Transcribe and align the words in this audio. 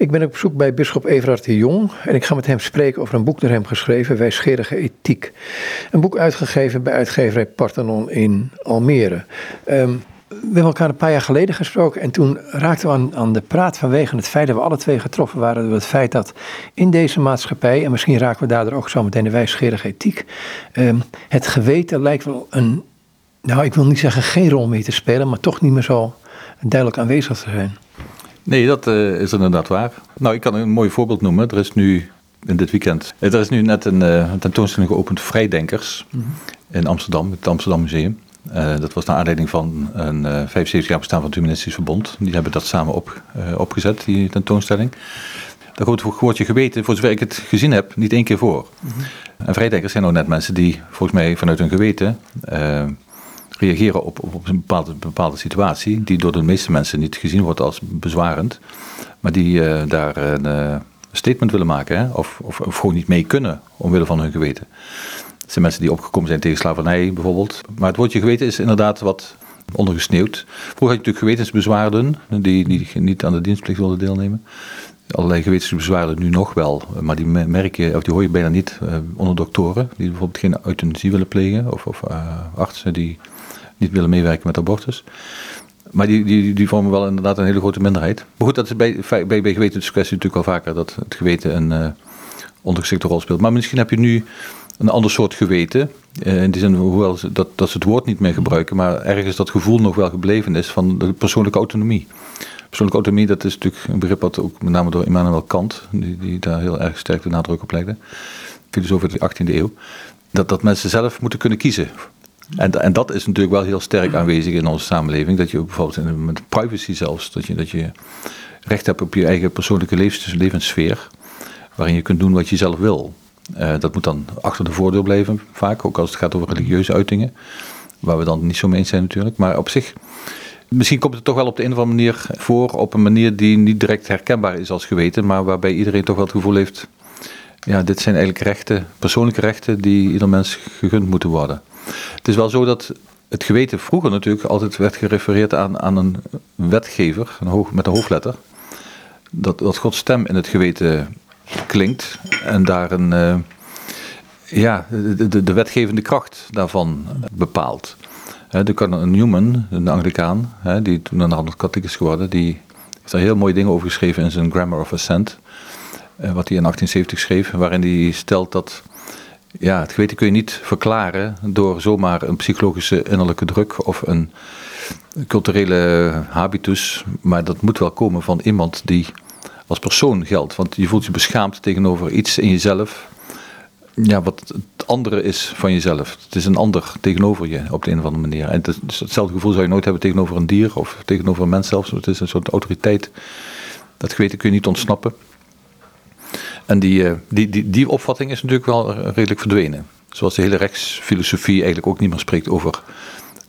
Ik 0.00 0.10
ben 0.10 0.22
op 0.22 0.30
bezoek 0.30 0.56
bij 0.56 0.74
bisschop 0.74 1.04
Everard 1.04 1.44
de 1.44 1.56
Jong 1.56 1.90
en 2.04 2.14
ik 2.14 2.24
ga 2.24 2.34
met 2.34 2.46
hem 2.46 2.58
spreken 2.58 3.02
over 3.02 3.14
een 3.14 3.24
boek 3.24 3.40
door 3.40 3.50
hem 3.50 3.64
geschreven, 3.64 4.16
Wijsgerige 4.16 4.76
Ethiek. 4.76 5.32
Een 5.90 6.00
boek 6.00 6.16
uitgegeven 6.16 6.82
bij 6.82 6.92
uitgeverij 6.92 7.46
Parthenon 7.46 8.10
in 8.10 8.50
Almere. 8.62 9.24
Ehm, 9.64 9.90
we 10.28 10.36
hebben 10.42 10.62
elkaar 10.62 10.88
een 10.88 10.96
paar 10.96 11.10
jaar 11.10 11.20
geleden 11.20 11.54
gesproken 11.54 12.00
en 12.00 12.10
toen 12.10 12.38
raakten 12.50 12.88
we 12.88 12.94
aan, 12.94 13.16
aan, 13.16 13.32
de 13.32 13.40
praat 13.40 13.78
vanwege 13.78 14.16
het 14.16 14.28
feit 14.28 14.46
dat 14.46 14.56
we 14.56 14.62
alle 14.62 14.76
twee 14.76 14.98
getroffen 14.98 15.38
waren 15.38 15.64
door 15.64 15.72
het 15.72 15.86
feit 15.86 16.12
dat 16.12 16.32
in 16.74 16.90
deze 16.90 17.20
maatschappij, 17.20 17.84
en 17.84 17.90
misschien 17.90 18.18
raken 18.18 18.42
we 18.42 18.48
daardoor 18.48 18.72
ook 18.72 18.88
zo 18.88 19.02
meteen 19.02 19.24
de 19.24 19.30
wijsgerige 19.30 19.88
ethiek, 19.88 20.24
ehm, 20.72 20.96
het 21.28 21.46
geweten 21.46 22.02
lijkt 22.02 22.24
wel 22.24 22.46
een, 22.50 22.82
nou 23.42 23.64
ik 23.64 23.74
wil 23.74 23.86
niet 23.86 23.98
zeggen 23.98 24.22
geen 24.22 24.50
rol 24.50 24.68
meer 24.68 24.84
te 24.84 24.92
spelen, 24.92 25.28
maar 25.28 25.40
toch 25.40 25.60
niet 25.60 25.72
meer 25.72 25.82
zo 25.82 26.14
duidelijk 26.60 27.00
aanwezig 27.00 27.38
te 27.38 27.50
zijn. 27.50 27.76
Nee, 28.42 28.66
dat 28.66 28.86
uh, 28.86 29.20
is 29.20 29.32
inderdaad 29.32 29.68
waar. 29.68 29.92
Nou, 30.18 30.34
ik 30.34 30.40
kan 30.40 30.54
een 30.54 30.70
mooi 30.70 30.90
voorbeeld 30.90 31.20
noemen. 31.20 31.48
Er 31.48 31.58
is 31.58 31.72
nu 31.72 32.10
in 32.46 32.56
dit 32.56 32.70
weekend, 32.70 33.14
er 33.18 33.34
is 33.34 33.48
nu 33.48 33.62
net 33.62 33.84
een, 33.84 34.00
uh, 34.00 34.32
tentoonstelling 34.32 34.90
geopend 34.90 35.20
Vrijdenkers 35.20 36.06
mm 36.10 36.20
-hmm. 36.20 36.32
in 36.70 36.86
Amsterdam, 36.86 37.30
het 37.30 37.48
Amsterdam 37.48 37.80
Museum. 37.80 38.18
Uh, 38.54 38.78
dat 38.78 38.92
was 38.92 39.04
naar 39.04 39.16
aanleiding 39.16 39.50
van 39.50 39.90
een 39.92 40.22
75 40.22 40.88
jaar 40.88 40.98
bestaan 40.98 41.18
van 41.18 41.28
het 41.28 41.38
Humanistisch 41.38 41.74
Verbond. 41.74 42.16
Die 42.18 42.32
hebben 42.32 42.52
dat 42.52 42.64
samen 42.64 42.94
op, 42.94 43.22
opgezet, 43.56 44.02
die 44.04 44.28
tentoonstelling. 44.28 44.92
Daar 45.74 45.88
het 45.88 46.02
woordje 46.02 46.44
geweten, 46.44 46.84
voor 46.84 46.94
zover 46.94 47.10
ik 47.10 47.20
het 47.20 47.34
gezien 47.34 47.70
heb, 47.70 47.96
niet 47.96 48.12
één 48.12 48.24
keer 48.24 48.38
voor. 48.38 48.68
Mm 48.80 48.90
-hmm. 48.90 49.46
En 49.46 49.54
vrijdenkers 49.54 49.92
zijn 49.92 50.04
nou 50.04 50.14
net 50.14 50.26
mensen 50.26 50.54
die 50.54 50.80
volgens 50.90 51.18
mij 51.18 51.36
vanuit 51.36 51.58
hun 51.58 51.68
geweten 51.68 52.18
reageren 53.60 54.02
op, 54.02 54.18
op 54.22 54.48
een 54.48 54.56
bepaalde, 54.56 54.94
bepaalde 54.94 55.36
situatie, 55.36 56.04
die 56.04 56.18
door 56.18 56.32
de 56.32 56.42
meeste 56.42 56.72
mensen 56.72 56.98
niet 56.98 57.16
gezien 57.16 57.42
wordt 57.42 57.60
als 57.60 57.80
bezwarend, 57.82 58.60
maar 59.20 59.32
die 59.32 59.60
uh, 59.60 59.82
daar 59.86 60.16
een 60.16 60.46
uh, 60.46 60.76
statement 61.12 61.50
willen 61.50 61.66
maken, 61.66 61.98
hè? 61.98 62.08
Of, 62.12 62.40
of, 62.42 62.60
of, 62.60 62.76
gewoon 62.76 62.94
niet 62.94 63.08
mee 63.08 63.24
kunnen 63.24 63.60
omwille 63.76 64.06
van 64.06 64.20
hun 64.20 64.32
geweten. 64.32 64.66
Het 65.40 65.52
zijn 65.52 65.64
mensen 65.64 65.80
die 65.80 65.92
opgekomen 65.92 66.28
zijn 66.28 66.40
tegen 66.40 66.58
slavernij 66.58 67.12
bijvoorbeeld. 67.12 67.60
Maar 67.78 67.88
het 67.88 67.96
woordje 67.96 68.20
geweten 68.20 68.46
is 68.46 68.58
inderdaad 68.58 69.00
wat 69.00 69.36
ondergesneeuwd. 69.74 70.44
Vroeger 70.48 70.78
had 70.78 70.90
je 70.90 70.96
natuurlijk 70.96 71.18
gewetensbezwaarden 71.18 72.14
die, 72.28 72.68
die 72.68 72.88
niet 72.94 73.24
aan 73.24 73.32
de 73.32 73.40
dienstplicht 73.40 73.78
wilden 73.78 73.98
deelnemen. 73.98 74.42
Allerlei 75.10 75.42
gewetensbezwaarden 75.42 76.18
nu 76.18 76.28
nog 76.28 76.54
wel, 76.54 76.82
maar 77.00 77.16
die 77.16 77.26
merk 77.26 77.76
je, 77.76 77.96
of 77.96 78.02
die 78.02 78.12
hoor 78.12 78.22
je 78.22 78.28
bijna 78.28 78.48
niet 78.48 78.78
uh, 78.82 78.94
onder 79.14 79.34
doktoren, 79.34 79.90
die 79.96 80.08
bijvoorbeeld 80.08 80.38
geen 80.38 80.56
euthanasie 80.62 81.10
willen 81.10 81.28
plegen, 81.28 81.72
of, 81.72 81.86
of 81.86 82.02
artsen 82.54 82.92
die 82.92 83.18
niet 83.80 83.92
willen 83.92 84.10
meewerken 84.10 84.46
met 84.46 84.58
abortus. 84.58 85.04
Maar 85.90 86.06
die, 86.06 86.24
die, 86.24 86.52
die 86.52 86.68
vormen 86.68 86.90
wel 86.90 87.06
inderdaad 87.06 87.38
een 87.38 87.44
hele 87.44 87.60
grote 87.60 87.80
minderheid. 87.80 88.24
Maar 88.36 88.46
goed, 88.46 88.54
dat 88.54 88.64
is 88.64 88.76
bij, 88.76 89.00
bij, 89.08 89.42
bij 89.42 89.52
gewetenskwestie 89.52 90.16
natuurlijk 90.16 90.46
wel 90.46 90.54
vaker 90.54 90.74
dat 90.74 90.94
het 90.94 91.14
geweten 91.14 91.56
een 91.56 91.70
uh, 91.70 91.90
ondergeschikte 92.62 93.08
rol 93.08 93.20
speelt. 93.20 93.40
Maar 93.40 93.52
misschien 93.52 93.78
heb 93.78 93.90
je 93.90 93.98
nu 93.98 94.24
een 94.78 94.88
ander 94.88 95.10
soort 95.10 95.34
geweten. 95.34 95.90
Uh, 96.26 96.42
in 96.42 96.50
die 96.50 96.60
zin, 96.60 96.74
hoewel 96.74 97.18
dat, 97.32 97.48
dat 97.54 97.68
ze 97.68 97.74
het 97.74 97.86
woord 97.86 98.04
niet 98.04 98.20
meer 98.20 98.32
gebruiken, 98.32 98.76
maar 98.76 99.00
ergens 99.00 99.36
dat 99.36 99.50
gevoel 99.50 99.78
nog 99.78 99.94
wel 99.94 100.10
gebleven 100.10 100.56
is 100.56 100.66
van 100.66 100.98
de 100.98 101.12
persoonlijke 101.12 101.58
autonomie. 101.58 102.06
Persoonlijke 102.68 103.02
autonomie, 103.02 103.26
dat 103.26 103.44
is 103.44 103.54
natuurlijk 103.54 103.84
een 103.88 103.98
begrip 103.98 104.20
wat 104.20 104.38
ook 104.38 104.62
met 104.62 104.72
name 104.72 104.90
door 104.90 105.06
Immanuel 105.06 105.42
Kant, 105.42 105.82
die, 105.90 106.18
die 106.18 106.38
daar 106.38 106.60
heel 106.60 106.80
erg 106.80 106.98
sterk 106.98 107.22
de 107.22 107.28
nadruk 107.28 107.62
op 107.62 107.72
legde, 107.72 107.96
filosoof 108.70 109.02
uit 109.02 109.12
de 109.12 109.44
18e 109.44 109.54
eeuw, 109.54 109.72
dat, 110.30 110.48
dat 110.48 110.62
mensen 110.62 110.90
zelf 110.90 111.20
moeten 111.20 111.38
kunnen 111.38 111.58
kiezen 111.58 111.90
en, 112.56 112.72
en 112.72 112.92
dat 112.92 113.14
is 113.14 113.26
natuurlijk 113.26 113.54
wel 113.54 113.64
heel 113.64 113.80
sterk 113.80 114.14
aanwezig 114.14 114.54
in 114.54 114.66
onze 114.66 114.84
samenleving. 114.84 115.38
Dat 115.38 115.50
je 115.50 115.62
bijvoorbeeld 115.62 116.24
met 116.24 116.48
privacy 116.48 116.94
zelfs, 116.94 117.32
dat 117.32 117.46
je, 117.46 117.54
dat 117.54 117.70
je 117.70 117.90
recht 118.60 118.86
hebt 118.86 119.00
op 119.00 119.14
je 119.14 119.26
eigen 119.26 119.50
persoonlijke 119.50 119.96
levens, 119.96 120.34
levenssfeer. 120.34 121.08
Waarin 121.74 121.94
je 121.94 122.02
kunt 122.02 122.20
doen 122.20 122.32
wat 122.32 122.48
je 122.48 122.56
zelf 122.56 122.78
wil. 122.78 123.14
Uh, 123.58 123.74
dat 123.78 123.94
moet 123.94 124.04
dan 124.04 124.24
achter 124.40 124.64
de 124.64 124.72
voordeur 124.72 125.02
blijven, 125.02 125.40
vaak, 125.52 125.84
ook 125.84 125.98
als 125.98 126.10
het 126.10 126.18
gaat 126.18 126.34
over 126.34 126.48
religieuze 126.48 126.92
uitingen. 126.92 127.34
Waar 128.00 128.18
we 128.18 128.24
dan 128.24 128.46
niet 128.46 128.56
zo 128.56 128.68
mee 128.68 128.78
eens 128.78 128.88
zijn 128.88 129.02
natuurlijk. 129.02 129.36
Maar 129.36 129.58
op 129.58 129.68
zich, 129.68 129.92
misschien 130.68 130.98
komt 130.98 131.14
het 131.14 131.24
toch 131.24 131.34
wel 131.34 131.46
op 131.46 131.56
de 131.56 131.64
een 131.64 131.72
of 131.72 131.78
andere 131.78 131.96
manier 131.96 132.26
voor. 132.36 132.70
Op 132.70 132.94
een 132.94 133.02
manier 133.02 133.36
die 133.36 133.58
niet 133.58 133.80
direct 133.80 134.08
herkenbaar 134.08 134.58
is 134.58 134.70
als 134.70 134.84
geweten. 134.84 135.26
Maar 135.26 135.44
waarbij 135.44 135.72
iedereen 135.72 136.04
toch 136.04 136.16
wel 136.16 136.24
het 136.24 136.34
gevoel 136.34 136.54
heeft. 136.54 136.86
Ja, 137.60 137.82
dit 137.82 138.00
zijn 138.00 138.14
eigenlijk 138.14 138.44
rechten, 138.44 138.86
persoonlijke 138.98 139.40
rechten 139.40 139.80
die 139.80 140.12
ieder 140.12 140.28
mens 140.28 140.58
gegund 140.78 141.08
moeten 141.08 141.28
worden. 141.28 141.62
Het 142.14 142.28
is 142.28 142.36
wel 142.36 142.48
zo 142.48 142.64
dat 142.64 142.92
het 143.28 143.44
geweten 143.44 143.78
vroeger 143.78 144.10
natuurlijk 144.10 144.44
altijd 144.44 144.76
werd 144.76 144.96
gerefereerd 144.96 145.54
aan, 145.54 145.80
aan 145.80 145.96
een 145.96 146.16
wetgever 146.54 147.36
een 147.40 147.46
hoog, 147.46 147.72
met 147.72 147.86
een 147.86 147.92
hoofdletter. 147.92 148.34
Dat, 149.30 149.58
dat 149.58 149.76
Gods 149.76 149.98
stem 149.98 150.26
in 150.26 150.34
het 150.34 150.46
geweten 150.46 151.16
klinkt 151.66 152.18
en 152.44 152.64
daar 152.64 152.92
een, 152.92 153.12
uh, 153.12 153.34
ja, 154.44 154.86
de, 154.90 155.28
de, 155.28 155.42
de, 155.42 155.52
wetgevende 155.52 156.02
kracht 156.02 156.46
daarvan 156.50 157.06
bepaalt. 157.32 157.96
De 158.48 158.86
Newman, 159.04 159.66
een 159.70 159.88
Anglicaan, 159.88 160.54
die 160.82 161.02
toen 161.02 161.20
een 161.20 161.32
ander 161.32 161.56
katholiek 161.56 161.88
is 161.88 161.96
geworden, 161.96 162.30
die 162.30 162.60
heeft 163.00 163.12
daar 163.12 163.20
heel 163.20 163.36
mooie 163.36 163.54
dingen 163.54 163.70
over 163.70 163.86
geschreven 163.86 164.24
in 164.24 164.30
zijn 164.30 164.50
Grammar 164.50 164.80
of 164.80 164.92
Assent. 164.92 165.38
Uh, 166.20 166.32
wat 166.32 166.48
hij 166.48 166.56
in 166.56 166.62
1870 166.62 167.18
schreef, 167.18 167.50
waarin 167.50 167.82
hij 167.82 168.10
stelt 168.10 168.52
dat 168.52 168.82
ja, 169.58 169.80
het 169.80 169.92
geweten 169.92 170.16
kun 170.16 170.26
je 170.26 170.32
niet 170.32 170.60
verklaren 170.62 171.36
door 171.42 171.80
zomaar 171.80 172.22
een 172.22 172.36
psychologische 172.36 173.02
innerlijke 173.02 173.44
druk 173.44 173.86
of 173.86 174.02
een 174.06 174.30
culturele 175.26 176.12
habitus. 176.28 177.04
Maar 177.20 177.44
dat 177.44 177.60
moet 177.60 177.78
wel 177.78 177.90
komen 177.90 178.22
van 178.22 178.40
iemand 178.42 178.82
die 178.84 179.06
als 179.66 179.78
persoon 179.78 180.26
geldt. 180.26 180.56
Want 180.56 180.76
je 180.76 180.88
voelt 180.88 181.04
je 181.04 181.10
beschaamd 181.10 181.62
tegenover 181.62 182.10
iets 182.10 182.38
in 182.38 182.48
jezelf. 182.48 183.08
Ja, 183.94 184.22
wat 184.22 184.42
het 184.46 184.86
andere 184.86 185.22
is 185.22 185.52
van 185.54 185.72
jezelf. 185.72 186.16
Het 186.24 186.34
is 186.34 186.44
een 186.44 186.56
ander 186.56 186.92
tegenover 187.00 187.48
je 187.48 187.62
op 187.70 187.84
de 187.84 187.90
een 187.90 187.98
of 187.98 188.04
andere 188.04 188.28
manier. 188.28 188.48
En 188.48 188.62
het 188.62 188.98
hetzelfde 188.98 189.34
gevoel 189.34 189.52
zou 189.52 189.62
je 189.62 189.68
nooit 189.68 189.84
hebben 189.84 190.02
tegenover 190.02 190.36
een 190.36 190.46
dier 190.46 190.76
of 190.76 191.02
tegenover 191.04 191.42
een 191.42 191.48
mens 191.48 191.68
zelfs. 191.68 191.90
Het 191.90 192.06
is 192.06 192.20
een 192.20 192.28
soort 192.28 192.48
autoriteit. 192.48 193.10
Dat 193.96 194.12
geweten 194.12 194.38
kun 194.38 194.48
je 194.48 194.54
niet 194.54 194.66
ontsnappen. 194.66 195.14
En 196.66 196.78
die, 196.78 197.08
eh, 197.08 197.12
die, 197.28 197.48
die, 197.48 197.70
die 197.70 197.88
opvatting 197.88 198.30
is 198.30 198.42
natuurlijk 198.42 198.66
wel 198.66 198.94
redelijk 199.00 199.40
verdwenen. 199.40 199.86
Zoals 200.10 200.34
de 200.34 200.42
hele 200.42 200.56
rechtsfilosofie 200.56 201.56
eigenlijk 201.56 201.86
ook 201.86 202.00
niet 202.00 202.10
meer 202.10 202.18
spreekt 202.18 202.48
over 202.48 202.82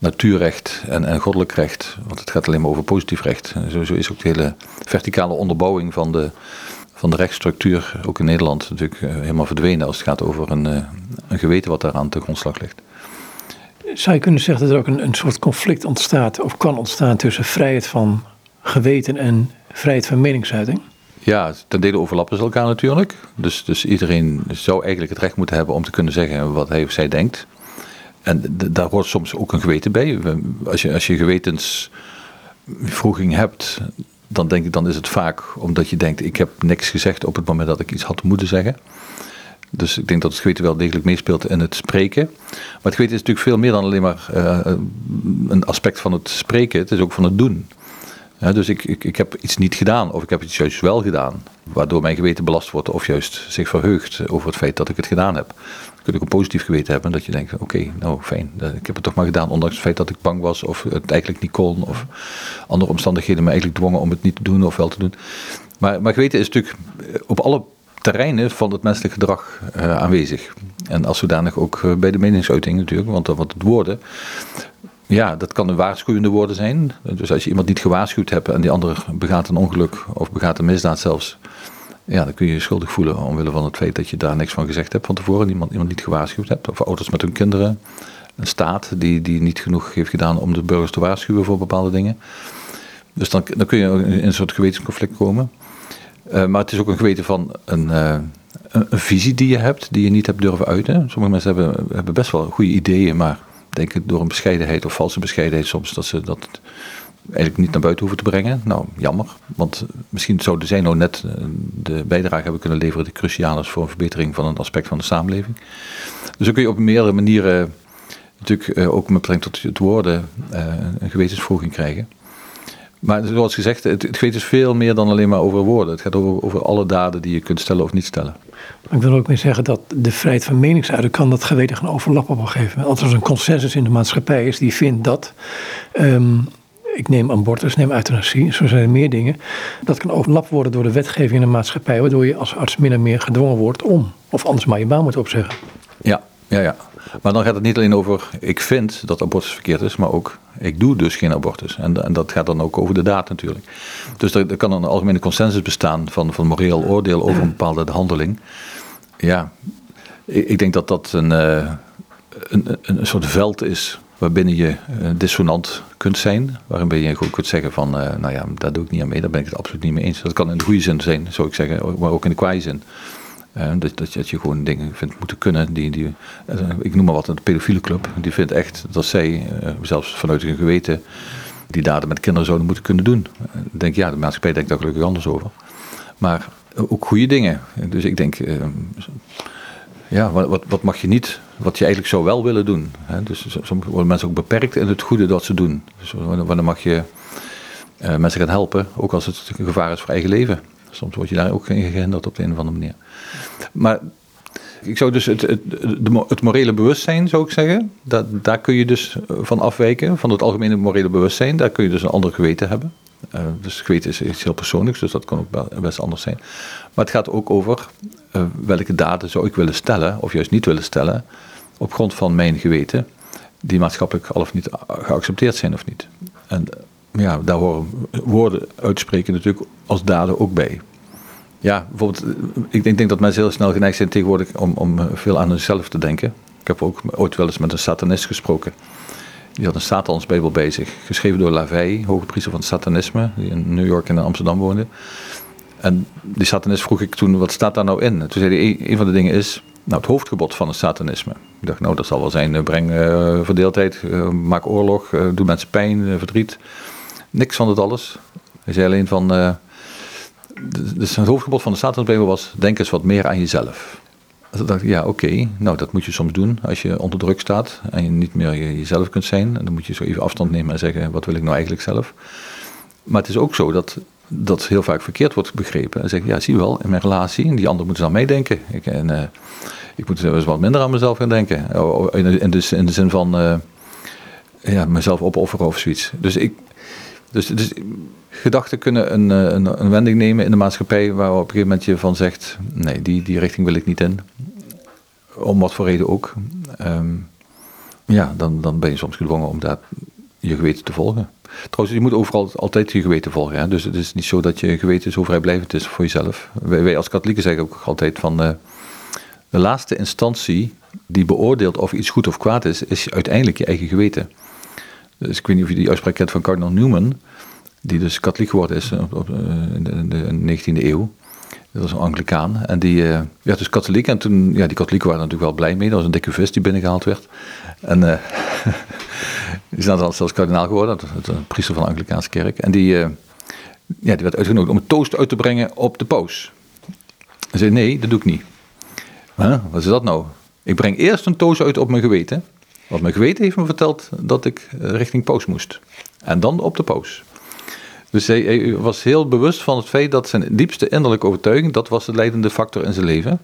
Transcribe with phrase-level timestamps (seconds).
[0.02, 1.96] natuurrecht en, en goddelijk recht.
[2.06, 3.52] Want het gaat alleen maar over positief recht.
[3.54, 6.30] En sowieso is ook de hele verticale onderbouwing van de,
[6.94, 10.66] van de rechtsstructuur, ook in Nederland, natuurlijk eh, helemaal verdwenen als het gaat over een,
[10.66, 10.82] eh,
[11.28, 12.82] een geweten wat daaraan te grondslag ligt.
[13.94, 17.16] Zou je kunnen zeggen dat er ook een, een soort conflict ontstaat of kan ontstaan
[17.16, 18.22] tussen vrijheid van
[18.60, 20.80] geweten en vrijheid van meningsuiting?
[21.24, 23.14] Ja, ten dele overlappen ze elkaar natuurlijk.
[23.34, 26.84] Dus, dus iedereen zou eigenlijk het recht moeten hebben om te kunnen zeggen wat hij
[26.84, 27.46] of zij denkt.
[28.22, 30.18] En daar hoort soms ook een geweten bij.
[30.64, 33.80] Als je, als je gewetensvroeging hebt,
[34.28, 37.36] dan denk ik dan is het vaak omdat je denkt: ik heb niks gezegd op
[37.36, 38.76] het moment dat ik iets had moeten zeggen.
[39.70, 42.30] Dus ik denk dat het geweten wel degelijk meespeelt in het spreken.
[42.50, 44.60] Maar het geweten is natuurlijk veel meer dan alleen maar uh,
[45.48, 46.80] een aspect van het spreken.
[46.80, 47.66] Het is ook van het doen
[48.50, 51.42] dus ik, ik, ik heb iets niet gedaan, of ik heb iets juist wel gedaan,
[51.62, 55.06] waardoor mijn geweten belast wordt, of juist zich verheugt over het feit dat ik het
[55.06, 55.46] gedaan heb.
[55.46, 58.86] Dan kun je ook een positief geweten hebben, dat je denkt: oké, nou fijn, ik
[58.86, 61.42] heb het toch maar gedaan, ondanks het feit dat ik bang was, of het eigenlijk
[61.42, 62.06] niet kon, of
[62.66, 65.14] andere omstandigheden me eigenlijk dwongen om het niet te doen of wel te doen.
[65.78, 66.76] Maar, maar geweten is natuurlijk
[67.26, 67.62] op alle
[68.00, 70.54] terreinen van het menselijk gedrag uh, aanwezig.
[70.88, 74.00] En als zodanig ook bij de meningsuiting natuurlijk, want, want het woorden
[75.12, 76.92] ja, dat kan een waarschuwende woorden zijn.
[77.02, 80.58] Dus als je iemand niet gewaarschuwd hebt en die ander begaat een ongeluk of begaat
[80.58, 81.38] een misdaad zelfs.
[82.04, 84.52] Ja, dan kun je je schuldig voelen omwille van het feit dat je daar niks
[84.52, 85.48] van gezegd hebt van tevoren.
[85.48, 86.68] Iemand, iemand niet gewaarschuwd hebt.
[86.68, 87.80] Of ouders met hun kinderen.
[88.36, 91.90] Een staat die, die niet genoeg heeft gedaan om de burgers te waarschuwen voor bepaalde
[91.90, 92.18] dingen.
[93.12, 95.50] Dus dan, dan kun je in een soort gewetensconflict komen.
[96.32, 98.14] Uh, maar het is ook een geweten van een, uh,
[98.68, 101.10] een, een, visie die je hebt, die je niet hebt durven uiten.
[101.10, 103.38] Sommige mensen hebben, hebben best wel goede ideeën, maar
[103.72, 106.48] denken door een bescheidenheid of valse bescheidenheid soms dat ze dat
[107.26, 108.60] eigenlijk niet naar buiten hoeven te brengen.
[108.64, 111.24] Nou, jammer, want misschien zouden zij nou net
[111.74, 114.98] de bijdrage hebben kunnen leveren die cruciaal is voor een verbetering van een aspect van
[114.98, 115.56] de samenleving.
[116.38, 117.74] Dus dan kun je op meerdere manieren
[118.38, 120.28] natuurlijk ook met betrekking tot het woorden
[120.98, 122.08] een gewetensvoging krijgen.
[123.02, 125.92] Maar zoals gezegd, het, het is veel meer dan alleen maar over woorden.
[125.92, 128.36] Het gaat over, over alle daden die je kunt stellen of niet stellen.
[128.90, 132.34] Ik wil ook mee zeggen dat de vrijheid van meningsuiting kan dat geweten gaan overlappen
[132.34, 133.00] op een gegeven moment.
[133.00, 135.32] Als er een consensus in de maatschappij is die vindt dat,
[135.92, 136.38] ehm,
[136.94, 139.36] ik neem abortus, neem euthanasie, zo zijn er meer dingen.
[139.84, 142.92] Dat kan overlapt worden door de wetgeving in de maatschappij, waardoor je als arts min
[142.92, 145.54] en meer gedwongen wordt om, of anders maar je baan moet opzeggen.
[146.02, 146.76] Ja, ja, ja.
[147.22, 150.38] Maar dan gaat het niet alleen over ik vind dat abortus verkeerd is, maar ook
[150.58, 151.76] ik doe dus geen abortus.
[151.76, 153.64] En, en dat gaat dan ook over de daad natuurlijk.
[154.16, 158.40] Dus er, kan een algemene consensus bestaan van, van moreel oordeel over een bepaalde handeling.
[159.16, 159.52] Ja,
[160.24, 161.72] ik, ik denk dat dat een, uh,
[162.48, 166.58] een, een, soort veld is waarbinnen je uh, dissonant kunt zijn.
[166.66, 169.20] Waarin je goed kunt zeggen van, uh, nou ja, daar doe ik niet aan mee,
[169.20, 170.22] daar ben ik het absoluut niet mee eens.
[170.22, 172.60] Dat kan in de goede zin zijn, zou ik zeggen, maar ook in de kwaaie
[172.60, 172.82] zin.
[173.56, 175.72] Uh, dat, dat, dat, je gewoon dingen vindt moeten kunnen.
[175.72, 176.14] Die, die,
[176.46, 178.08] uh, ik noem maar wat, een pedofiele club.
[178.16, 181.02] Die vindt echt dat zij, uh, zelfs vanuit hun geweten,
[181.66, 183.26] die daden met kinderen zouden moeten kunnen doen.
[183.70, 185.50] Denk, ja, de maatschappij denkt daar gelukkig anders over.
[186.18, 187.60] Maar ook goede dingen.
[187.74, 188.36] Dus ik denk,
[190.08, 192.90] ja, wat, wat mag je niet, wat je eigenlijk zou wel willen doen.
[192.98, 193.22] Hè?
[193.22, 195.82] Dus soms worden mensen ook beperkt in het goede dat ze doen.
[195.98, 197.02] Dus wanneer mag je
[198.18, 200.60] mensen gaan helpen, ook als het een gevaar is voor eigen leven.
[200.92, 202.94] Soms word je daar ook in gehinderd op de een of andere manier.
[203.72, 203.98] Maar
[204.82, 205.60] ik zou dus het, het,
[206.28, 210.42] het morele bewustzijn, zou ik zeggen, dat, daar kun je dus van afwijken, van het
[210.42, 211.56] algemene morele bewustzijn.
[211.56, 212.92] Daar kun je dus een ander geweten hebben.
[213.34, 216.36] Uh, dus geweten is iets heel persoonlijks, dus dat kan ook best anders zijn.
[216.94, 217.86] Maar het gaat ook over
[218.36, 221.24] uh, welke daden zou ik willen stellen, of juist niet willen stellen,
[221.78, 223.06] op grond van mijn geweten,
[223.60, 226.06] die maatschappelijk al of niet geaccepteerd zijn of niet.
[226.46, 226.64] En
[227.12, 227.88] ja, daar horen
[228.24, 230.80] woorden uitspreken natuurlijk als daden ook bij.
[231.58, 232.24] Ja, bijvoorbeeld,
[232.68, 235.88] ik denk, denk dat mensen heel snel geneigd zijn tegenwoordig om, om veel aan hunzelf
[235.88, 236.34] te denken.
[236.60, 238.72] Ik heb ook ooit wel eens met een satanist gesproken.
[239.52, 243.50] Die had een Satansbijbel bij zich, geschreven door Lavey, hoge priester van het satanisme, die
[243.50, 244.86] in New York en in Amsterdam woonde.
[245.80, 248.20] En die satanist vroeg ik toen, wat staat daar nou in?
[248.20, 251.32] En toen zei hij, een van de dingen is, nou, het hoofdgebod van het satanisme.
[251.60, 256.18] Ik dacht, nou, dat zal wel zijn, breng uh, verdeeldheid, maak oorlog, doe mensen pijn,
[256.18, 256.58] verdriet.
[257.32, 258.18] Niks van dat alles.
[258.64, 259.30] Hij zei alleen van,
[260.98, 264.00] het hoofdgebod van de Satansbijbel was, denk eens wat meer aan jezelf.
[264.50, 267.40] Dus dacht ik, ja, oké, nou dat moet je soms doen als je onder druk
[267.40, 269.56] staat en je niet meer jezelf kunt zijn.
[269.58, 271.82] En dan moet je zo even afstand nemen en zeggen, wat wil ik nou eigenlijk
[271.82, 272.14] zelf?
[273.02, 273.96] Maar het is ook zo dat
[274.28, 276.02] dat heel vaak verkeerd wordt begrepen.
[276.02, 278.16] En zeg ja, zie je wel, in mijn relatie, en die ander moeten ze aan
[278.16, 278.60] meedenken.
[278.70, 279.22] Ik, en, uh,
[279.94, 281.66] ik moet eens wat minder aan mezelf gaan denken.
[282.12, 283.54] In, in, de, in de zin van uh,
[284.60, 286.12] ja, mezelf opofferen of zoiets.
[286.18, 286.54] Dus ik,
[287.32, 287.72] dus, dus
[288.28, 291.68] gedachten kunnen een, eh, een, een, wending nemen in de maatschappij waar op een gegeven
[291.68, 294.20] moment je van zegt, nee, die, die richting wil ik niet in.
[295.34, 296.34] Om wat voor reden ook.
[296.80, 297.28] Um,
[298.04, 299.78] ja, dan, dan ben je soms gedwongen om daar
[300.38, 301.30] je geweten te volgen.
[301.70, 303.58] Trouwens, je moet overal altijd je geweten volgen.
[303.58, 303.68] Hè?
[303.68, 306.50] Dus het is niet zo dat je geweten zo vrijblijvend is voor jezelf.
[306.62, 308.50] Wij, als katholieken zeggen ook altijd van uh,
[309.50, 310.74] de laatste instantie
[311.06, 314.30] die beoordeelt of iets goed of kwaad is, is uiteindelijk je eigen geweten.
[315.18, 317.20] Dus ik weet niet of je die uitspraak kent van kardinal Newman,
[317.82, 319.36] die dus katholiek geworden is op, eh,
[319.74, 321.12] in, de, 19e eeuw.
[321.70, 322.64] Dat was een Anglicaan.
[322.66, 324.08] En die uh, werd dus katholiek.
[324.08, 325.88] En toen, ja, die katholieken waren natuurlijk wel blij mee.
[325.88, 327.28] Dat was een dikke vis die binnengehaald werd.
[327.80, 328.06] En uh,
[329.68, 330.98] die is dan zelfs kardinaal geworden.
[331.14, 332.58] Dat een priester van de Anglicaanse kerk.
[332.58, 336.52] En die, ja, die werd uitgenodigd om een toast uit te brengen op de paus.
[337.50, 338.42] Hij zei, nee, dat doe ik niet.
[339.34, 340.24] Wat is dat nou?
[340.62, 342.44] Ik breng eerst een toast uit op mijn geweten.
[342.88, 345.80] Want mijn geweten heeft me verteld dat ik richting Poos moest.
[346.24, 347.22] En dan op de Poos.
[348.12, 352.06] Dus hij, was heel bewust van het feit dat zijn diepste innerlijke overtuiging, dat was
[352.06, 353.40] de leidende factor in zijn leven.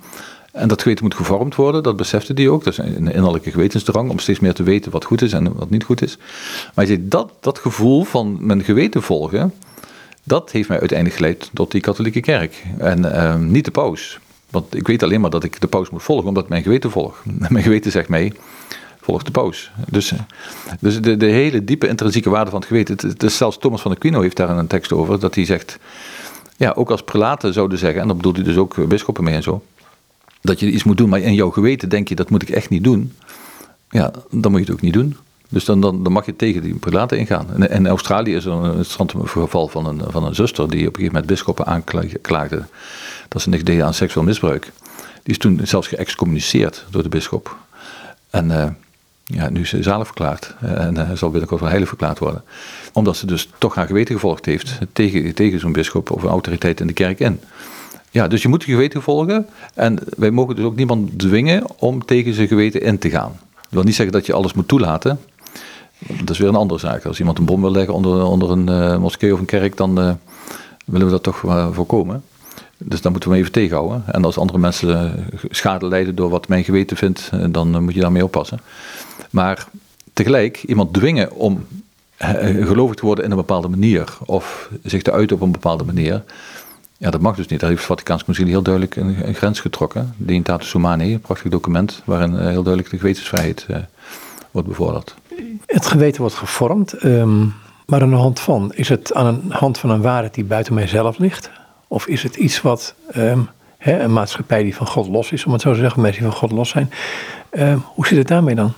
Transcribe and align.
En 0.52 0.68
dat 0.68 0.82
geweten 0.82 1.04
moet 1.04 1.14
gevormd 1.14 1.54
worden, 1.54 1.82
dat 1.82 1.96
besefte 1.96 2.32
hij 2.32 2.48
ook. 2.48 2.64
Dat 2.64 2.72
is 2.72 2.78
een 2.78 3.12
innerlijke 3.12 3.50
gewetensdrang 3.50 4.10
om 4.10 4.18
steeds 4.18 4.40
meer 4.40 4.54
te 4.54 4.62
weten 4.62 4.92
wat 4.92 5.04
goed 5.04 5.22
is 5.22 5.32
en 5.32 5.54
wat 5.54 5.70
niet 5.70 5.84
goed 5.84 6.02
is. 6.02 6.16
Maar 6.16 6.72
hij 6.74 6.86
zei, 6.86 7.08
dat, 7.08 7.32
dat 7.40 7.58
gevoel 7.58 8.04
van 8.04 8.36
mijn 8.40 8.64
geweten 8.64 9.02
volgen, 9.02 9.54
dat 10.24 10.50
heeft 10.50 10.68
mij 10.68 10.78
uiteindelijk 10.78 11.18
geleid 11.18 11.50
tot 11.54 11.70
die 11.70 11.80
katholieke 11.80 12.20
kerk. 12.20 12.64
En 12.78 13.12
ehm, 13.12 13.50
niet 13.50 13.64
de 13.64 13.70
paus. 13.70 14.18
Want 14.50 14.74
ik 14.74 14.86
weet 14.86 15.02
alleen 15.02 15.20
maar 15.20 15.30
dat 15.30 15.44
ik 15.44 15.60
de 15.60 15.66
paus 15.66 15.90
moet 15.90 16.02
volgen, 16.02 16.28
omdat 16.28 16.48
mijn 16.48 16.62
geweten 16.62 16.90
volgt. 16.90 17.18
Mijn 17.48 17.62
geweten 17.62 17.90
zegt 17.90 18.08
mij, 18.08 18.32
volgt 19.08 19.26
de 19.26 19.32
paus. 19.32 19.70
Dus, 19.90 20.12
dus 20.80 21.00
de, 21.00 21.16
de 21.16 21.26
hele 21.26 21.64
diepe 21.64 21.88
intrinsieke 21.88 22.30
waarde 22.30 22.50
van 22.50 22.58
het 22.58 22.68
geweten. 22.68 22.96
Het, 23.16 23.32
zelfs 23.32 23.58
Thomas 23.58 23.80
van 23.80 23.92
Aquino 23.92 24.20
heeft 24.20 24.36
daar 24.36 24.50
een 24.50 24.66
tekst 24.66 24.92
over, 24.92 25.20
dat 25.20 25.34
hij 25.34 25.44
zegt, 25.44 25.78
ja, 26.56 26.72
ook 26.76 26.90
als 26.90 27.02
prelaten 27.02 27.52
zouden 27.52 27.78
zeggen, 27.78 28.00
en 28.00 28.06
dan 28.06 28.16
bedoelt 28.16 28.36
hij 28.36 28.44
dus 28.44 28.56
ook 28.56 28.88
bisschoppen 28.88 29.24
mee 29.24 29.34
en 29.34 29.42
zo, 29.42 29.62
dat 30.40 30.60
je 30.60 30.70
iets 30.70 30.84
moet 30.84 30.96
doen, 30.96 31.08
maar 31.08 31.20
in 31.20 31.34
jouw 31.34 31.50
geweten 31.50 31.88
denk 31.88 32.08
je, 32.08 32.14
dat 32.14 32.30
moet 32.30 32.42
ik 32.42 32.50
echt 32.50 32.68
niet 32.68 32.84
doen. 32.84 33.12
Ja, 33.90 34.12
dan 34.30 34.50
moet 34.50 34.60
je 34.60 34.66
het 34.66 34.74
ook 34.74 34.80
niet 34.80 34.92
doen. 34.92 35.16
Dus 35.48 35.64
dan, 35.64 35.80
dan, 35.80 36.02
dan 36.02 36.12
mag 36.12 36.26
je 36.26 36.36
tegen 36.36 36.62
die 36.62 36.74
prelaten 36.74 37.18
ingaan. 37.18 37.46
En 37.54 37.70
in 37.70 37.86
Australië 37.86 38.34
is 38.34 38.44
er 38.44 38.52
een 38.52 38.64
interessant 38.64 39.14
geval 39.24 39.68
van 39.68 39.86
een, 39.86 40.00
van 40.08 40.24
een 40.24 40.34
zuster 40.34 40.70
die 40.70 40.80
op 40.80 40.86
een 40.86 41.00
gegeven 41.00 41.12
moment 41.12 41.26
bisschoppen 41.26 41.66
aanklaagde 41.66 42.64
dat 43.28 43.42
ze 43.42 43.48
niks 43.48 43.64
deden 43.64 43.84
aan 43.84 43.94
seksueel 43.94 44.26
misbruik. 44.26 44.72
Die 45.22 45.32
is 45.32 45.38
toen 45.38 45.60
zelfs 45.62 45.88
geëxcommuniceerd 45.88 46.84
door 46.90 47.02
de 47.02 47.08
bisschop. 47.08 47.56
En 48.30 48.50
uh, 48.50 48.66
ja, 49.34 49.48
nu 49.48 49.60
is 49.60 49.68
ze 49.68 49.82
zalig 49.82 50.06
verklaard. 50.06 50.54
En 50.60 50.94
uh, 50.94 51.10
zal 51.14 51.30
binnenkort 51.30 51.60
wel 51.60 51.68
heilig 51.68 51.88
verklaard 51.88 52.18
worden. 52.18 52.42
Omdat 52.92 53.16
ze 53.16 53.26
dus 53.26 53.48
toch 53.58 53.74
haar 53.74 53.86
geweten 53.86 54.14
gevolgd 54.14 54.44
heeft 54.44 54.78
tegen, 54.92 55.34
tegen 55.34 55.60
zo'n 55.60 55.72
bisschop 55.72 56.10
of 56.10 56.22
een 56.22 56.28
autoriteit 56.28 56.80
in 56.80 56.86
de 56.86 56.92
kerk 56.92 57.20
in. 57.20 57.40
Ja, 58.10 58.28
dus 58.28 58.42
je 58.42 58.48
moet 58.48 58.64
je 58.64 58.72
geweten 58.72 59.02
volgen. 59.02 59.46
En 59.74 59.98
wij 60.16 60.30
mogen 60.30 60.56
dus 60.56 60.64
ook 60.64 60.76
niemand 60.76 61.18
dwingen 61.18 61.64
om 61.78 62.04
tegen 62.04 62.34
zijn 62.34 62.48
geweten 62.48 62.82
in 62.82 62.98
te 62.98 63.10
gaan. 63.10 63.38
Dat 63.54 63.70
wil 63.70 63.82
niet 63.82 63.94
zeggen 63.94 64.14
dat 64.14 64.26
je 64.26 64.32
alles 64.32 64.52
moet 64.52 64.68
toelaten. 64.68 65.20
Dat 65.98 66.30
is 66.30 66.38
weer 66.38 66.48
een 66.48 66.54
andere 66.54 66.80
zaak. 66.80 67.04
Als 67.04 67.18
iemand 67.18 67.38
een 67.38 67.44
bom 67.44 67.60
wil 67.60 67.70
leggen 67.70 67.94
onder, 67.94 68.22
onder 68.24 68.50
een 68.50 68.70
uh, 68.70 68.98
moskee 68.98 69.32
of 69.32 69.38
een 69.38 69.44
kerk, 69.44 69.76
dan 69.76 69.94
willen 70.84 71.06
we 71.06 71.12
dat 71.12 71.22
toch 71.22 71.38
voorkomen. 71.72 72.24
Dus 72.78 73.00
dan 73.00 73.12
moeten 73.12 73.30
we 73.30 73.36
even 73.36 73.52
tegenhouden. 73.52 74.02
En 74.06 74.24
als 74.24 74.38
andere 74.38 74.58
mensen 74.58 75.24
schade 75.50 75.88
lijden 75.88 76.14
door 76.14 76.30
wat 76.30 76.48
mijn 76.48 76.64
geweten 76.64 76.96
vindt, 76.96 77.30
dan 77.50 77.82
moet 77.84 77.94
je 77.94 78.00
daarmee 78.00 78.24
oppassen. 78.24 78.60
Maar 79.30 79.66
tegelijk 80.12 80.62
iemand 80.62 80.92
dwingen 80.92 81.32
om 81.32 81.66
gelovig 82.60 82.96
te 82.96 83.06
worden 83.06 83.24
in 83.24 83.30
een 83.30 83.36
bepaalde 83.36 83.68
manier 83.68 84.16
of 84.26 84.70
zich 84.82 85.02
te 85.02 85.12
uiten 85.12 85.36
op 85.36 85.42
een 85.42 85.52
bepaalde 85.52 85.84
manier, 85.84 86.22
ja, 86.96 87.10
dat 87.10 87.20
mag 87.20 87.36
dus 87.36 87.46
niet. 87.46 87.60
Daar 87.60 87.68
heeft 87.68 87.80
het 87.80 87.90
Vaticaans 87.90 88.24
Concilie 88.24 88.50
heel 88.50 88.62
duidelijk 88.62 88.96
een, 88.96 89.34
grens 89.34 89.60
getrokken. 89.60 90.14
De 90.16 90.32
Intatus 90.32 90.72
Humanae, 90.72 91.12
een 91.12 91.20
prachtig 91.20 91.50
document 91.50 92.02
waarin 92.04 92.36
heel 92.36 92.62
duidelijk 92.62 92.90
de 92.90 92.98
gewetensvrijheid 92.98 93.66
wordt 94.50 94.68
bevorderd. 94.68 95.14
Het 95.66 95.86
geweten 95.86 96.20
wordt 96.20 96.36
gevormd, 96.36 97.04
um, 97.04 97.54
maar 97.86 98.02
aan 98.02 98.10
de 98.10 98.16
hand 98.16 98.40
van, 98.40 98.72
is 98.74 98.88
het 98.88 99.14
aan 99.14 99.40
de 99.48 99.54
hand 99.54 99.78
van 99.78 99.90
een 99.90 100.02
waarheid 100.02 100.34
die 100.34 100.44
buiten 100.44 100.74
mijzelf 100.74 101.18
ligt? 101.18 101.50
Of 101.88 102.06
is 102.06 102.22
het 102.22 102.36
iets 102.36 102.62
wat 102.62 102.94
hè, 103.78 104.02
een 104.02 104.12
maatschappij 104.12 104.62
die 104.62 104.74
van 104.74 104.86
God 104.86 105.08
los 105.08 105.32
is, 105.32 105.44
om 105.44 105.52
het 105.52 105.60
zo 105.60 105.72
te 105.72 105.78
zeggen, 105.78 106.02
mensen 106.02 106.22
die 106.22 106.30
van 106.30 106.40
God 106.40 106.52
los 106.52 106.68
zijn? 106.68 106.92
Um, 107.52 107.82
hoe 107.94 108.06
zit 108.06 108.18
het 108.18 108.28
daarmee 108.28 108.54
dan? 108.54 108.72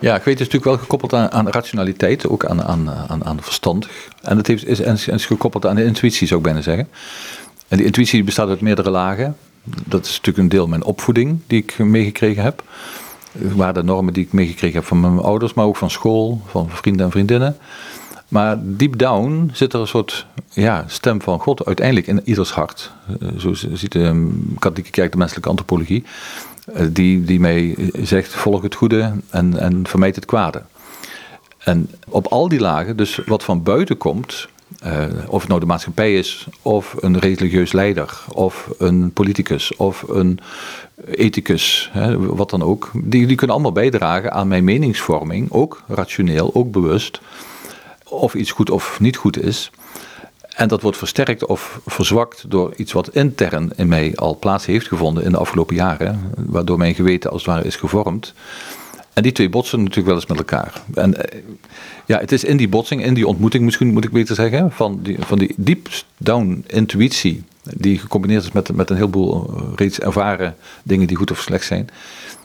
Ja, 0.00 0.18
geweten 0.18 0.32
is 0.32 0.38
natuurlijk 0.38 0.64
wel 0.64 0.78
gekoppeld 0.78 1.12
aan, 1.12 1.30
aan 1.32 1.48
rationaliteit, 1.48 2.28
ook 2.28 2.44
aan, 2.44 2.62
aan, 2.62 2.90
aan, 3.08 3.24
aan 3.24 3.42
verstand. 3.42 3.88
En 4.22 4.36
het 4.36 4.48
is, 4.48 4.80
is 5.06 5.26
gekoppeld 5.26 5.66
aan 5.66 5.76
de 5.76 5.84
intuïtie, 5.84 6.26
zou 6.26 6.40
ik 6.40 6.46
bijna 6.46 6.60
zeggen. 6.60 6.88
En 7.68 7.76
die 7.76 7.86
intuïtie 7.86 8.24
bestaat 8.24 8.48
uit 8.48 8.60
meerdere 8.60 8.90
lagen. 8.90 9.36
Dat 9.64 10.04
is 10.04 10.10
natuurlijk 10.10 10.38
een 10.38 10.48
deel 10.48 10.66
mijn 10.66 10.84
opvoeding 10.84 11.38
die 11.46 11.62
ik 11.62 11.78
meegekregen 11.78 12.42
heb. 12.42 12.62
Waar 13.32 13.74
de 13.74 13.82
normen 13.82 14.12
die 14.12 14.24
ik 14.24 14.32
meegekregen 14.32 14.78
heb 14.78 14.86
van 14.86 15.00
mijn 15.00 15.18
ouders, 15.18 15.54
maar 15.54 15.64
ook 15.64 15.76
van 15.76 15.90
school, 15.90 16.40
van 16.46 16.70
vrienden 16.70 17.06
en 17.06 17.12
vriendinnen. 17.12 17.56
Maar 18.28 18.58
deep 18.62 18.98
down 18.98 19.50
zit 19.52 19.72
er 19.72 19.80
een 19.80 19.86
soort 19.86 20.26
ja, 20.50 20.84
stem 20.88 21.22
van 21.22 21.40
God 21.40 21.66
uiteindelijk 21.66 22.06
in 22.06 22.20
ieders 22.24 22.50
hart. 22.50 22.92
Eh, 23.20 23.28
zo 23.38 23.54
ziet 23.54 23.92
de 23.92 24.32
katholieke 24.58 24.90
kerk 24.90 25.12
de 25.12 25.18
menselijke 25.18 25.48
antropologie. 25.48 26.04
Eh, 26.74 26.86
die, 26.90 27.24
die 27.24 27.40
mij 27.40 27.76
zegt, 28.02 28.34
volg 28.34 28.62
het 28.62 28.74
goede 28.74 29.12
en, 29.30 29.58
en 29.58 29.86
vermijd 29.86 30.14
het 30.14 30.24
kwade. 30.24 30.62
En 31.58 31.90
op 32.08 32.26
al 32.26 32.48
die 32.48 32.60
lagen, 32.60 32.96
dus 32.96 33.20
wat 33.26 33.44
van 33.44 33.62
buiten 33.62 33.96
komt, 33.96 34.48
of 35.26 35.40
het 35.40 35.48
nou 35.48 35.60
de 35.60 35.66
maatschappij 35.66 36.14
is, 36.14 36.46
of 36.62 36.94
een 37.00 37.18
religieus 37.18 37.72
leider, 37.72 38.20
of 38.32 38.70
een 38.78 39.12
politicus, 39.12 39.76
of 39.76 40.04
een 40.08 40.38
ethicus, 41.10 41.90
hè, 41.92 42.18
wat 42.18 42.50
dan 42.50 42.62
ook. 42.62 42.90
Die, 42.94 43.26
die 43.26 43.36
kunnen 43.36 43.56
allemaal 43.56 43.72
bijdragen 43.72 44.32
aan 44.32 44.48
mijn 44.48 44.64
meningsvorming, 44.64 45.50
ook 45.50 45.82
rationeel, 45.88 46.54
ook 46.54 46.70
bewust, 46.70 47.20
of 48.14 48.34
iets 48.34 48.50
goed 48.50 48.70
of 48.70 49.00
niet 49.00 49.16
goed 49.16 49.42
is. 49.42 49.70
En 50.54 50.68
dat 50.68 50.82
wordt 50.82 50.96
versterkt 50.96 51.46
of 51.46 51.80
verzwakt 51.86 52.44
door 52.48 52.74
iets 52.76 52.92
wat 52.92 53.14
intern 53.14 53.72
in 53.76 53.88
mij 53.88 54.12
al 54.16 54.38
plaats 54.38 54.66
heeft 54.66 54.88
gevonden 54.88 55.24
in 55.24 55.30
de 55.30 55.38
afgelopen 55.38 55.76
jaren, 55.76 56.32
waardoor 56.36 56.78
mijn 56.78 56.94
geweten 56.94 57.30
als 57.30 57.44
het 57.44 57.54
ware 57.54 57.66
is 57.66 57.76
gevormd. 57.76 58.34
En 59.12 59.22
die 59.22 59.32
twee 59.32 59.48
botsen 59.48 59.78
natuurlijk 59.78 60.06
wel 60.06 60.16
eens 60.16 60.26
met 60.26 60.38
elkaar. 60.38 60.82
En 60.94 61.30
eh, 61.30 61.40
ja, 62.06 62.18
het 62.18 62.32
is 62.32 62.44
in 62.44 62.56
die 62.56 62.68
botsing, 62.68 63.04
in 63.04 63.14
die 63.14 63.26
ontmoeting 63.26 63.64
misschien 63.64 63.92
moet 63.92 64.04
ik 64.04 64.10
beter 64.10 64.34
zeggen, 64.34 64.72
van 64.72 64.98
die, 65.02 65.16
van 65.20 65.38
die 65.38 65.54
deep 65.56 65.88
down 66.16 66.64
intuïtie, 66.66 67.44
die 67.62 67.98
gecombineerd 67.98 68.42
is 68.42 68.52
met, 68.52 68.76
met 68.76 68.90
een 68.90 68.96
heleboel 68.96 69.54
eh, 69.56 69.62
reeds 69.74 70.00
ervaren 70.00 70.56
dingen 70.82 71.06
die 71.06 71.16
goed 71.16 71.30
of 71.30 71.40
slecht 71.40 71.66
zijn, 71.66 71.88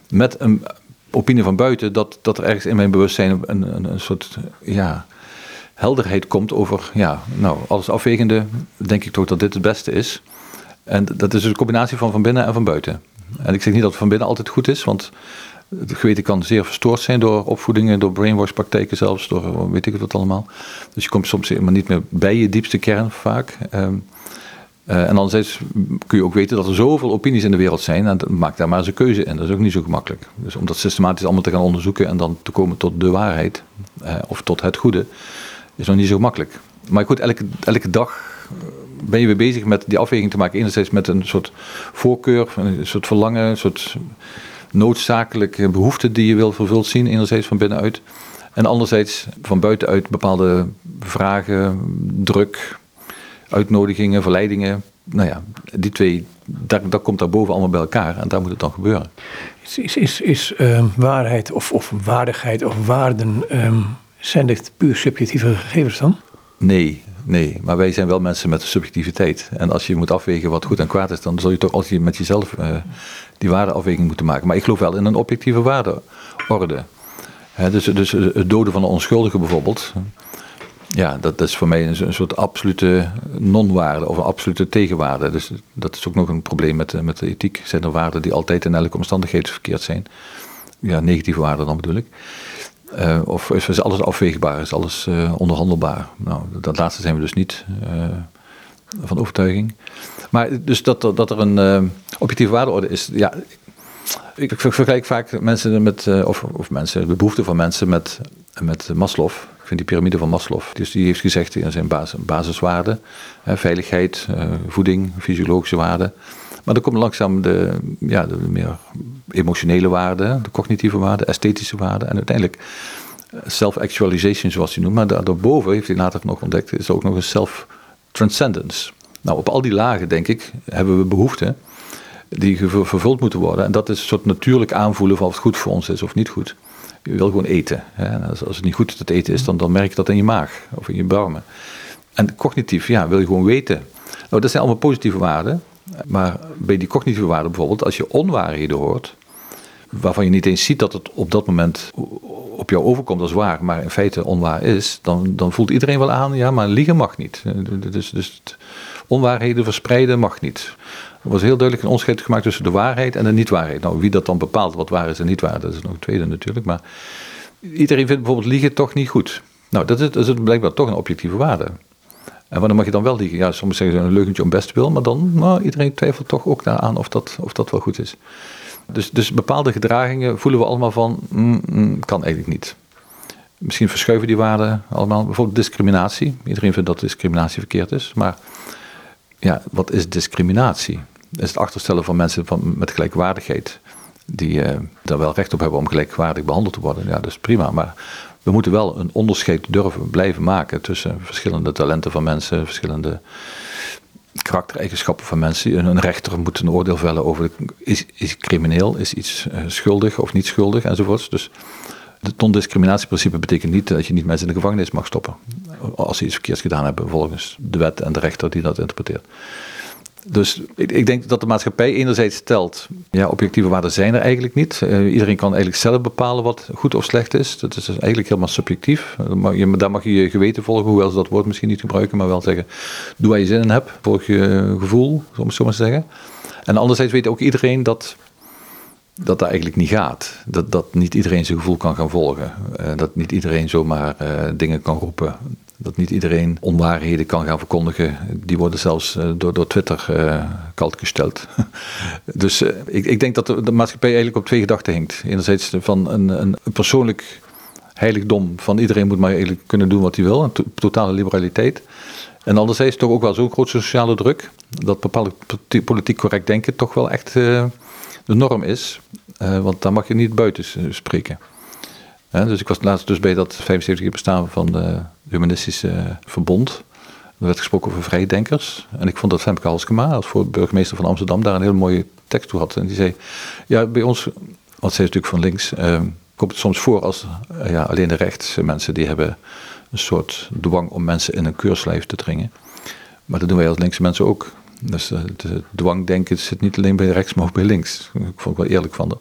met 0.09 0.35
een 0.39 0.63
opinie 1.09 1.43
van 1.43 1.55
buiten, 1.55 1.93
dat, 1.93 2.19
dat 2.21 2.37
er 2.37 2.43
ergens 2.43 2.65
in 2.65 2.75
mijn 2.75 2.91
bewustzijn 2.91 3.43
een, 3.45 3.75
een, 3.75 3.91
een 3.91 3.99
soort 3.99 4.37
ja, 4.61 5.05
helderheid 5.79 6.27
komt 6.27 6.53
over, 6.53 6.91
ja, 6.93 7.21
nou, 7.35 7.57
alles 7.67 7.89
afwegende, 7.89 8.45
denk 8.77 9.03
ik 9.03 9.11
toch 9.11 9.25
dat 9.25 9.39
dit 9.39 9.53
het 9.53 9.61
beste 9.61 9.91
is. 9.91 10.21
En 10.83 11.05
dat 11.05 11.33
is 11.33 11.41
dus 11.41 11.49
een 11.49 11.55
combinatie 11.55 11.97
van 11.97 12.11
van 12.11 12.21
binnen 12.21 12.45
en 12.45 12.53
van 12.53 12.63
buiten. 12.63 13.01
En 13.43 13.53
ik 13.53 13.61
zeg 13.61 13.73
niet 13.73 13.81
dat 13.81 13.91
het 13.91 13.99
van 13.99 14.09
binnen 14.09 14.27
altijd 14.27 14.49
goed 14.49 14.67
is, 14.67 14.83
want 14.83 15.11
het 15.79 15.95
geweten 15.95 16.23
kan 16.23 16.43
zeer 16.43 16.65
verstoord 16.65 16.99
zijn 16.99 17.19
door 17.19 17.43
opvoedingen, 17.43 17.99
door 17.99 18.11
brainwash-praktijken 18.11 18.97
zelfs, 18.97 19.27
door 19.27 19.71
weet 19.71 19.85
ik 19.85 19.97
wat 19.97 20.13
allemaal. 20.13 20.47
Dus 20.93 21.03
je 21.03 21.09
komt 21.09 21.27
soms 21.27 21.49
helemaal 21.49 21.71
niet 21.71 21.87
meer 21.87 22.01
bij 22.09 22.35
je 22.35 22.49
diepste 22.49 22.77
kern 22.77 23.11
vaak. 23.11 23.57
Um, 23.73 24.03
uh, 24.85 25.01
en 25.01 25.17
anderzijds 25.17 25.59
kun 26.07 26.17
je 26.17 26.23
ook 26.23 26.33
weten 26.33 26.57
dat 26.57 26.67
er 26.67 26.75
zoveel 26.75 27.11
opinies 27.11 27.43
in 27.43 27.51
de 27.51 27.57
wereld 27.57 27.81
zijn 27.81 28.07
en 28.07 28.17
maak 28.27 28.57
daar 28.57 28.69
maar 28.69 28.77
eens 28.77 28.87
een 28.87 28.93
keuze 28.93 29.23
in. 29.23 29.35
Dat 29.35 29.47
is 29.47 29.53
ook 29.53 29.59
niet 29.59 29.71
zo 29.71 29.81
gemakkelijk. 29.81 30.27
Dus 30.35 30.55
om 30.55 30.65
dat 30.65 30.77
systematisch 30.77 31.23
allemaal 31.23 31.41
te 31.41 31.51
gaan 31.51 31.61
onderzoeken 31.61 32.07
en 32.07 32.17
dan 32.17 32.37
te 32.41 32.51
komen 32.51 32.77
tot 32.77 32.99
de 32.99 33.09
waarheid 33.09 33.63
uh, 34.03 34.15
of 34.27 34.41
tot 34.41 34.61
het 34.61 34.77
goede, 34.77 35.05
is 35.79 35.87
nog 35.87 35.95
niet 35.95 36.07
zo 36.07 36.19
makkelijk. 36.19 36.59
Maar 36.89 37.05
goed, 37.05 37.19
elke, 37.19 37.45
elke 37.63 37.89
dag 37.89 38.39
ben 39.03 39.19
je 39.19 39.25
weer 39.25 39.35
bezig 39.35 39.65
met 39.65 39.83
die 39.87 39.97
afweging 39.97 40.31
te 40.31 40.37
maken. 40.37 40.59
Enerzijds 40.59 40.89
met 40.89 41.07
een 41.07 41.25
soort 41.25 41.51
voorkeur, 41.93 42.47
een 42.55 42.87
soort 42.87 43.07
verlangen, 43.07 43.43
een 43.43 43.57
soort 43.57 43.95
noodzakelijke 44.71 45.69
behoeften 45.69 46.13
die 46.13 46.25
je 46.25 46.35
wil 46.35 46.51
vervuld 46.51 46.85
zien, 46.85 47.07
enerzijds 47.07 47.47
van 47.47 47.57
binnenuit. 47.57 48.01
En 48.53 48.65
anderzijds 48.65 49.27
van 49.41 49.59
buitenuit 49.59 50.09
bepaalde 50.09 50.67
vragen, 50.99 51.79
druk, 52.23 52.77
uitnodigingen, 53.49 54.21
verleidingen. 54.21 54.83
Nou 55.03 55.27
ja, 55.27 55.43
die 55.73 55.91
twee, 55.91 56.25
dat, 56.45 56.91
dat 56.91 57.01
komt 57.01 57.19
daarboven 57.19 57.51
allemaal 57.51 57.69
bij 57.69 57.79
elkaar 57.79 58.17
en 58.17 58.27
daar 58.27 58.41
moet 58.41 58.49
het 58.49 58.59
dan 58.59 58.71
gebeuren. 58.71 59.11
Is, 59.63 59.77
is, 59.77 59.97
is, 59.97 60.21
is 60.21 60.53
uh, 60.57 60.83
waarheid 60.95 61.51
of, 61.51 61.71
of 61.71 61.93
waardigheid 62.03 62.63
of 62.63 62.85
waarden, 62.85 63.43
um, 63.65 63.85
zijn 64.19 64.45
dit 64.45 64.71
puur 64.77 64.95
subjectieve 64.95 65.55
gegevens 65.55 65.97
dan? 65.97 66.17
Nee, 66.57 67.03
nee. 67.23 67.59
Maar 67.63 67.77
wij 67.77 67.91
zijn 67.91 68.07
wel 68.07 68.19
mensen 68.19 68.49
met 68.49 68.61
subjectiviteit. 68.61 69.49
En 69.57 69.71
als 69.71 69.87
je 69.87 69.95
moet 69.95 70.11
afwegen 70.11 70.49
wat 70.49 70.65
goed 70.65 70.79
en 70.79 70.87
kwaad 70.87 71.11
is, 71.11 71.21
dan 71.21 71.39
zul 71.39 71.51
je 71.51 71.57
toch 71.57 71.71
altijd 71.71 72.01
met 72.01 72.17
jezelf 72.17 72.53
uh, 72.59 72.75
die 73.37 73.49
waardeafweging 73.49 74.07
moeten 74.07 74.25
maken. 74.25 74.47
Maar 74.47 74.55
ik 74.55 74.63
geloof 74.63 74.79
wel 74.79 74.95
in 74.95 75.05
een 75.05 75.15
objectieve 75.15 75.61
waardeorde. 75.61 76.83
Dus, 77.71 77.83
dus 77.83 78.11
het 78.11 78.49
doden 78.49 78.73
van 78.73 78.83
een 78.83 78.89
onschuldige 78.89 79.39
bijvoorbeeld. 79.39 79.93
Ja, 80.87 81.17
dat, 81.21 81.41
is 81.41 81.57
voor 81.57 81.67
mij 81.67 81.87
een, 81.87 82.05
een 82.05 82.13
soort 82.13 82.35
absolute 82.35 83.11
non-waarde 83.37 84.09
of 84.09 84.17
een 84.17 84.23
absolute 84.23 84.69
tegenwaarde. 84.69 85.31
Dus 85.31 85.51
dat 85.73 85.95
is 85.95 86.07
ook 86.07 86.15
nog 86.15 86.29
een 86.29 86.41
probleem 86.41 86.75
met, 86.75 87.01
met 87.01 87.17
de 87.17 87.27
ethiek. 87.27 87.61
Zijn 87.65 87.81
er 87.81 87.91
waarden 87.91 88.21
die 88.21 88.33
altijd 88.33 88.65
in 88.65 88.75
elke 88.75 88.97
omstandigheid 88.97 89.49
verkeerd 89.49 89.81
zijn? 89.81 90.05
Ja, 90.79 90.99
negatieve 90.99 91.39
waarden 91.39 91.65
dan 91.65 91.75
bedoel 91.75 91.95
ik. 91.95 92.05
Uh, 92.97 93.21
of 93.23 93.51
is 93.51 93.81
alles 93.81 94.01
afweegbaar, 94.01 94.61
is 94.61 94.73
alles 94.73 95.05
uh, 95.09 95.33
onderhandelbaar? 95.37 96.07
Nou, 96.17 96.41
dat 96.51 96.77
laatste 96.77 97.01
zijn 97.01 97.15
we 97.15 97.21
dus 97.21 97.33
niet 97.33 97.65
uh, 97.83 98.03
van 99.03 99.19
overtuiging. 99.19 99.75
Maar 100.29 100.49
dus 100.61 100.83
dat, 100.83 101.01
dat 101.01 101.31
er 101.31 101.39
een 101.39 101.91
objectieve 102.17 102.51
waardeorde 102.51 102.87
is, 102.87 103.09
ja. 103.13 103.33
Ik, 104.35 104.51
ik 104.51 104.59
vergelijk 104.59 105.05
vaak 105.05 105.39
mensen 105.41 105.83
met, 105.83 106.07
of, 106.23 106.43
of 106.43 106.69
mensen, 106.69 107.07
de 107.07 107.15
behoeften 107.15 107.43
van 107.43 107.55
mensen 107.55 107.89
met, 107.89 108.19
met 108.61 108.89
Maslow. 108.93 109.29
Ik 109.29 109.65
vind 109.65 109.79
die 109.79 109.85
piramide 109.85 110.17
van 110.17 110.29
Maslow. 110.29 110.61
Dus 110.73 110.91
die 110.91 111.05
heeft 111.05 111.19
gezegd 111.19 111.55
in 111.55 111.71
zijn 111.71 111.87
basis, 111.87 112.19
basiswaarden: 112.19 112.99
veiligheid, 113.45 114.27
voeding, 114.67 115.11
fysiologische 115.19 115.75
waarden. 115.75 116.13
Maar 116.69 116.77
dan 116.77 116.87
komen 116.87 117.03
langzaam 117.03 117.41
de, 117.41 117.71
ja, 117.99 118.25
de 118.25 118.35
meer 118.49 118.77
emotionele 119.31 119.87
waarden, 119.87 120.43
de 120.43 120.51
cognitieve 120.51 120.97
waarden, 120.97 121.27
esthetische 121.27 121.77
waarden 121.77 122.09
en 122.09 122.15
uiteindelijk 122.15 122.57
eh, 123.29 123.39
self-actualization, 123.45 124.51
zoals 124.51 124.75
hij 124.75 124.83
noemt. 124.83 124.95
Maar 124.95 125.07
daarboven 125.07 125.71
heeft 125.71 125.87
hij 125.87 125.95
later 125.95 126.19
nog 126.23 126.41
ontdekt, 126.41 126.79
is 126.79 126.89
ook 126.89 127.03
nog 127.03 127.15
een 127.15 127.23
self-transcendence. 127.23 128.91
Nou, 129.21 129.37
op 129.37 129.49
al 129.49 129.61
die 129.61 129.71
lagen, 129.71 130.09
denk 130.09 130.27
ik, 130.27 130.51
hebben 130.65 130.97
we 130.97 131.05
behoeften 131.05 131.57
die 132.27 132.57
vervuld 132.67 133.19
moeten 133.19 133.39
worden. 133.39 133.65
En 133.65 133.71
dat 133.71 133.89
is 133.89 133.99
een 133.99 134.07
soort 134.07 134.25
natuurlijk 134.25 134.73
aanvoelen 134.73 135.17
van 135.17 135.27
of 135.27 135.33
het 135.33 135.41
goed 135.41 135.57
voor 135.57 135.71
ons 135.71 135.89
is 135.89 136.01
of 136.01 136.15
niet 136.15 136.29
goed. 136.29 136.55
Je 137.03 137.11
wil 137.11 137.27
gewoon 137.27 137.45
eten. 137.45 137.83
Hè? 137.93 138.27
Als, 138.27 138.39
het 138.39 138.63
niet 138.63 138.75
goed 138.75 138.97
het 138.97 139.09
eten 139.09 139.33
is, 139.33 139.43
dan, 139.43 139.57
dan 139.57 139.71
merk 139.71 139.89
je 139.89 139.95
dat 139.95 140.09
in 140.09 140.15
je 140.15 140.23
maag 140.23 140.67
of 140.73 140.89
in 140.89 140.95
je 140.95 141.07
darmen. 141.07 141.43
En 142.13 142.35
cognitief, 142.35 142.87
ja, 142.87 143.07
wil 143.07 143.19
je 143.19 143.25
gewoon 143.25 143.43
weten. 143.43 143.85
Nou, 144.29 144.41
dat 144.41 144.51
zijn 144.51 144.63
allemaal 144.63 144.81
positieve 144.81 145.17
waarden. 145.17 145.63
Maar 146.07 146.39
bij 146.57 146.77
die 146.77 146.87
cognitieve 146.87 147.27
waarden 147.27 147.51
bijvoorbeeld, 147.51 147.83
als 147.83 147.97
je 147.97 148.09
onwaarheden 148.09 148.77
hoort, 148.77 149.15
waarvan 149.89 150.23
je 150.23 150.29
niet 150.29 150.45
eens 150.45 150.63
ziet 150.63 150.79
dat 150.79 150.93
het 150.93 151.09
op 151.13 151.31
dat 151.31 151.45
moment 151.45 151.91
op 152.49 152.69
jou 152.69 152.83
overkomt 152.83 153.21
als 153.21 153.31
waar, 153.31 153.63
maar 153.63 153.83
in 153.83 153.89
feite 153.89 154.25
onwaar 154.25 154.63
is, 154.63 154.99
dan, 155.01 155.35
dan 155.35 155.51
voelt 155.51 155.69
iedereen 155.69 155.99
wel 155.99 156.11
aan, 156.11 156.33
ja, 156.35 156.51
maar 156.51 156.67
liegen 156.67 156.95
mag 156.95 157.17
niet. 157.17 157.43
Dus, 157.89 158.09
dus 158.09 158.41
onwaarheden 159.07 159.63
verspreiden 159.63 160.19
mag 160.19 160.41
niet. 160.41 160.75
Er 161.23 161.29
was 161.29 161.41
heel 161.41 161.57
duidelijk 161.57 161.81
een 161.81 161.89
onderscheid 161.89 162.21
gemaakt 162.21 162.43
tussen 162.43 162.63
de 162.63 162.71
waarheid 162.71 163.15
en 163.15 163.23
de 163.23 163.31
niet-waarheid. 163.31 163.81
Nou, 163.81 163.99
wie 163.99 164.09
dat 164.09 164.25
dan 164.25 164.37
bepaalt 164.37 164.75
wat 164.75 164.89
waar 164.89 165.09
is 165.09 165.19
en 165.19 165.25
niet 165.25 165.41
waar, 165.41 165.59
dat 165.59 165.73
is 165.73 165.81
nog 165.81 165.91
een 165.91 165.99
tweede 165.99 166.25
natuurlijk. 166.25 166.65
Maar 166.65 166.81
iedereen 167.61 168.07
vindt 168.07 168.23
bijvoorbeeld 168.23 168.51
liegen 168.51 168.73
toch 168.73 168.93
niet 168.93 169.09
goed. 169.09 169.41
Nou, 169.69 169.85
dat 169.85 169.99
is, 169.99 170.11
dat 170.11 170.27
is 170.27 170.33
blijkbaar 170.43 170.73
toch 170.73 170.87
een 170.87 170.93
objectieve 170.93 171.37
waarde. 171.37 171.71
En 172.49 172.59
wanneer 172.59 172.75
mag 172.77 172.85
je 172.85 172.91
dan 172.91 173.03
wel 173.03 173.15
liegen? 173.15 173.37
Ja, 173.37 173.51
sommigen 173.51 173.85
zeggen 173.85 174.05
een 174.05 174.13
leugentje 174.13 174.43
om 174.43 174.49
best 174.49 174.73
wil, 174.73 174.91
maar 174.91 175.03
dan, 175.03 175.31
nou, 175.33 175.61
iedereen 175.61 175.93
twijfelt 175.93 176.27
toch 176.27 176.45
ook 176.45 176.63
daaraan 176.63 176.97
of 176.97 177.09
dat, 177.09 177.37
of 177.39 177.53
dat 177.53 177.71
wel 177.71 177.79
goed 177.79 177.99
is. 177.99 178.15
Dus, 178.85 179.11
dus 179.11 179.31
bepaalde 179.31 179.71
gedragingen 179.71 180.39
voelen 180.39 180.59
we 180.59 180.65
allemaal 180.65 180.91
van, 180.91 181.19
mm, 181.29 181.61
mm, 181.65 181.99
kan 182.05 182.23
eigenlijk 182.23 182.53
niet. 182.53 182.75
Misschien 183.57 183.89
verschuiven 183.89 184.27
die 184.27 184.37
waarden 184.37 184.83
allemaal. 184.89 185.25
Bijvoorbeeld 185.25 185.55
discriminatie. 185.55 186.37
Iedereen 186.45 186.73
vindt 186.73 186.87
dat 186.87 186.99
discriminatie 186.99 187.59
verkeerd 187.59 187.91
is. 187.91 188.11
Maar 188.15 188.37
ja, 189.39 189.61
wat 189.71 189.91
is 189.91 190.09
discriminatie? 190.09 190.99
Is 191.31 191.47
het 191.47 191.57
achterstellen 191.57 192.03
van 192.03 192.15
mensen 192.15 192.45
van, 192.45 192.73
met 192.77 192.91
gelijkwaardigheid. 192.91 193.79
Die 194.25 194.63
uh, 194.63 194.69
daar 195.01 195.17
wel 195.17 195.33
recht 195.33 195.53
op 195.53 195.59
hebben 195.59 195.79
om 195.79 195.87
gelijkwaardig 195.87 196.43
behandeld 196.43 196.73
te 196.73 196.79
worden. 196.79 197.07
Ja, 197.07 197.13
dat 197.13 197.25
is 197.25 197.37
prima. 197.37 197.71
Maar 197.71 197.93
we 198.49 198.55
moeten 198.55 198.71
wel 198.71 198.99
een 198.99 199.09
onderscheid 199.13 199.65
durven 199.69 200.09
blijven 200.09 200.43
maken 200.43 200.81
tussen 200.81 201.17
verschillende 201.21 201.71
talenten 201.71 202.11
van 202.11 202.23
mensen, 202.23 202.65
verschillende 202.65 203.19
karaktereigenschappen 204.41 205.25
van 205.25 205.39
mensen. 205.39 205.85
Een 205.85 205.99
rechter 205.99 206.39
moet 206.39 206.59
een 206.59 206.69
oordeel 206.69 206.97
vellen 206.97 207.25
over 207.25 207.49
is, 207.77 208.05
is 208.13 208.37
crimineel, 208.37 208.95
is 208.95 209.13
iets 209.13 209.47
uh, 209.51 209.59
schuldig 209.67 210.19
of 210.19 210.33
niet 210.33 210.45
schuldig 210.45 210.83
enzovoorts. 210.83 211.29
Dus 211.29 211.49
het 212.19 212.37
non-discriminatieprincipe 212.37 213.39
betekent 213.39 213.71
niet 213.71 213.87
dat 213.87 214.05
je 214.05 214.13
niet 214.13 214.25
mensen 214.25 214.47
in 214.47 214.53
de 214.53 214.59
gevangenis 214.59 214.91
mag 214.91 215.05
stoppen. 215.05 215.35
Als 215.95 216.17
ze 216.17 216.25
iets 216.25 216.33
verkeerds 216.33 216.61
gedaan 216.61 216.85
hebben 216.85 217.09
volgens 217.09 217.57
de 217.59 217.77
wet 217.77 218.01
en 218.01 218.13
de 218.13 218.19
rechter 218.19 218.49
die 218.49 218.61
dat 218.61 218.79
interpreteert. 218.79 219.25
Dus 220.27 220.61
ik, 220.75 220.91
ik, 220.91 221.05
denk 221.05 221.27
dat 221.27 221.39
de 221.39 221.45
maatschappij 221.45 221.93
enerzijds 221.93 222.35
stelt, 222.35 222.87
ja, 223.11 223.27
objectieve 223.27 223.69
waarden 223.69 223.91
zijn 223.91 224.13
er 224.13 224.21
eigenlijk 224.21 224.53
niet. 224.53 224.81
Uh, 224.83 225.13
iedereen 225.13 225.35
kan 225.35 225.49
eigenlijk 225.49 225.81
zelf 225.81 226.01
bepalen 226.01 226.43
wat 226.43 226.69
goed 226.75 226.95
of 226.95 227.03
slecht 227.03 227.33
is. 227.33 227.57
Dat 227.59 227.77
is 227.77 227.85
dus 227.85 227.97
eigenlijk 227.97 228.27
helemaal 228.27 228.49
subjectief. 228.49 229.17
Je, 229.53 229.73
daar 229.77 229.91
mag 229.91 230.03
je 230.03 230.13
je 230.13 230.29
geweten 230.29 230.63
volgen, 230.63 230.85
hoewel 230.85 231.09
ze 231.09 231.15
dat 231.15 231.27
woord 231.27 231.45
misschien 231.45 231.67
niet 231.67 231.79
gebruiken, 231.79 232.17
maar 232.17 232.27
wel 232.27 232.41
zeggen, 232.41 232.65
doe 233.17 233.29
waar 233.29 233.39
je 233.39 233.45
zin 233.45 233.61
in 233.61 233.69
hebt, 233.69 233.91
volg 234.01 234.23
je 234.23 234.75
gevoel, 234.79 235.23
om 235.37 235.45
het 235.45 235.55
zo 235.55 235.63
maar 235.63 235.73
te 235.73 235.83
zeggen. 235.83 236.05
En 236.63 236.77
anderzijds 236.77 237.11
weet 237.11 237.27
ook 237.27 237.39
iedereen 237.39 237.83
dat 237.83 238.15
dat 239.13 239.39
dat 239.39 239.47
eigenlijk 239.47 239.75
niet 239.75 239.89
gaat. 239.89 240.33
Dat, 240.45 240.71
dat 240.71 240.93
niet 240.93 241.15
iedereen 241.15 241.45
zijn 241.45 241.57
gevoel 241.57 241.77
kan 241.77 241.95
gaan 241.95 242.09
volgen. 242.09 242.53
Uh, 242.79 242.91
dat 242.95 243.15
niet 243.15 243.31
iedereen 243.31 243.69
zomaar 243.69 244.15
dingen 244.55 244.81
kan 244.81 244.97
roepen. 244.97 245.35
Dat 245.81 245.97
niet 245.97 246.09
iedereen 246.09 246.57
onwaarheden 246.59 247.25
kan 247.25 247.45
gaan 247.45 247.57
verkondigen. 247.57 248.17
Die 248.45 248.57
worden 248.57 248.79
zelfs 248.79 249.15
uh, 249.15 249.31
door, 249.37 249.53
door 249.53 249.67
Twitter 249.67 250.05
kalt 250.73 250.99
gesteld. 250.99 251.47
dus 252.25 252.61
ik, 252.85 253.05
ik 253.05 253.19
denk 253.19 253.35
dat 253.35 253.47
de, 253.47 253.71
maatschappij 253.71 254.09
eigenlijk 254.09 254.37
op 254.37 254.45
twee 254.45 254.59
gedachten 254.59 254.93
hinkt. 254.93 255.21
Enerzijds 255.25 255.71
van 255.79 256.11
een, 256.11 256.29
een, 256.29 256.55
persoonlijk 256.73 257.39
heiligdom 257.93 258.53
van 258.55 258.77
iedereen 258.77 259.07
moet 259.07 259.19
maar 259.19 259.31
eigenlijk 259.31 259.61
kunnen 259.65 259.89
doen 259.89 260.01
wat 260.01 260.15
hij 260.15 260.25
wil. 260.25 260.43
Een 260.43 260.51
to 260.51 260.63
totale 260.75 261.13
liberaliteit. 261.13 261.81
En 262.43 262.57
anderzijds 262.57 262.95
toch 262.95 263.09
ook 263.09 263.21
wel 263.21 263.33
zo'n 263.33 263.51
grote 263.51 263.69
sociale 263.69 264.15
druk. 264.15 264.49
Dat 264.69 264.99
bepaalde 264.99 265.31
politiek 265.85 266.17
correct 266.17 266.47
denken 266.47 266.75
toch 266.75 266.93
wel 266.93 267.09
echt 267.09 267.33
de 267.33 268.35
norm 268.35 268.63
is. 268.63 268.99
Uh, 269.41 269.59
want 269.59 269.81
daar 269.81 269.93
mag 269.93 270.07
je 270.07 270.13
niet 270.13 270.35
buiten 270.35 270.63
spreken. 270.89 271.39
dus 272.31 272.59
ik 272.59 272.67
was 272.67 272.81
laatst 272.81 273.07
dus 273.07 273.19
bij 273.19 273.33
dat 273.33 273.55
75 273.55 274.09
bestaan 274.09 274.49
van 274.49 274.75
Humanistische 275.29 276.17
Verbond. 276.25 276.83
Er 277.39 277.45
werd 277.45 277.57
gesproken 277.57 277.91
over 277.91 278.03
vrijdenkers. 278.03 278.87
En 278.99 279.07
ik 279.07 279.17
vond 279.17 279.31
dat 279.31 279.41
Femke 279.41 279.67
Halskema, 279.67 280.05
als 280.05 280.25
voor 280.25 280.47
burgemeester 280.47 280.97
van 280.97 281.05
Amsterdam, 281.05 281.43
daar 281.43 281.55
een 281.55 281.61
hele 281.61 281.73
mooie 281.73 282.05
tekst 282.27 282.49
toe 282.49 282.59
had. 282.59 282.75
En 282.75 282.87
die 282.87 282.95
zei, 282.95 283.15
ja, 283.67 283.85
bij 283.85 284.01
ons, 284.01 284.27
want 284.79 284.93
zij 284.93 285.05
is 285.05 285.11
natuurlijk 285.11 285.25
van 285.25 285.39
links, 285.39 285.73
uh, 285.73 286.01
komt 286.35 286.51
het 286.51 286.59
soms 286.59 286.79
voor 286.79 287.01
als 287.01 287.25
uh, 287.51 287.69
ja, 287.69 287.83
alleen 287.83 288.07
de 288.07 288.15
rechtse 288.15 288.63
mensen 288.63 288.93
die 288.93 289.07
hebben 289.07 289.37
een 289.91 289.97
soort 289.97 290.49
dwang 290.61 290.89
om 290.89 291.03
mensen 291.03 291.33
in 291.33 291.45
een 291.45 291.55
keurslijf 291.55 292.05
te 292.05 292.15
dringen. 292.15 292.51
Maar 293.25 293.39
dat 293.39 293.49
doen 293.49 293.57
wij 293.57 293.69
als 293.69 293.77
linkse 293.77 294.01
mensen 294.01 294.25
ook. 294.25 294.51
Dus 294.81 295.11
uh, 295.11 295.19
de 295.35 295.63
dwangdenken 295.75 296.37
zit 296.37 296.61
niet 296.61 296.77
alleen 296.77 296.95
bij 296.95 297.07
rechts, 297.07 297.33
maar 297.33 297.45
ook 297.45 297.53
bij 297.53 297.63
links. 297.63 298.11
Ik 298.13 298.21
vond 298.35 298.57
het 298.57 298.67
wel 298.67 298.75
eerlijk 298.75 298.93
van. 298.93 299.19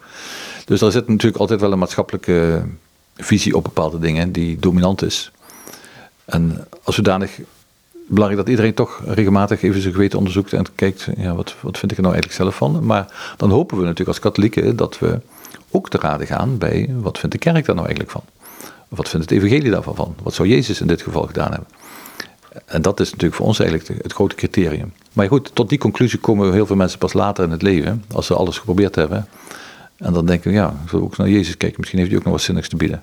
Dus 0.64 0.80
er 0.80 0.92
zit 0.92 1.08
natuurlijk 1.08 1.40
altijd 1.40 1.60
wel 1.60 1.72
een 1.72 1.78
maatschappelijke 1.78 2.64
visie 3.16 3.56
op 3.56 3.62
bepaalde 3.62 3.98
dingen 3.98 4.32
die 4.32 4.58
dominant 4.58 5.02
is. 5.02 5.30
En 6.28 6.66
als 6.82 6.94
zodanig 6.94 7.40
belangrijk 8.06 8.40
dat 8.40 8.50
iedereen 8.50 8.74
toch 8.74 9.02
regelmatig 9.06 9.62
even 9.62 9.80
zijn 9.80 9.94
geweten 9.94 10.18
onderzoekt 10.18 10.52
en 10.52 10.64
kijkt, 10.74 11.08
ja, 11.16 11.34
wat, 11.34 11.54
wat 11.60 11.78
vind 11.78 11.90
ik 11.90 11.96
er 11.96 12.02
nou 12.02 12.14
eigenlijk 12.14 12.42
zelf 12.42 12.56
van? 12.56 12.86
Maar 12.86 13.34
dan 13.36 13.50
hopen 13.50 13.76
we 13.76 13.82
natuurlijk 13.82 14.08
als 14.08 14.18
katholieken 14.18 14.76
dat 14.76 14.98
we 14.98 15.20
ook 15.70 15.90
te 15.90 15.98
raden 15.98 16.26
gaan 16.26 16.58
bij 16.58 16.90
wat 17.00 17.18
vindt 17.18 17.34
de 17.34 17.40
kerk 17.40 17.64
daar 17.64 17.74
nou 17.74 17.86
eigenlijk 17.86 18.10
van? 18.10 18.22
Wat 18.88 19.08
vindt 19.08 19.30
het 19.30 19.38
evangelie 19.38 19.70
daarvan 19.70 19.94
van? 19.94 20.14
Wat 20.22 20.34
zou 20.34 20.48
Jezus 20.48 20.80
in 20.80 20.86
dit 20.86 21.02
geval 21.02 21.26
gedaan 21.26 21.50
hebben? 21.50 21.68
En 22.64 22.82
dat 22.82 23.00
is 23.00 23.10
natuurlijk 23.10 23.34
voor 23.34 23.46
ons 23.46 23.58
eigenlijk 23.58 24.02
het 24.02 24.12
grote 24.12 24.34
criterium. 24.34 24.92
Maar 25.12 25.28
goed, 25.28 25.50
tot 25.54 25.68
die 25.68 25.78
conclusie 25.78 26.18
komen 26.18 26.52
heel 26.52 26.66
veel 26.66 26.76
mensen 26.76 26.98
pas 26.98 27.12
later 27.12 27.44
in 27.44 27.50
het 27.50 27.62
leven, 27.62 28.04
als 28.12 28.26
ze 28.26 28.34
alles 28.34 28.58
geprobeerd 28.58 28.94
hebben. 28.94 29.28
En 29.96 30.12
dan 30.12 30.26
denken 30.26 30.50
we, 30.50 30.56
ja, 30.56 30.74
zullen 30.86 31.00
we 31.00 31.10
ook 31.10 31.16
naar 31.16 31.28
Jezus 31.28 31.56
kijken, 31.56 31.76
misschien 31.78 31.98
heeft 31.98 32.10
hij 32.10 32.18
ook 32.20 32.26
nog 32.26 32.34
wat 32.34 32.42
zinnigs 32.42 32.68
te 32.68 32.76
bieden. 32.76 33.00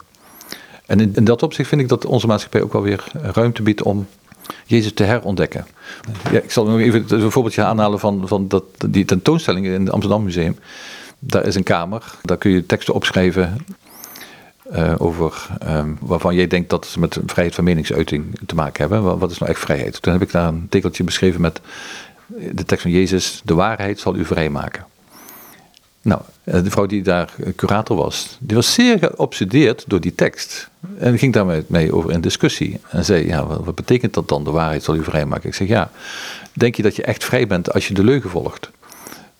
En 0.87 1.15
in, 1.15 1.23
dat 1.23 1.43
opzicht 1.43 1.69
vind 1.69 1.81
ik 1.81 1.89
dat 1.89 2.05
onze 2.05 2.27
maatschappij 2.27 2.61
ook 2.61 2.73
wel 2.73 2.81
weer 2.81 3.03
ruimte 3.13 3.61
biedt 3.61 3.83
om 3.83 4.07
Jezus 4.65 4.93
te 4.93 5.03
herontdekken. 5.03 5.65
Ja, 6.31 6.39
ik 6.39 6.51
zal 6.51 6.65
nog 6.65 6.79
even 6.79 7.05
een 7.07 7.31
voorbeeldje 7.31 7.63
aanhalen 7.63 7.99
van, 7.99 8.27
van 8.27 8.47
dat, 8.47 8.63
die 8.87 9.05
tentoonstelling 9.05 9.65
in 9.65 9.81
het 9.81 9.91
Amsterdam 9.91 10.23
Museum. 10.23 10.57
Daar 11.19 11.45
is 11.45 11.55
een 11.55 11.63
kamer, 11.63 12.03
daar 12.21 12.37
kun 12.37 12.51
je 12.51 12.65
teksten 12.65 12.93
opschrijven 12.93 13.65
uh, 14.71 14.93
over 14.97 15.47
um, 15.67 15.97
waarvan 16.01 16.35
jij 16.35 16.47
denkt 16.47 16.69
dat 16.69 16.85
ze 16.85 16.99
met 16.99 17.19
vrijheid 17.25 17.55
van 17.55 17.63
meningsuiting 17.63 18.39
te 18.45 18.55
maken 18.55 18.81
hebben. 18.81 19.19
Wat 19.19 19.31
is 19.31 19.37
nou 19.37 19.51
echt 19.51 19.59
vrijheid? 19.59 20.01
Toen 20.01 20.13
heb 20.13 20.21
ik 20.21 20.31
daar 20.31 20.47
een 20.47 20.67
tekeltje 20.69 21.03
beschreven 21.03 21.41
met 21.41 21.61
de 22.51 22.63
tekst 22.63 22.81
van 22.81 22.91
Jezus: 22.91 23.41
De 23.43 23.53
waarheid 23.53 23.99
zal 23.99 24.15
u 24.15 24.25
vrijmaken. 24.25 24.85
Nou, 26.05 26.21
eh, 26.43 26.63
de 26.63 26.71
vrouw 26.71 26.85
die 26.85 27.01
daar 27.01 27.33
curator 27.55 27.97
was, 27.97 28.37
die 28.39 28.55
was 28.55 28.73
zeer 28.73 28.99
geobsedeerd 28.99 29.83
door 29.87 30.01
die 30.01 30.15
tekst. 30.15 30.69
En 30.97 31.17
ging 31.17 31.33
daarmee 31.33 31.63
mee 31.67 31.93
over 31.93 32.11
in 32.11 32.21
discussie. 32.21 32.79
En 32.89 33.05
zei, 33.05 33.27
ja, 33.27 33.45
wat 33.45 33.75
betekent 33.75 34.13
dat 34.13 34.29
dan, 34.29 34.43
de 34.43 34.51
waarheid 34.51 34.83
zal 34.83 34.95
u 34.95 35.03
vrijmaken? 35.03 35.49
Ik 35.49 35.55
zeg, 35.55 35.67
ja, 35.67 35.91
denk 36.53 36.75
je 36.75 36.83
dat 36.83 36.95
je 36.95 37.03
echt 37.03 37.23
vrij 37.23 37.47
bent 37.47 37.73
als 37.73 37.87
je 37.87 37.93
de 37.93 38.03
leugen 38.03 38.29
volgt? 38.29 38.69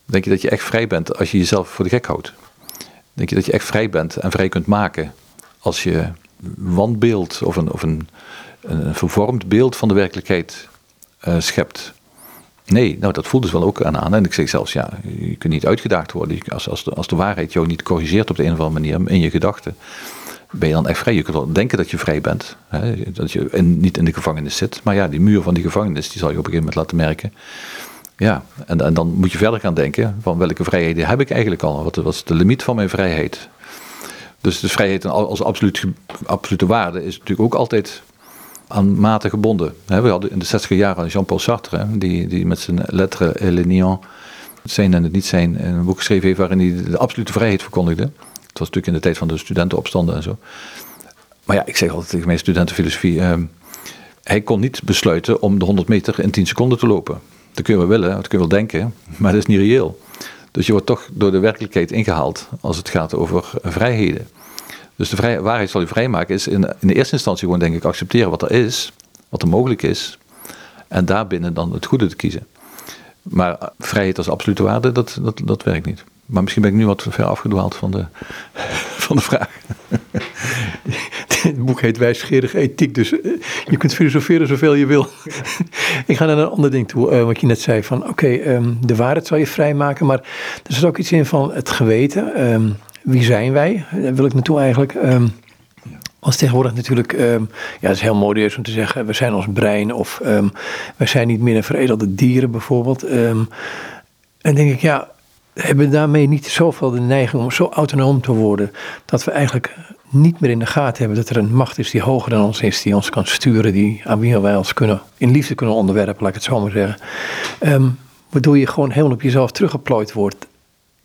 Denk 0.05 0.23
je 0.23 0.29
dat 0.29 0.41
je 0.41 0.49
echt 0.49 0.63
vrij 0.63 0.87
bent 0.87 1.17
als 1.17 1.31
je 1.31 1.37
jezelf 1.37 1.69
voor 1.69 1.85
de 1.85 1.91
gek 1.91 2.05
houdt? 2.05 2.33
Denk 3.13 3.29
je 3.29 3.35
dat 3.35 3.45
je 3.45 3.51
echt 3.51 3.65
vrij 3.65 3.89
bent 3.89 4.15
en 4.15 4.31
vrij 4.31 4.49
kunt 4.49 4.65
maken 4.65 5.13
als 5.59 5.83
je 5.83 6.07
wanbeeld 6.57 7.41
of 7.43 7.55
een, 7.55 7.71
of 7.71 7.83
een, 7.83 8.09
een 8.61 8.95
vervormd 8.95 9.47
beeld 9.47 9.75
van 9.75 9.87
de 9.87 9.93
werkelijkheid 9.93 10.67
uh, 11.27 11.35
schept? 11.39 11.93
Nee, 12.65 12.97
nou 12.99 13.13
dat 13.13 13.27
voelt 13.27 13.43
dus 13.43 13.51
wel 13.51 13.63
ook 13.63 13.81
aan 13.81 13.97
aan. 13.97 14.13
En 14.13 14.25
ik 14.25 14.33
zeg 14.33 14.49
zelfs, 14.49 14.73
ja, 14.73 14.89
je 15.19 15.35
kunt 15.35 15.53
niet 15.53 15.65
uitgedaagd 15.65 16.11
worden. 16.11 16.37
Als, 16.47 16.69
als, 16.69 16.83
de, 16.83 16.91
als 16.91 17.07
de 17.07 17.15
waarheid 17.15 17.53
jou 17.53 17.67
niet 17.67 17.83
corrigeert 17.83 18.29
op 18.29 18.35
de 18.35 18.43
een 18.43 18.53
of 18.53 18.59
andere 18.59 18.79
manier 18.79 19.11
in 19.11 19.19
je 19.19 19.29
gedachten, 19.29 19.75
ben 20.51 20.67
je 20.67 20.75
dan 20.75 20.87
echt 20.87 20.99
vrij. 20.99 21.13
Je 21.13 21.21
kunt 21.21 21.35
wel 21.35 21.53
denken 21.53 21.77
dat 21.77 21.91
je 21.91 21.97
vrij 21.97 22.21
bent. 22.21 22.55
Hè? 22.67 23.11
Dat 23.11 23.31
je 23.31 23.61
niet 23.61 23.97
in 23.97 24.05
de 24.05 24.13
gevangenis 24.13 24.57
zit. 24.57 24.81
Maar 24.83 24.95
ja, 24.95 25.07
die 25.07 25.21
muur 25.21 25.41
van 25.41 25.53
die 25.53 25.63
gevangenis, 25.63 26.09
die 26.09 26.19
zal 26.19 26.31
je 26.31 26.37
op 26.37 26.45
een 26.45 26.51
gegeven 26.51 26.73
moment 26.73 26.75
laten 26.75 26.97
merken 26.97 27.33
ja, 28.17 28.45
en, 28.65 28.93
dan 28.93 29.13
moet 29.13 29.31
je 29.31 29.37
verder 29.37 29.59
gaan 29.59 29.73
denken 29.73 30.17
van 30.21 30.37
welke 30.37 30.63
vrijheden 30.63 31.07
heb 31.07 31.21
ik 31.21 31.29
eigenlijk 31.29 31.63
al? 31.63 31.83
Wat, 31.83 31.95
wat 31.95 32.13
is 32.13 32.23
de 32.23 32.33
limiet 32.33 32.63
van 32.63 32.75
mijn 32.75 32.89
vrijheid? 32.89 33.49
Dus 34.41 34.59
de 34.59 34.69
vrijheid 34.69 35.05
als 35.05 35.43
absoluut, 35.43 35.83
absolute 36.25 36.65
waarde 36.65 37.05
is 37.05 37.13
natuurlijk 37.13 37.53
ook 37.53 37.59
altijd 37.59 38.01
aan 38.67 38.99
mate 38.99 39.29
gebonden. 39.29 39.75
We 39.85 40.09
hadden 40.09 40.31
in 40.31 40.39
de 40.39 40.45
60 40.45 40.77
jaren 40.77 41.07
Jean-Paul 41.07 41.39
Sartre, 41.39 41.87
die, 41.97 42.27
die 42.27 42.45
met 42.45 42.59
zijn 42.59 42.79
lettre 42.85 43.31
et 43.31 43.51
le 43.51 43.97
het 44.61 44.73
zijn 44.73 44.93
en 44.93 45.03
het 45.03 45.11
niet 45.11 45.25
zijn, 45.25 45.65
een 45.65 45.85
boek 45.85 45.97
geschreven 45.97 46.25
heeft 46.25 46.39
waarin 46.39 46.59
hij 46.59 46.83
de 46.91 46.97
absolute 46.97 47.31
vrijheid 47.31 47.61
verkondigde. 47.61 48.03
Het 48.03 48.59
was 48.59 48.67
natuurlijk 48.67 48.87
in 48.87 48.93
de 48.93 48.99
tijd 48.99 49.17
van 49.17 49.27
de 49.27 49.37
studentenopstanden 49.37 50.15
en 50.15 50.23
zo. 50.23 50.37
Maar 51.43 51.55
ja, 51.55 51.65
ik 51.65 51.77
zeg 51.77 51.89
altijd 51.89 52.09
tegen 52.09 52.27
mijn 52.27 52.39
studenten 52.39 52.75
filosofie, 52.75 53.15
uh, 53.15 53.33
hij 54.23 54.41
kon 54.41 54.59
niet 54.59 54.83
besluiten 54.83 55.41
om 55.41 55.59
de 55.59 55.65
100 55.65 55.87
meter 55.87 56.19
in 56.19 56.31
10 56.31 56.47
seconden 56.47 56.77
te 56.77 56.87
lopen. 56.87 57.19
Dat 57.53 57.63
kun 57.63 57.73
je 57.73 57.79
wel 57.79 57.89
willen, 57.89 58.09
dat 58.09 58.27
kun 58.27 58.39
je 58.39 58.47
wel 58.47 58.57
denken, 58.57 58.93
maar 59.17 59.31
dat 59.31 59.41
is 59.41 59.47
niet 59.47 59.59
reëel. 59.59 59.99
Dus 60.51 60.65
je 60.65 60.71
wordt 60.71 60.87
toch 60.87 61.09
door 61.11 61.31
de 61.31 61.39
werkelijkheid 61.39 61.91
ingehaald 61.91 62.49
als 62.61 62.77
het 62.77 62.89
gaat 62.89 63.13
over 63.13 63.51
vrijheden. 63.63 64.27
Dus 64.95 65.09
de 65.09 65.15
vrij, 65.15 65.41
waarheid 65.41 65.69
zal 65.69 65.81
je 65.81 65.87
vrijmaken 65.87 66.35
is 66.35 66.47
in, 66.47 66.75
in 66.79 66.87
de 66.87 66.93
eerste 66.93 67.13
instantie 67.13 67.43
gewoon 67.43 67.59
denk 67.59 67.75
ik 67.75 67.83
accepteren 67.83 68.29
wat 68.29 68.41
er 68.41 68.51
is, 68.51 68.91
wat 69.29 69.41
er 69.41 69.47
mogelijk 69.47 69.81
is. 69.81 70.17
En 70.87 71.05
daarbinnen 71.05 71.53
dan 71.53 71.73
het 71.73 71.85
goede 71.85 72.07
te 72.07 72.15
kiezen. 72.15 72.47
Maar 73.21 73.57
vrijheid 73.79 74.17
als 74.17 74.29
absolute 74.29 74.63
waarde, 74.63 74.91
dat, 74.91 75.19
dat, 75.21 75.41
dat 75.43 75.63
werkt 75.63 75.85
niet. 75.85 76.03
Maar 76.25 76.41
misschien 76.41 76.63
ben 76.63 76.71
ik 76.71 76.77
nu 76.77 76.85
wat 76.85 77.05
ver 77.09 77.25
afgedwaald 77.25 77.75
van 77.75 77.91
de, 77.91 78.05
van 79.05 79.15
de 79.15 79.21
vraag. 79.21 79.49
Het 81.41 81.65
boek 81.65 81.81
heet 81.81 81.97
Wijsgerige 81.97 82.57
Ethiek, 82.57 82.95
dus 82.95 83.11
eh, 83.11 83.31
je 83.65 83.77
kunt 83.77 83.93
filosoferen 83.93 84.47
zoveel 84.47 84.73
je 84.73 84.85
wil. 84.85 85.07
Ik 86.05 86.17
ga 86.17 86.25
naar 86.25 86.37
een 86.37 86.49
ander 86.49 86.71
ding 86.71 86.87
toe, 86.87 87.11
uh, 87.11 87.23
wat 87.23 87.39
je 87.39 87.47
net 87.47 87.59
zei 87.59 87.83
van 87.83 88.07
oké, 88.07 88.27
ehm, 88.27 88.73
de 88.81 88.95
waarheid 88.95 89.27
zal 89.27 89.37
je 89.37 89.47
vrijmaken, 89.47 90.05
maar 90.05 90.19
er 90.63 90.73
zit 90.73 90.83
ook 90.83 90.97
iets 90.97 91.11
in 91.11 91.25
van 91.25 91.53
het 91.53 91.69
geweten. 91.69 92.35
Ehm, 93.05 93.11
wie 93.11 93.23
zijn 93.23 93.51
wij? 93.51 93.85
Daar 93.91 94.15
wil 94.15 94.25
ik 94.25 94.33
naartoe 94.33 94.59
eigenlijk. 94.59 94.93
Um, 94.93 95.31
als 96.19 96.35
tegenwoordig 96.35 96.73
natuurlijk, 96.73 97.11
ja, 97.11 97.39
het 97.79 97.91
is 97.91 98.01
heel 98.01 98.15
modieus 98.15 98.57
om 98.57 98.63
te 98.63 98.71
zeggen, 98.71 99.05
we 99.05 99.13
zijn 99.13 99.33
ons 99.33 99.45
brein 99.53 99.93
of 99.93 100.21
um, 100.25 100.51
wij 100.95 101.07
zijn 101.07 101.27
niet 101.27 101.41
meer 101.41 101.55
een 101.55 101.63
veredelde 101.63 102.15
dieren 102.15 102.51
bijvoorbeeld. 102.51 103.03
en 103.03 103.47
denk 104.41 104.71
ik, 104.71 104.79
ja, 104.79 105.07
hebben 105.53 105.91
daarmee 105.91 106.27
niet 106.27 106.45
zoveel 106.45 106.91
de 106.91 106.99
neiging 106.99 107.43
om 107.43 107.51
zo 107.51 107.69
autonoom 107.73 108.21
te 108.21 108.31
worden, 108.31 108.71
dat 109.05 109.23
we 109.23 109.31
eigenlijk 109.31 109.75
niet 110.09 110.39
meer 110.39 110.49
in 110.49 110.59
de 110.59 110.65
gaten 110.65 110.97
hebben 110.97 111.17
dat 111.17 111.29
er 111.29 111.37
een 111.37 111.55
macht 111.55 111.77
is 111.77 111.91
die 111.91 112.01
hoger 112.01 112.29
dan 112.29 112.43
ons 112.43 112.61
is, 112.61 112.81
die 112.81 112.95
ons 112.95 113.09
kan 113.09 113.25
sturen, 113.25 113.73
die, 113.73 114.01
aan 114.05 114.19
wie 114.19 114.39
wij 114.39 114.55
ons 114.55 114.73
kunnen, 114.73 115.01
in 115.17 115.31
liefde 115.31 115.55
kunnen 115.55 115.75
onderwerpen, 115.75 116.15
laat 116.19 116.29
ik 116.29 116.35
het 116.35 116.43
zo 116.43 116.59
maar 116.59 116.71
zeggen. 116.71 117.97
Waardoor 118.29 118.57
je 118.57 118.67
gewoon 118.67 118.91
helemaal 118.91 119.15
op 119.15 119.21
jezelf 119.21 119.51
teruggeplooid 119.51 120.13
wordt. 120.13 120.47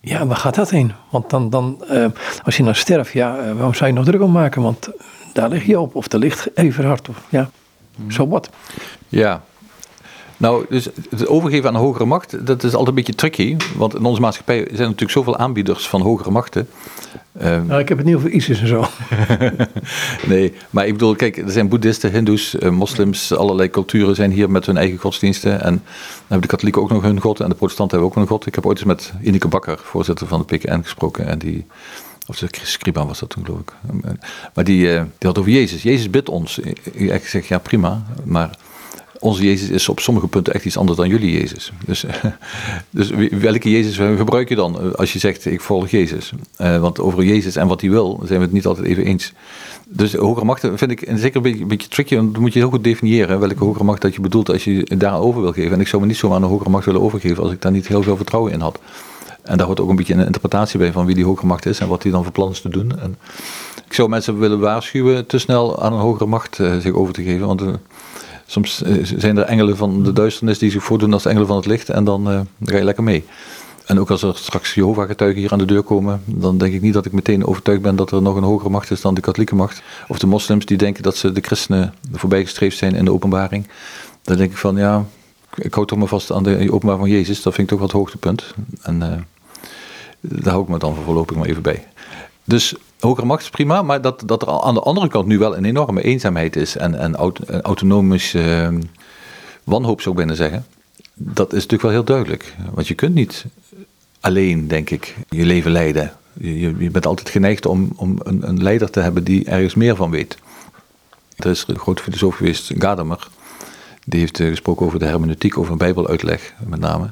Ja, 0.01 0.27
waar 0.27 0.37
gaat 0.37 0.55
dat 0.55 0.71
heen? 0.71 0.93
Want 1.11 1.31
dan, 1.31 1.51
dan 1.51 1.85
uh, 1.91 2.07
als 2.45 2.57
je 2.57 2.63
dan 2.63 2.75
sterft, 2.75 3.13
ja, 3.13 3.39
uh, 3.39 3.53
waarom 3.53 3.75
zou 3.75 3.91
je 3.91 3.97
nog 3.97 4.05
druk 4.05 4.23
om 4.23 4.33
maken? 4.33 4.63
Want 4.63 4.89
daar 5.33 5.49
lig 5.49 5.67
je 5.67 5.81
op, 5.81 5.95
of 5.95 6.09
daar 6.09 6.21
ligt 6.21 6.57
even 6.57 6.85
hard, 6.85 7.09
of 7.09 7.17
ja, 7.29 7.51
zo 8.09 8.29
wat. 8.29 8.51
Ja, 9.09 9.43
nou, 10.41 10.65
dus 10.69 10.89
het 11.11 11.27
overgeven 11.27 11.69
aan 11.69 11.75
een 11.75 11.81
hogere 11.81 12.05
macht, 12.05 12.47
dat 12.47 12.63
is 12.63 12.71
altijd 12.71 12.89
een 12.89 12.95
beetje 12.95 13.15
tricky. 13.15 13.57
Want 13.77 13.95
in 13.95 14.05
onze 14.05 14.21
maatschappij 14.21 14.57
zijn 14.57 14.69
er 14.71 14.79
natuurlijk 14.79 15.11
zoveel 15.11 15.37
aanbieders 15.37 15.89
van 15.89 16.01
hogere 16.01 16.31
machten. 16.31 16.69
Um, 17.43 17.67
nou, 17.67 17.81
ik 17.81 17.89
heb 17.89 17.99
het 17.99 18.07
niet 18.07 18.17
over 18.17 18.31
ISIS 18.31 18.61
en 18.61 18.67
zo. 18.67 18.85
nee, 20.33 20.55
maar 20.71 20.87
ik 20.87 20.93
bedoel, 20.93 21.15
kijk, 21.15 21.37
er 21.37 21.51
zijn 21.51 21.69
boeddhisten, 21.69 22.13
hindoes, 22.13 22.55
uh, 22.55 22.71
moslims, 22.71 23.35
allerlei 23.35 23.71
culturen 23.71 24.15
zijn 24.15 24.31
hier 24.31 24.51
met 24.51 24.67
hun 24.67 24.77
eigen 24.77 24.99
godsdiensten. 24.99 25.53
En 25.53 25.73
dan 25.73 25.83
hebben 26.21 26.41
de 26.41 26.47
katholieken 26.47 26.83
ook 26.83 26.91
nog 26.91 27.03
hun 27.03 27.21
god 27.21 27.41
en 27.41 27.49
de 27.49 27.55
protestanten 27.55 27.99
hebben 27.99 28.17
ook 28.17 28.23
een 28.23 28.31
god. 28.31 28.47
Ik 28.47 28.55
heb 28.55 28.67
ooit 28.67 28.79
eens 28.79 28.87
met 28.87 29.13
Ineke 29.23 29.49
Bakker, 29.49 29.79
voorzitter 29.83 30.27
van 30.27 30.45
de 30.47 30.57
PKN, 30.57 30.83
gesproken. 30.83 31.27
En 31.27 31.39
die, 31.39 31.67
of 32.27 32.39
de 32.39 32.49
Scriba 32.63 33.07
was 33.07 33.19
dat 33.19 33.29
toen, 33.29 33.45
geloof 33.45 33.61
ik. 33.61 33.73
Maar 34.55 34.65
die, 34.65 34.87
uh, 34.87 35.03
die 35.19 35.29
had 35.29 35.39
over 35.39 35.51
Jezus. 35.51 35.83
Jezus 35.83 36.11
bidt 36.11 36.29
ons. 36.29 36.59
Ik 36.93 37.27
zeg, 37.27 37.49
ja 37.49 37.59
prima, 37.59 38.03
maar 38.25 38.51
onze 39.21 39.45
Jezus 39.45 39.69
is 39.69 39.89
op 39.89 40.01
sommige 40.01 40.29
punten 40.29 40.55
echt 40.55 40.65
iets 40.65 40.77
anders 40.77 40.99
dan 40.99 41.09
jullie 41.09 41.33
Jezus. 41.33 41.73
Dus, 41.87 42.05
dus 42.91 43.11
welke 43.31 43.71
Jezus 43.71 43.97
gebruik 43.97 44.49
je 44.49 44.55
dan 44.55 44.97
als 44.97 45.13
je 45.13 45.19
zegt 45.19 45.45
ik 45.45 45.61
volg 45.61 45.89
Jezus? 45.89 46.33
Uh, 46.61 46.81
want 46.81 47.01
over 47.01 47.25
Jezus 47.25 47.57
en 47.57 47.67
wat 47.67 47.81
hij 47.81 47.91
wil 47.91 48.21
zijn 48.25 48.39
we 48.39 48.45
het 48.45 48.55
niet 48.55 48.67
altijd 48.67 48.87
even 48.87 49.05
eens. 49.05 49.33
Dus 49.89 50.15
hogere 50.15 50.45
machten 50.45 50.79
vind 50.79 50.91
ik 50.91 51.09
zeker 51.15 51.37
een 51.37 51.43
beetje, 51.43 51.61
een 51.61 51.69
beetje 51.69 51.89
tricky, 51.89 52.17
want 52.17 52.33
dan 52.33 52.43
moet 52.43 52.53
je 52.53 52.59
heel 52.59 52.71
goed 52.71 52.85
definiëren 52.85 53.41
welke 53.41 53.65
hogere 53.65 53.85
macht 53.85 54.01
dat 54.01 54.15
je 54.15 54.21
bedoelt 54.21 54.51
als 54.51 54.65
je 54.65 54.97
daarover 54.99 55.41
wil 55.43 55.53
geven. 55.53 55.73
En 55.73 55.81
ik 55.81 55.89
zou 55.89 56.03
me 56.03 56.09
niet 56.09 56.17
zomaar 56.17 56.37
aan 56.37 56.43
een 56.43 56.49
hogere 56.49 56.71
macht 56.71 56.85
willen 56.85 57.01
overgeven 57.01 57.43
als 57.43 57.53
ik 57.53 57.63
daar 57.63 57.73
niet 57.73 57.89
heel 57.89 58.03
veel 58.03 58.17
vertrouwen 58.17 58.53
in 58.53 58.61
had. 58.61 58.79
En 59.43 59.57
daar 59.57 59.67
hoort 59.67 59.81
ook 59.81 59.89
een 59.89 59.97
beetje 59.97 60.15
een 60.15 60.27
interpretatie 60.27 60.79
bij 60.79 60.93
van 60.93 61.07
wie 61.07 61.15
die 61.15 61.25
hogere 61.25 61.47
macht 61.47 61.67
is 61.67 61.79
en 61.79 61.89
wat 61.89 62.03
hij 62.03 62.13
dan 62.13 62.23
voor 62.23 62.33
plan 62.33 62.51
is 62.51 62.61
te 62.61 62.69
doen. 62.69 62.99
En 63.01 63.17
ik 63.87 63.93
zou 63.93 64.09
mensen 64.09 64.39
willen 64.39 64.61
waarschuwen 64.61 65.27
te 65.27 65.39
snel 65.39 65.83
aan 65.83 65.93
een 65.93 65.99
hogere 65.99 66.27
macht 66.27 66.59
uh, 66.59 66.79
zich 66.79 66.93
over 66.93 67.15
te 67.15 67.23
geven, 67.23 67.47
want... 67.47 67.63
Soms 68.51 68.83
eh, 68.83 68.95
zijn 69.03 69.37
er 69.37 69.45
engelen 69.45 69.77
van 69.77 70.03
de 70.03 70.13
duisternis 70.13 70.59
die 70.59 70.71
zich 70.71 70.83
voordoen 70.83 71.13
als 71.13 71.27
engelen 71.27 71.47
van 71.47 71.57
het 71.57 71.67
licht 71.67 71.89
en 71.89 72.05
dan, 72.05 72.31
uh, 72.33 72.41
ga 72.65 72.77
je 72.77 72.85
lekker 72.85 73.03
mee. 73.03 73.25
En 73.87 74.01
ook 74.01 74.11
als 74.11 74.23
er 74.23 74.37
straks 74.37 74.75
Jehovah-getuigen 74.75 75.41
hier 75.41 75.53
aan 75.53 75.59
de 75.59 75.65
deur 75.65 75.83
komen, 75.83 76.23
dan 76.25 76.59
denk 76.59 76.75
ik 76.75 76.81
niet 76.81 76.93
dat 76.93 77.07
ik 77.07 77.13
meteen 77.13 77.47
overtuigd 77.47 77.83
ben 77.83 77.97
dat 77.97 78.13
er 78.13 78.23
nog 78.23 78.37
een 78.37 78.43
hogere 78.43 78.71
macht 78.71 78.91
is 78.91 79.01
dan 79.01 79.15
de 79.15 79.21
katholieke 79.21 79.55
macht. 79.55 79.83
Of 80.09 80.19
de 80.19 80.27
moslims 80.27 80.65
die 80.65 80.77
denken 80.77 81.03
dat 81.03 81.17
ze 81.17 81.33
de 81.33 81.41
christenen 81.41 81.95
voorbijgestreefd 82.13 82.77
zijn 82.77 82.95
in 82.95 83.05
de 83.05 83.13
openbaring. 83.13 83.69
Dan 84.23 84.37
denk 84.37 84.51
ik 84.51 84.57
van 84.57 84.77
ja, 84.77 85.05
ik 85.55 85.75
hou 85.75 85.87
toch 85.87 85.99
maar 85.99 86.09
vast 86.09 86.33
aan 86.33 86.43
de 86.43 86.73
openbaring 86.73 87.09
van 87.09 87.17
Jezus. 87.17 87.43
Dat 87.43 87.55
vind 87.55 87.71
ik 87.71 87.79
toch 87.79 87.87
wat 87.87 87.93
hoogtepunt. 87.93 88.55
En 88.83 88.97
uh, 88.97 89.09
daar 90.21 90.53
hou 90.53 90.63
ik 90.63 90.69
me 90.69 90.79
dan 90.79 90.95
voorlopig 91.05 91.37
maar 91.37 91.47
even 91.47 91.63
bij. 91.63 91.87
Dus 92.51 92.75
hogere 93.01 93.27
macht 93.27 93.43
is 93.43 93.51
prima, 93.51 93.83
maar 93.83 94.01
dat, 94.01 94.23
dat 94.27 94.43
er 94.43 94.49
aan 94.49 94.75
de 94.75 94.81
andere 94.81 95.09
kant 95.09 95.27
nu 95.27 95.39
wel 95.39 95.57
een 95.57 95.65
enorme 95.65 96.03
eenzaamheid 96.03 96.57
is 96.57 96.77
en, 96.77 96.95
en 96.95 97.15
autonomische 97.63 98.69
uh, 98.73 98.79
wanhoop 99.65 100.01
zou 100.01 100.15
ik 100.15 100.21
bijna 100.21 100.37
zeggen. 100.37 100.67
Dat 101.15 101.47
is 101.47 101.55
natuurlijk 101.55 101.83
wel 101.83 101.91
heel 101.91 102.05
duidelijk. 102.05 102.55
Want 102.73 102.89
je 102.89 102.95
kunt 102.95 103.15
niet 103.15 103.45
alleen, 104.21 104.69
denk 104.69 104.91
ik, 104.91 105.17
je 105.29 105.45
leven 105.45 105.71
leiden. 105.71 106.13
Je, 106.33 106.75
je 106.79 106.91
bent 106.91 107.07
altijd 107.07 107.29
geneigd 107.29 107.67
om, 107.67 107.93
om 107.97 108.19
een, 108.23 108.49
een, 108.49 108.63
leider 108.63 108.91
te 108.91 109.01
hebben 109.01 109.25
die 109.25 109.45
ergens 109.45 109.75
meer 109.75 109.97
van 109.97 110.11
weet. 110.11 110.39
Er 111.37 111.51
is 111.51 111.65
een 111.67 111.79
grote 111.79 112.03
filosoof 112.03 112.37
geweest, 112.37 112.73
Gadamer. 112.79 113.29
Die 114.05 114.21
heeft 114.21 114.41
eh, 114.41 114.49
gesproken 114.49 114.87
over 114.87 114.99
de 114.99 115.07
hermeneutiek, 115.07 115.59
over 115.59 115.73
een 115.73 115.79
bijbeluitleg 115.79 116.55
met 116.67 116.81
name. 116.81 117.05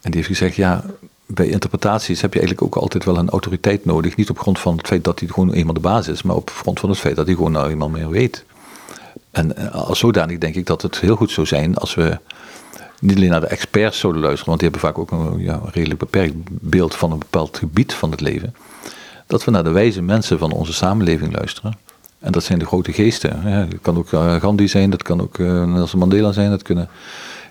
En 0.00 0.10
die 0.10 0.14
heeft 0.14 0.26
gezegd, 0.26 0.56
ja, 0.56 0.84
bij 1.26 1.48
interpretaties 1.48 2.20
heb 2.20 2.32
je 2.32 2.38
eigenlijk 2.40 2.68
ook 2.68 2.82
altijd 2.82 3.04
wel 3.04 3.16
een 3.16 3.30
autoriteit 3.30 3.84
nodig. 3.84 4.16
Niet 4.16 4.30
op 4.30 4.38
grond 4.38 4.58
van 4.58 4.76
het 4.76 4.86
feit 4.86 5.04
dat 5.04 5.20
hij 5.20 5.28
gewoon 5.28 5.52
eenmaal 5.52 5.74
de 5.74 5.80
basis 5.80 6.14
is, 6.14 6.22
maar 6.22 6.36
op 6.36 6.50
grond 6.50 6.80
van 6.80 6.90
het 6.90 6.98
feit 6.98 7.16
dat 7.16 7.26
hij 7.26 7.34
gewoon 7.34 7.52
nou 7.52 7.70
eenmaal 7.70 7.88
meer 7.88 8.10
weet. 8.10 8.44
En 9.30 9.56
eh, 9.56 9.74
als 9.74 9.98
zodanig 9.98 10.38
denk 10.38 10.54
ik 10.54 10.66
dat 10.66 10.82
het 10.82 11.00
heel 11.00 11.16
goed 11.16 11.30
zou 11.30 11.46
zijn 11.46 11.76
als 11.76 11.94
we 11.94 12.18
niet 13.00 13.16
alleen 13.16 13.30
naar 13.30 13.40
de 13.40 13.46
experts 13.46 13.98
zouden 13.98 14.22
luisteren, 14.22 14.48
want 14.48 14.60
die 14.60 14.70
hebben 14.70 14.88
vaak 14.88 14.98
ook 14.98 15.10
een 15.10 15.38
ja, 15.38 15.60
redelijk 15.72 16.00
beperkt 16.00 16.34
beeld 16.48 16.94
van 16.94 17.12
een 17.12 17.18
bepaald 17.18 17.58
gebied 17.58 17.94
van 17.94 18.10
het 18.10 18.20
leven. 18.20 18.54
Dat 19.26 19.44
we 19.44 19.50
naar 19.50 19.64
de 19.64 19.70
wijze 19.70 20.02
mensen 20.02 20.38
van 20.38 20.52
onze 20.52 20.72
samenleving 20.72 21.36
luisteren. 21.36 21.78
En 22.18 22.32
dat 22.32 22.44
zijn 22.44 22.58
de 22.58 22.66
grote 22.66 22.92
geesten. 22.92 23.42
Dat 23.70 23.80
kan 23.82 23.96
ook 23.96 24.12
eh, 24.12 24.40
Gandhi 24.40 24.68
zijn, 24.68 24.90
dat 24.90 25.02
kan 25.02 25.20
ook 25.20 25.38
eh, 25.38 25.64
Nelson 25.64 25.98
Mandela 25.98 26.32
zijn, 26.32 26.50
dat 26.50 26.62
kunnen 26.62 26.88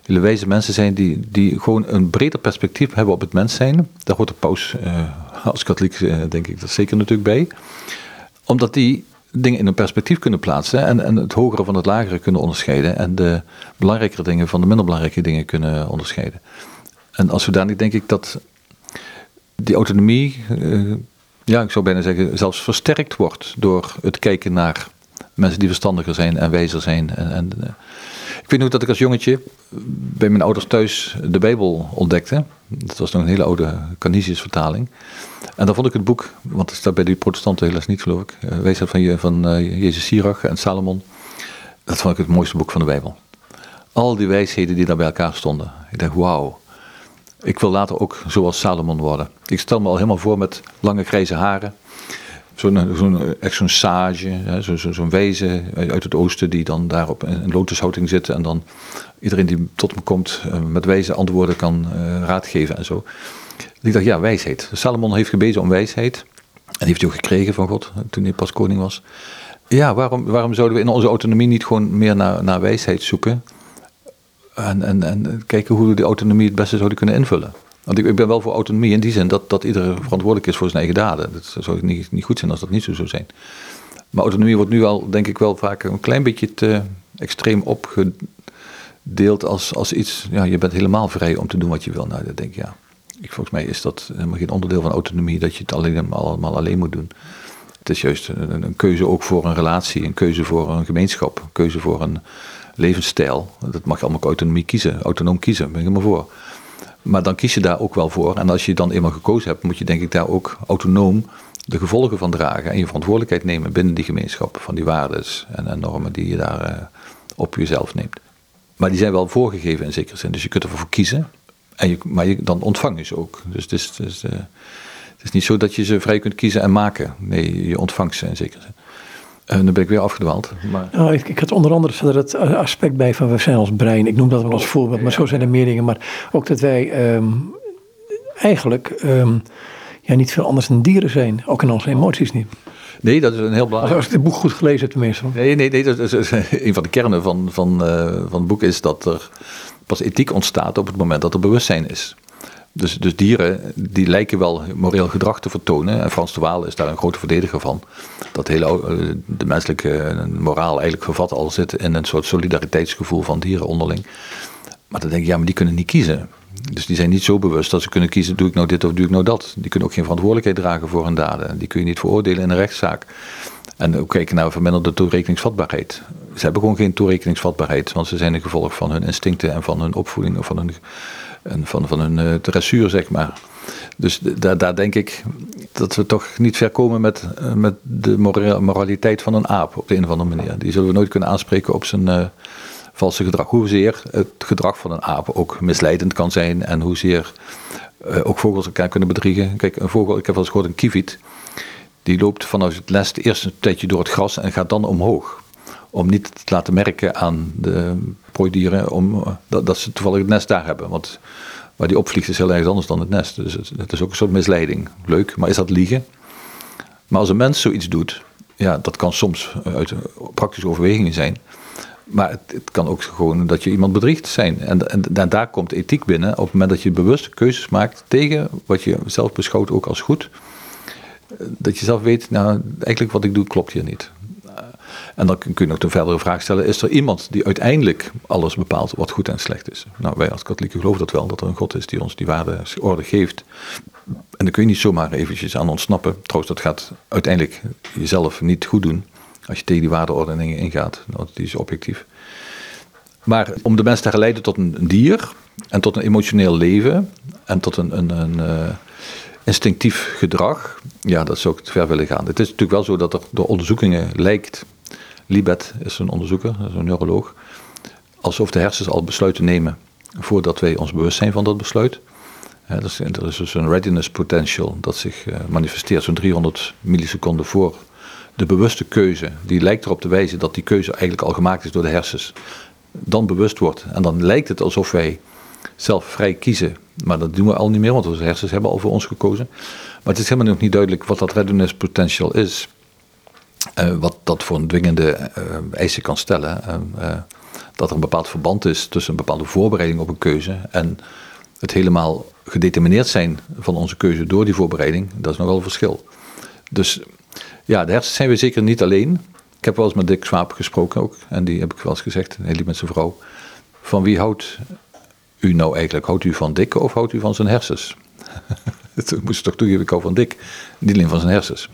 hele 0.06 0.20
wijze 0.20 0.48
mensen 0.48 0.74
zijn 0.74 0.94
die, 0.94 1.20
die 1.30 1.60
gewoon 1.60 1.84
een 1.88 2.10
breder 2.10 2.40
perspectief 2.40 2.94
hebben 2.94 3.14
op 3.14 3.22
het 3.22 3.34
mens 3.34 3.56
zijn. 3.56 3.90
Daar 4.04 4.16
hoort 4.16 4.28
de 4.28 4.34
paus 4.34 4.76
uh, 4.84 5.46
als 5.46 5.64
katholiek, 5.64 6.00
uh, 6.00 6.18
denk 6.30 6.48
ik, 6.48 6.60
dat 6.60 6.70
zeker 6.70 6.98
natuurlijk 6.98 7.24
bij. 7.24 7.48
Omdat 8.46 8.74
die 8.74 9.06
dingen 9.32 9.60
in 9.60 9.68
een 9.68 9.74
perspectief 9.74 10.20
kunnen 10.20 10.40
plaatsen 10.40 10.86
en, 10.86 11.00
en 11.00 11.16
het 11.16 11.34
hogere 11.34 11.64
van 11.64 11.76
het 11.76 11.86
lagere 11.86 12.20
kunnen 12.20 12.42
onderscheiden. 12.42 12.98
En 12.98 13.16
de 13.16 13.42
belangrijkere 13.78 14.24
dingen 14.24 14.48
van 14.48 14.62
de 14.62 14.68
minder 14.68 14.86
belangrijke 14.86 15.22
dingen 15.22 15.46
kunnen 15.46 15.90
onderscheiden. 15.90 16.42
En 17.12 17.30
als 17.30 17.44
zodanig 17.44 17.76
denk 17.76 17.94
ik 17.94 18.04
dat 18.10 18.40
die 19.56 19.76
autonomie, 19.76 20.44
uh, 20.50 20.94
ja, 21.44 21.62
ik 21.62 21.72
zou 21.72 21.86
bijna 21.86 22.02
zeggen, 22.02 22.38
zelfs 22.38 22.64
versterkt 22.64 23.16
wordt 23.16 23.54
door 23.58 23.96
het 24.02 24.20
kijken 24.20 24.54
naar 24.54 24.88
mensen 25.34 25.60
die 25.60 25.68
verstandiger 25.68 26.14
zijn 26.14 26.38
en 26.38 26.52
wijzer 26.52 26.82
zijn. 26.82 27.16
En, 27.16 27.32
en 27.32 27.76
ik 28.46 28.52
weet 28.52 28.60
nog 28.60 28.70
dat 28.70 28.82
ik 28.82 28.90
als 28.90 28.98
jongetje 28.98 29.40
bij 30.18 30.30
mijn 30.30 30.42
ouders 30.42 30.66
thuis 30.66 31.18
de 31.24 31.40
Bijbel 31.40 31.90
ontdekte. 31.94 32.44
Dat 32.68 32.98
was 32.98 33.12
nog 33.12 33.22
een 33.22 33.28
hele 33.28 33.44
oude 33.44 33.80
Canisius 33.98 34.42
vertaling. 34.42 34.90
En 35.56 35.66
dan 35.66 35.76
vond 35.76 35.88
ik 35.88 35.94
het 35.94 36.04
boek, 36.04 36.30
want 36.42 36.70
het 36.70 36.80
staat 36.80 36.94
bij 36.94 37.04
die 37.04 37.16
protestanten 37.16 37.68
helaas 37.68 37.86
niet 37.86 38.02
geloof 38.02 38.22
ik, 38.22 38.38
uh, 38.44 38.60
Wijsheid 38.60 38.90
van, 38.90 39.20
van 39.20 39.48
uh, 39.48 39.82
Jezus 39.82 40.06
Sirach 40.06 40.44
en 40.44 40.58
Salomon. 40.58 41.02
Dat 41.84 41.98
vond 41.98 42.18
ik 42.18 42.26
het 42.26 42.36
mooiste 42.36 42.58
boek 42.58 42.72
van 42.72 42.82
de 42.82 42.88
Bijbel. 42.88 43.16
Al 43.92 44.16
die 44.16 44.28
wijsheden 44.28 44.76
die 44.76 44.86
daar 44.86 44.96
bij 44.96 45.06
elkaar 45.06 45.34
stonden. 45.34 45.72
Ik 45.92 46.00
dacht, 46.00 46.16
wauw. 46.16 46.60
Ik 47.42 47.60
wil 47.60 47.70
later 47.70 48.00
ook 48.00 48.24
zoals 48.28 48.60
Salomon 48.60 48.98
worden. 48.98 49.30
Ik 49.46 49.60
stel 49.60 49.80
me 49.80 49.88
al 49.88 49.96
helemaal 49.96 50.18
voor 50.18 50.38
met 50.38 50.62
lange 50.80 51.04
grijze 51.04 51.36
haren 51.36 51.76
zo'n 52.56 52.96
zo'n 52.96 53.36
echt 53.40 53.56
zo'n 53.56 53.70
sage, 53.70 54.40
zo'n 54.60 54.78
zo, 54.78 54.92
zo 54.92 55.08
wezen 55.08 55.66
uit 55.76 56.04
het 56.04 56.16
oosten 56.16 56.50
die 56.50 56.64
dan 56.64 56.88
daar 56.88 57.10
op 57.10 57.24
een 57.24 57.52
lotushouting 57.52 58.10
zit 58.10 58.30
en 58.30 58.42
dan 58.42 58.64
iedereen 59.20 59.46
die 59.46 59.70
tot 59.76 59.96
me 59.96 60.02
komt 60.02 60.42
eh, 60.52 60.62
met 60.62 60.86
wijze 60.86 61.14
antwoorden 61.14 61.56
kan 61.56 61.86
uh, 61.96 62.24
raadgeven 62.26 62.78
en 62.78 62.86
zo. 62.86 63.04
Ik 63.82 63.94
dacht, 63.94 64.06
ja, 64.06 64.20
wijsheid. 64.20 64.70
Salomon 64.74 65.16
heeft 65.16 65.30
gebeden 65.30 65.62
om 65.62 65.70
wijsheid 65.70 66.26
en 66.80 66.88
heeft 66.88 67.02
hij 67.02 67.10
ook 67.10 67.16
gekregen 67.16 67.54
van 67.54 67.68
God 67.68 67.92
toen 68.10 68.24
hij 68.24 68.34
pas 68.34 68.52
koning 68.52 68.80
was. 68.80 69.02
Ja, 69.68 69.94
waarom, 69.94 70.26
waarom 70.26 70.54
zouden 70.54 70.78
we 70.78 70.84
in 70.84 70.90
onze 70.90 71.08
autonomie 71.08 71.48
niet 71.48 71.66
gewoon 71.66 71.98
meer 71.98 72.16
naar, 72.16 72.44
naar 72.44 72.62
wijsheid 72.62 73.04
zoeken 73.04 73.44
en, 74.56 74.82
en, 74.82 75.04
en 75.04 75.44
kijken 75.46 75.76
hoe 75.76 75.88
we 75.88 75.94
die 75.94 76.06
autonomie 76.06 76.48
het 76.48 76.56
beste 76.56 76.78
zouden 76.78 76.98
kunnen 76.98 77.16
invullen? 77.16 77.54
Want 77.86 77.98
ik, 77.98 78.06
ik, 78.06 78.16
ben 78.16 78.28
wel 78.28 78.42
voor 78.42 78.54
autonomie 78.54 78.92
in 78.92 79.00
die 79.00 79.12
zin 79.12 79.28
dat, 79.28 79.50
dat 79.50 79.64
iedereen 79.64 79.96
verantwoordelijk 80.02 80.48
is 80.48 80.58
voor 80.58 80.70
zijn 80.70 80.84
eigen 80.84 81.02
daden. 81.02 81.34
Dat 81.34 81.56
zou 81.60 81.86
niet, 81.86 82.12
niet 82.12 82.24
goed 82.24 82.40
zijn 82.40 82.52
als 82.52 82.60
dat 82.60 82.70
niet 82.70 82.84
zo 82.84 82.94
zou 82.94 83.08
zijn. 83.08 83.26
Maar 84.10 84.24
autonomie 84.24 84.56
wordt 84.56 84.72
nu 84.72 84.84
al, 84.84 85.10
denk 85.10 85.28
ik, 85.28 85.38
wel 85.38 85.56
vaak 85.56 85.84
een 85.84 86.00
klein 86.00 86.24
beetje 86.24 86.54
te 86.54 86.82
extreem 87.16 87.62
opgedeeld 87.62 89.46
als, 89.46 89.76
als 89.76 89.94
iets. 89.94 90.28
Ja, 90.32 90.44
je 90.44 90.58
bent 90.58 90.74
helemaal 90.74 91.08
vrij 91.08 91.36
om 91.36 91.48
te 91.48 91.58
doen 91.58 91.70
wat 91.70 91.84
je 91.84 91.92
wil. 91.92 92.06
Nou, 92.06 92.24
dat 92.26 92.38
denk 92.38 92.50
ik, 92.50 92.56
ja. 92.56 92.76
Ik, 93.22 93.32
volgens 93.32 93.56
mij 93.56 93.66
is 93.66 93.82
dat 93.82 94.10
helemaal 94.14 94.38
geen 94.38 94.50
onderdeel 94.50 94.82
van 94.82 94.92
autonomie 94.92 95.40
dat 95.40 95.56
je 95.56 95.62
het 95.62 95.74
alleen, 95.74 96.12
allemaal 96.12 96.58
alleen 96.58 96.78
moet 96.78 96.92
doen. 96.92 97.10
Het 97.80 97.90
is 97.90 98.02
juist 98.02 98.28
een, 98.28 98.64
een, 98.64 98.76
keuze 98.76 99.08
ook 99.08 99.24
voor 99.24 99.46
een 99.46 99.54
relatie, 99.54 100.04
een 100.04 100.14
keuze 100.14 100.44
voor 100.44 100.70
een 100.70 100.86
gemeenschap, 100.86 101.40
een 101.40 101.52
keuze 101.52 101.80
voor 101.80 102.02
een 102.02 102.20
levensstijl. 102.76 103.52
Dat 103.60 103.86
mag 103.86 103.98
je 103.98 104.04
allemaal 104.04 104.24
autonomie 104.24 104.64
kiezen, 104.64 105.02
autonoom 105.02 105.40
kiezen, 105.40 105.72
ben 105.72 105.82
ik 105.82 105.88
helemaal 105.88 106.10
voor. 106.10 106.32
Maar 107.06 107.24
dan 107.24 107.36
kies 107.36 107.54
je 107.54 107.60
daar 107.60 107.80
ook 107.80 107.96
wel 107.96 108.10
voor. 108.10 108.36
En 108.36 108.50
als 108.50 108.66
je 108.66 108.74
dan 108.74 108.92
eenmaal 108.92 109.12
gekozen 109.12 109.50
hebt, 109.50 109.64
moet 109.64 109.78
je 109.78 109.86
denk 109.86 110.02
ik 110.02 110.12
daar 110.12 110.28
ook 110.28 110.58
autonoom 110.68 111.26
de 111.66 111.80
gevolgen 111.80 112.18
van 112.18 112.32
dragen 112.32 112.72
en 112.72 112.78
je 112.78 112.86
verantwoordelijkheid 112.86 113.44
nemen 113.44 113.72
binnen 113.72 113.94
die 113.94 114.04
gemeenschap 114.04 114.58
van 114.62 114.76
die 114.76 114.84
waarden 114.84 115.24
en, 115.56 115.80
normen 115.80 116.14
die 116.14 116.28
je 116.28 116.36
daar 116.36 116.70
uh, 116.70 116.78
op 117.36 117.56
jezelf 117.56 117.94
neemt. 117.94 118.20
Maar 118.76 118.90
die 118.90 118.98
zijn 118.98 119.12
wel 119.12 119.28
voorgegeven 119.28 119.86
in 119.86 119.94
zekere 119.94 120.18
zin, 120.18 120.32
dus 120.32 120.44
je 120.44 120.50
kunt 120.50 120.64
ervoor 120.64 120.90
kiezen, 120.90 121.30
en 121.76 121.90
je, 121.90 121.98
maar 122.04 122.26
je, 122.26 122.38
dan 122.42 122.62
ontvang 122.62 122.98
je 122.98 123.04
ze 123.04 123.18
ook. 123.18 123.42
Dus 123.46 123.64
het 123.64 123.72
is, 123.72 123.86
het, 123.86 124.00
is, 124.00 124.24
uh, 124.24 124.32
het 124.32 125.24
is 125.24 125.32
niet 125.32 125.44
zo 125.44 125.58
dat 125.58 125.76
je 125.76 125.84
ze 125.84 126.00
vrij 126.00 126.20
kunt 126.20 126.36
kiezen 126.36 126.62
en 126.62 126.72
maken. 126.72 127.16
Nee, 127.18 127.68
je 127.68 127.80
ontvangt 127.80 128.16
ze 128.16 128.28
in 128.28 128.38
zekere 128.38 128.62
zin. 128.62 128.75
En 129.46 129.66
dan 129.66 129.74
ben 129.74 129.84
ik 129.84 129.90
weer 129.90 130.00
afgedwaald. 130.00 130.52
Maar... 130.72 130.90
Oh, 130.98 131.14
ik, 131.14 131.30
ik, 131.30 131.40
had 131.40 131.52
onder 131.52 131.74
andere 131.74 132.08
er 132.08 132.16
het 132.16 132.36
aspect 132.36 132.96
bij 132.96 133.14
van 133.14 133.32
we 133.32 133.38
zijn 133.38 133.56
als 133.56 133.72
brein. 133.78 134.08
Ik 134.08 134.16
noem 134.16 134.30
dat 134.30 134.42
wel 134.42 134.52
als 134.52 134.66
voorbeeld, 134.66 135.02
maar 135.02 135.12
zo 135.12 135.26
zijn 135.26 135.42
er 135.42 135.50
meer 135.50 135.66
dingen. 135.66 135.84
Maar 135.84 136.28
ook 136.32 136.48
dat 136.48 136.60
wij 136.60 137.14
um, 137.16 137.54
eigenlijk 138.38 139.02
um, 139.04 139.44
ja, 140.02 140.16
niet 140.16 140.32
veel 140.32 140.46
anders 140.46 140.68
dan 140.68 140.82
dieren 140.82 141.10
zijn. 141.10 141.44
Ook 141.46 141.64
in 141.64 141.70
onze 141.70 141.90
emoties 141.90 142.32
niet. 142.32 142.48
Nee, 143.02 143.22
dat 143.22 143.34
is 143.34 143.40
een 143.40 143.54
heel 143.54 143.68
belangrijk. 143.68 143.96
Als 143.96 144.06
ik 144.06 144.12
het 144.12 144.24
boek 144.24 144.34
goed 144.34 144.54
gelezen 144.54 144.82
heb, 144.82 144.92
tenminste. 144.92 145.26
Nee, 145.34 145.56
nee, 145.56 145.70
nee. 145.70 145.84
Dat 145.84 146.00
is, 146.00 146.32
een 146.68 146.74
van 146.74 146.84
de 146.84 146.90
kernen 146.90 147.24
van, 147.24 147.48
van, 147.52 147.84
uh, 147.84 148.06
van 148.30 148.40
het 148.40 148.48
boek 148.48 148.64
is 148.64 148.82
dat 148.82 149.06
er 149.06 149.30
pas 149.86 150.02
ethiek 150.02 150.34
ontstaat 150.34 150.78
op 150.78 150.88
het 150.88 150.96
moment 150.96 151.22
dat 151.22 151.34
er 151.34 151.40
bewustzijn 151.40 151.90
is. 151.90 152.16
Dus, 152.78 152.98
dus 152.98 153.16
dieren 153.16 153.72
die 153.76 154.08
lijken 154.08 154.40
wel 154.40 154.64
moreel 154.74 155.08
gedrag 155.08 155.40
te 155.40 155.50
vertonen. 155.50 156.02
En 156.02 156.12
Frans 156.12 156.34
de 156.34 156.40
Waal 156.40 156.66
is 156.66 156.76
daar 156.76 156.88
een 156.88 156.98
grote 156.98 157.20
verdediger 157.20 157.60
van. 157.60 157.82
Dat 158.32 158.48
hele, 158.48 158.66
eh, 158.66 159.16
de 159.26 159.46
menselijke 159.46 160.26
moraal 160.40 160.74
eigenlijk 160.74 161.04
gevat 161.04 161.32
al 161.32 161.52
zit 161.52 161.74
in 161.74 161.94
een 161.94 162.06
soort 162.06 162.26
solidariteitsgevoel 162.26 163.22
van 163.22 163.40
dieren 163.40 163.66
onderling. 163.66 164.06
Maar 164.88 165.00
dan 165.00 165.10
denk 165.10 165.22
ik, 165.22 165.28
ja, 165.28 165.38
maar 165.38 165.46
die 165.46 165.56
kunnen 165.56 165.76
niet 165.76 165.86
kiezen. 165.86 166.30
Dus 166.74 166.86
die 166.86 166.96
zijn 166.96 167.10
niet 167.10 167.24
zo 167.24 167.40
bewust 167.40 167.72
dat 167.72 167.82
ze 167.82 167.90
kunnen 167.90 168.10
kiezen, 168.10 168.36
doe 168.36 168.48
ik 168.48 168.54
nou 168.54 168.68
dit 168.68 168.84
of 168.84 168.94
doe 168.94 169.06
ik 169.06 169.12
nou 169.12 169.24
dat. 169.24 169.54
Die 169.58 169.70
kunnen 169.70 169.88
ook 169.88 169.94
geen 169.94 170.04
verantwoordelijkheid 170.04 170.66
dragen 170.66 170.88
voor 170.88 171.06
hun 171.06 171.16
daden. 171.16 171.58
Die 171.58 171.68
kun 171.68 171.80
je 171.80 171.86
niet 171.86 172.00
veroordelen 172.00 172.44
in 172.44 172.50
een 172.50 172.58
rechtszaak. 172.58 173.06
En 173.78 174.00
ook 174.00 174.10
kijken 174.10 174.36
naar 174.36 174.52
verminderde 174.52 174.94
toerekeningsvatbaarheid. 174.94 176.02
Ze 176.36 176.44
hebben 176.44 176.62
gewoon 176.62 176.76
geen 176.76 176.94
toerekeningsvatbaarheid, 176.94 177.92
want 177.92 178.08
ze 178.08 178.18
zijn 178.18 178.34
een 178.34 178.42
gevolg 178.42 178.76
van 178.76 178.92
hun 178.92 179.04
instincten 179.04 179.54
en 179.54 179.64
van 179.64 179.82
hun 179.82 179.94
opvoeding 179.94 180.38
of 180.38 180.46
van 180.46 180.58
hun, 180.58 180.72
van, 181.64 181.88
van 181.88 182.00
hun 182.00 182.18
uh, 182.18 182.34
dressuur, 182.36 182.90
zeg 182.90 183.10
maar. 183.10 183.34
Dus 183.98 184.20
daar, 184.22 184.58
daar 184.58 184.76
denk 184.76 184.96
ik 184.96 185.24
dat 185.72 185.96
we 185.96 186.06
toch 186.06 186.28
niet 186.38 186.58
ver 186.58 186.70
komen 186.70 187.02
met, 187.02 187.28
eh, 187.38 187.54
met 187.54 187.74
de 187.82 188.18
moraliteit 188.60 189.22
van 189.22 189.34
een 189.34 189.48
aap 189.48 189.78
op 189.78 189.88
de 189.88 189.96
een 189.96 190.04
of 190.04 190.10
andere 190.10 190.36
manier. 190.36 190.58
Die 190.58 190.72
zullen 190.72 190.88
we 190.88 190.94
nooit 190.94 191.10
kunnen 191.10 191.30
aanspreken 191.30 191.74
op 191.74 191.86
zijn 191.86 192.02
uh, 192.02 192.26
valse 192.94 193.24
gedrag. 193.24 193.50
Hoezeer 193.50 194.02
het 194.12 194.28
gedrag 194.38 194.78
van 194.78 194.92
een 194.92 195.04
aap 195.04 195.30
ook 195.30 195.62
misleidend 195.62 196.14
kan 196.14 196.32
zijn 196.32 196.64
en 196.64 196.82
hoezeer 196.82 197.34
ook 198.24 198.40
vogels 198.40 198.66
elkaar 198.66 198.88
kunnen 198.88 199.08
bedriegen. 199.08 199.56
Kijk, 199.56 199.76
een 199.76 199.90
vogel, 199.90 200.18
ik 200.18 200.26
heb 200.26 200.36
wel 200.36 200.44
eens 200.44 200.54
gehoord 200.54 200.70
een 200.70 200.76
kievit, 200.76 201.18
die 202.04 202.20
loopt 202.20 202.46
vanaf 202.46 202.76
het 202.76 202.90
nest 202.90 203.18
eerst 203.18 203.46
een 203.46 203.54
tijdje 203.60 203.88
door 203.88 204.00
het 204.00 204.10
gras 204.10 204.38
en 204.38 204.52
gaat 204.52 204.70
dan 204.70 204.84
omhoog. 204.84 205.44
Om 205.96 206.10
niet 206.10 206.46
te 206.46 206.54
laten 206.54 206.74
merken 206.74 207.16
aan 207.16 207.52
de 207.56 207.98
prooidieren 208.32 208.90
om, 208.90 209.24
dat, 209.48 209.66
dat 209.66 209.78
ze 209.78 209.94
toevallig 209.94 210.20
het 210.20 210.28
nest 210.28 210.48
daar 210.48 210.66
hebben. 210.66 210.90
Want 210.90 211.20
waar 211.76 211.88
die 211.88 211.98
opvliegt 211.98 212.30
is 212.30 212.38
heel 212.38 212.54
erg 212.54 212.68
anders 212.68 212.88
dan 212.88 213.00
het 213.00 213.10
nest. 213.10 213.36
Dus 213.36 213.54
het, 213.78 213.94
is 213.94 214.02
ook 214.02 214.10
een 214.10 214.16
soort 214.16 214.32
misleiding. 214.32 214.90
Leuk, 215.06 215.36
maar 215.38 215.50
is 215.50 215.56
dat 215.56 215.70
liegen? 215.70 216.06
Maar 217.08 217.20
als 217.20 217.30
een 217.30 217.38
mens 217.38 217.62
zoiets 217.62 217.90
doet, 217.90 218.24
ja, 218.56 218.78
dat 218.78 218.98
kan 218.98 219.14
soms 219.14 219.54
uit 219.64 219.94
praktische 220.34 220.68
overwegingen 220.68 221.14
zijn. 221.14 221.38
Maar 222.04 222.30
het, 222.30 222.42
het, 222.46 222.72
kan 222.72 222.88
ook 222.88 223.04
gewoon 223.04 223.48
dat 223.48 223.64
je 223.64 223.70
iemand 223.72 223.94
bedriegt 223.94 224.28
zijn. 224.28 224.60
En, 224.60 224.90
en, 224.90 225.02
en, 225.14 225.30
daar 225.30 225.50
komt 225.50 225.72
ethiek 225.72 226.06
binnen 226.06 226.32
op 226.32 226.44
het 226.44 226.54
moment 226.54 226.72
dat 226.72 226.82
je 226.82 226.92
bewuste 226.92 227.30
keuzes 227.30 227.70
maakt 227.70 228.04
tegen 228.08 228.50
wat 228.66 228.84
je 228.84 228.98
zelf 229.06 229.32
beschouwt 229.32 229.72
ook 229.72 229.86
als 229.86 230.02
goed. 230.02 230.30
Dat 231.38 231.78
je 231.78 231.86
zelf 231.86 232.02
weet, 232.02 232.30
nou, 232.30 232.62
eigenlijk 232.80 233.12
wat 233.12 233.24
ik 233.24 233.34
doe 233.34 233.48
klopt 233.48 233.72
hier 233.72 233.84
niet. 233.84 234.12
En 235.16 235.28
dan 235.28 235.38
kun 235.38 235.54
je 235.56 235.66
nog 235.66 235.80
een 235.80 235.90
verdere 235.90 236.20
vraag 236.20 236.42
stellen: 236.42 236.66
is 236.66 236.82
er 236.82 236.90
iemand 236.90 237.28
die 237.32 237.46
uiteindelijk 237.46 238.12
alles 238.28 238.56
bepaalt 238.56 238.94
wat 238.96 239.12
goed 239.12 239.30
en 239.30 239.40
slecht 239.40 239.72
is? 239.72 239.86
Nou, 239.98 240.14
wij 240.18 240.32
als 240.32 240.44
katholieken 240.44 240.80
geloven 240.80 241.00
dat 241.00 241.12
wel, 241.12 241.28
dat 241.28 241.42
er 241.42 241.48
een 241.48 241.56
God 241.56 241.76
is 241.76 241.86
die 241.86 242.02
ons 242.02 242.16
die 242.16 242.26
waardeorde 242.26 243.04
geeft. 243.04 243.44
En 244.06 244.46
dan 244.46 244.52
kun 244.52 244.62
je 244.64 244.70
niet 244.70 244.78
zomaar 244.78 245.12
eventjes 245.12 245.58
aan 245.58 245.70
ontsnappen. 245.70 246.22
Trouwens, 246.22 246.54
dat 246.54 246.62
gaat 246.62 246.92
uiteindelijk 247.08 247.62
jezelf 247.94 248.42
niet 248.42 248.66
goed 248.66 248.84
doen 248.84 249.06
als 249.46 249.58
je 249.58 249.64
tegen 249.64 249.82
die 249.82 249.92
waardeordeningen 249.92 250.58
ingaat. 250.58 251.02
Nou, 251.06 251.28
die 251.34 251.46
is 251.46 251.56
objectief. 251.56 252.06
Maar 253.24 253.54
om 253.62 253.76
de 253.76 253.84
mens 253.84 254.02
te 254.02 254.10
geleiden 254.10 254.44
tot 254.44 254.58
een 254.58 254.76
dier 254.80 255.32
en 255.70 255.82
tot 255.82 255.96
een 255.96 256.04
emotioneel 256.04 256.58
leven 256.58 257.12
en 257.46 257.60
tot 257.60 257.78
een, 257.78 257.98
een, 257.98 258.10
een 258.10 258.38
uh, 258.38 258.70
instinctief 259.44 260.14
gedrag, 260.18 260.80
ja, 261.02 261.24
dat 261.24 261.38
zou 261.38 261.58
ik 261.58 261.64
te 261.64 261.72
ver 261.72 261.88
willen 261.88 262.08
gaan. 262.08 262.26
Het 262.26 262.40
is 262.40 262.46
natuurlijk 262.46 262.72
wel 262.72 262.84
zo 262.84 262.98
dat 262.98 263.14
er 263.14 263.22
door 263.32 263.46
onderzoekingen 263.46 264.10
lijkt 264.16 264.66
Libet 265.26 265.74
is 265.80 266.00
een 266.00 266.10
onderzoeker, 266.10 266.56
een 266.76 266.86
neuroloog. 266.86 267.36
Alsof 268.22 268.52
de 268.52 268.60
hersens 268.60 268.90
al 268.90 269.04
besluiten 269.04 269.44
nemen 269.44 269.78
voordat 270.20 270.60
wij 270.60 270.78
ons 270.78 270.94
bewust 270.94 271.18
zijn 271.18 271.32
van 271.32 271.44
dat 271.44 271.58
besluit. 271.58 272.00
er 272.68 273.28
is 273.28 273.38
dus 273.38 273.54
een 273.54 273.70
readiness 273.70 274.10
potential 274.10 274.78
dat 274.82 274.96
zich 274.96 275.28
eh, 275.28 275.40
manifesteert 275.48 276.04
zo'n 276.04 276.14
300 276.14 276.74
milliseconden 276.82 277.46
voor 277.46 277.76
de 278.36 278.46
bewuste 278.46 278.84
keuze. 278.84 279.32
Die 279.42 279.62
lijkt 279.62 279.86
erop 279.86 280.02
te 280.02 280.08
wijzen 280.08 280.40
dat 280.40 280.54
die 280.54 280.64
keuze 280.64 280.92
eigenlijk 280.92 281.22
al 281.22 281.34
gemaakt 281.34 281.66
is 281.66 281.72
door 281.72 281.84
de 281.84 281.90
hersens. 281.90 282.34
Dan 282.92 283.26
bewust 283.26 283.60
wordt. 283.60 283.86
En 283.94 284.02
dan 284.02 284.24
lijkt 284.26 284.48
het 284.48 284.62
alsof 284.62 284.92
wij 284.92 285.20
zelf 285.76 286.06
vrij 286.06 286.34
kiezen. 286.34 286.78
Maar 287.04 287.20
dat 287.20 287.36
doen 287.36 287.48
we 287.48 287.56
al 287.56 287.70
niet 287.70 287.82
meer, 287.82 287.94
want 287.94 288.06
onze 288.06 288.24
hersens 288.24 288.52
hebben 288.52 288.70
al 288.70 288.78
voor 288.78 288.92
ons 288.92 289.06
gekozen. 289.06 289.48
Maar 290.04 290.14
het 290.14 290.18
is 290.18 290.30
helemaal 290.30 290.52
nog 290.52 290.62
niet 290.62 290.72
duidelijk 290.72 291.04
wat 291.04 291.20
dat 291.20 291.34
readiness 291.34 291.74
potential 291.74 292.34
is. 292.34 292.68
Uh, 293.80 293.96
wat 293.96 294.18
dat 294.24 294.44
voor 294.44 294.58
een 294.58 294.68
dwingende 294.68 295.32
uh, 295.38 295.44
eisen 295.72 296.02
kan 296.02 296.18
stellen. 296.18 296.62
Uh, 297.00 297.18
dat 297.76 297.90
er 297.90 297.96
een 297.96 298.02
bepaald 298.02 298.28
verband 298.28 298.66
is 298.66 298.88
tussen 298.88 299.12
een 299.12 299.18
bepaalde 299.18 299.46
voorbereiding 299.46 300.00
op 300.00 300.08
een 300.08 300.18
keuze 300.18 300.58
en 300.72 301.00
het 301.60 301.72
helemaal 301.72 302.26
gedetermineerd 302.44 303.08
zijn 303.08 303.40
van 303.60 303.76
onze 303.76 303.98
keuze 303.98 304.24
door 304.24 304.46
die 304.46 304.54
voorbereiding, 304.54 305.10
dat 305.16 305.32
is 305.32 305.38
nogal 305.38 305.56
een 305.56 305.62
verschil. 305.62 306.06
Dus 306.72 307.00
ja, 307.66 307.86
de 307.86 307.92
hersens 307.92 308.16
zijn 308.16 308.30
we 308.30 308.36
zeker 308.36 308.64
niet 308.64 308.82
alleen. 308.82 309.22
Ik 309.58 309.66
heb 309.66 309.76
wel 309.76 309.86
eens 309.86 309.94
met 309.94 310.08
Dick 310.08 310.26
Swaap 310.26 310.52
gesproken 310.52 311.02
ook, 311.02 311.16
en 311.30 311.44
die 311.44 311.60
heb 311.60 311.74
ik 311.74 311.80
wel 311.80 311.92
eens 311.92 312.02
gezegd, 312.02 312.38
hij 312.42 312.54
liep 312.54 312.66
met 312.66 312.78
zijn 312.78 312.92
vrouw. 312.92 313.18
Van 313.82 314.04
wie 314.04 314.20
houdt 314.20 314.58
u 315.40 315.54
nou 315.54 315.76
eigenlijk? 315.76 316.06
Houdt 316.06 316.24
u 316.24 316.34
van 316.34 316.54
Dick 316.54 316.76
of 316.76 316.94
houdt 316.94 317.14
u 317.14 317.20
van 317.20 317.36
zijn 317.36 317.48
hersens? 317.48 317.96
Toen 319.06 319.22
moest 319.24 319.44
toch 319.44 319.56
toegeven, 319.56 319.82
ik 319.82 319.90
hou 319.90 320.02
van 320.02 320.14
Dick, 320.14 320.38
niet 320.78 320.96
alleen 320.96 321.10
van 321.10 321.20
zijn 321.20 321.32
hersens. 321.32 321.70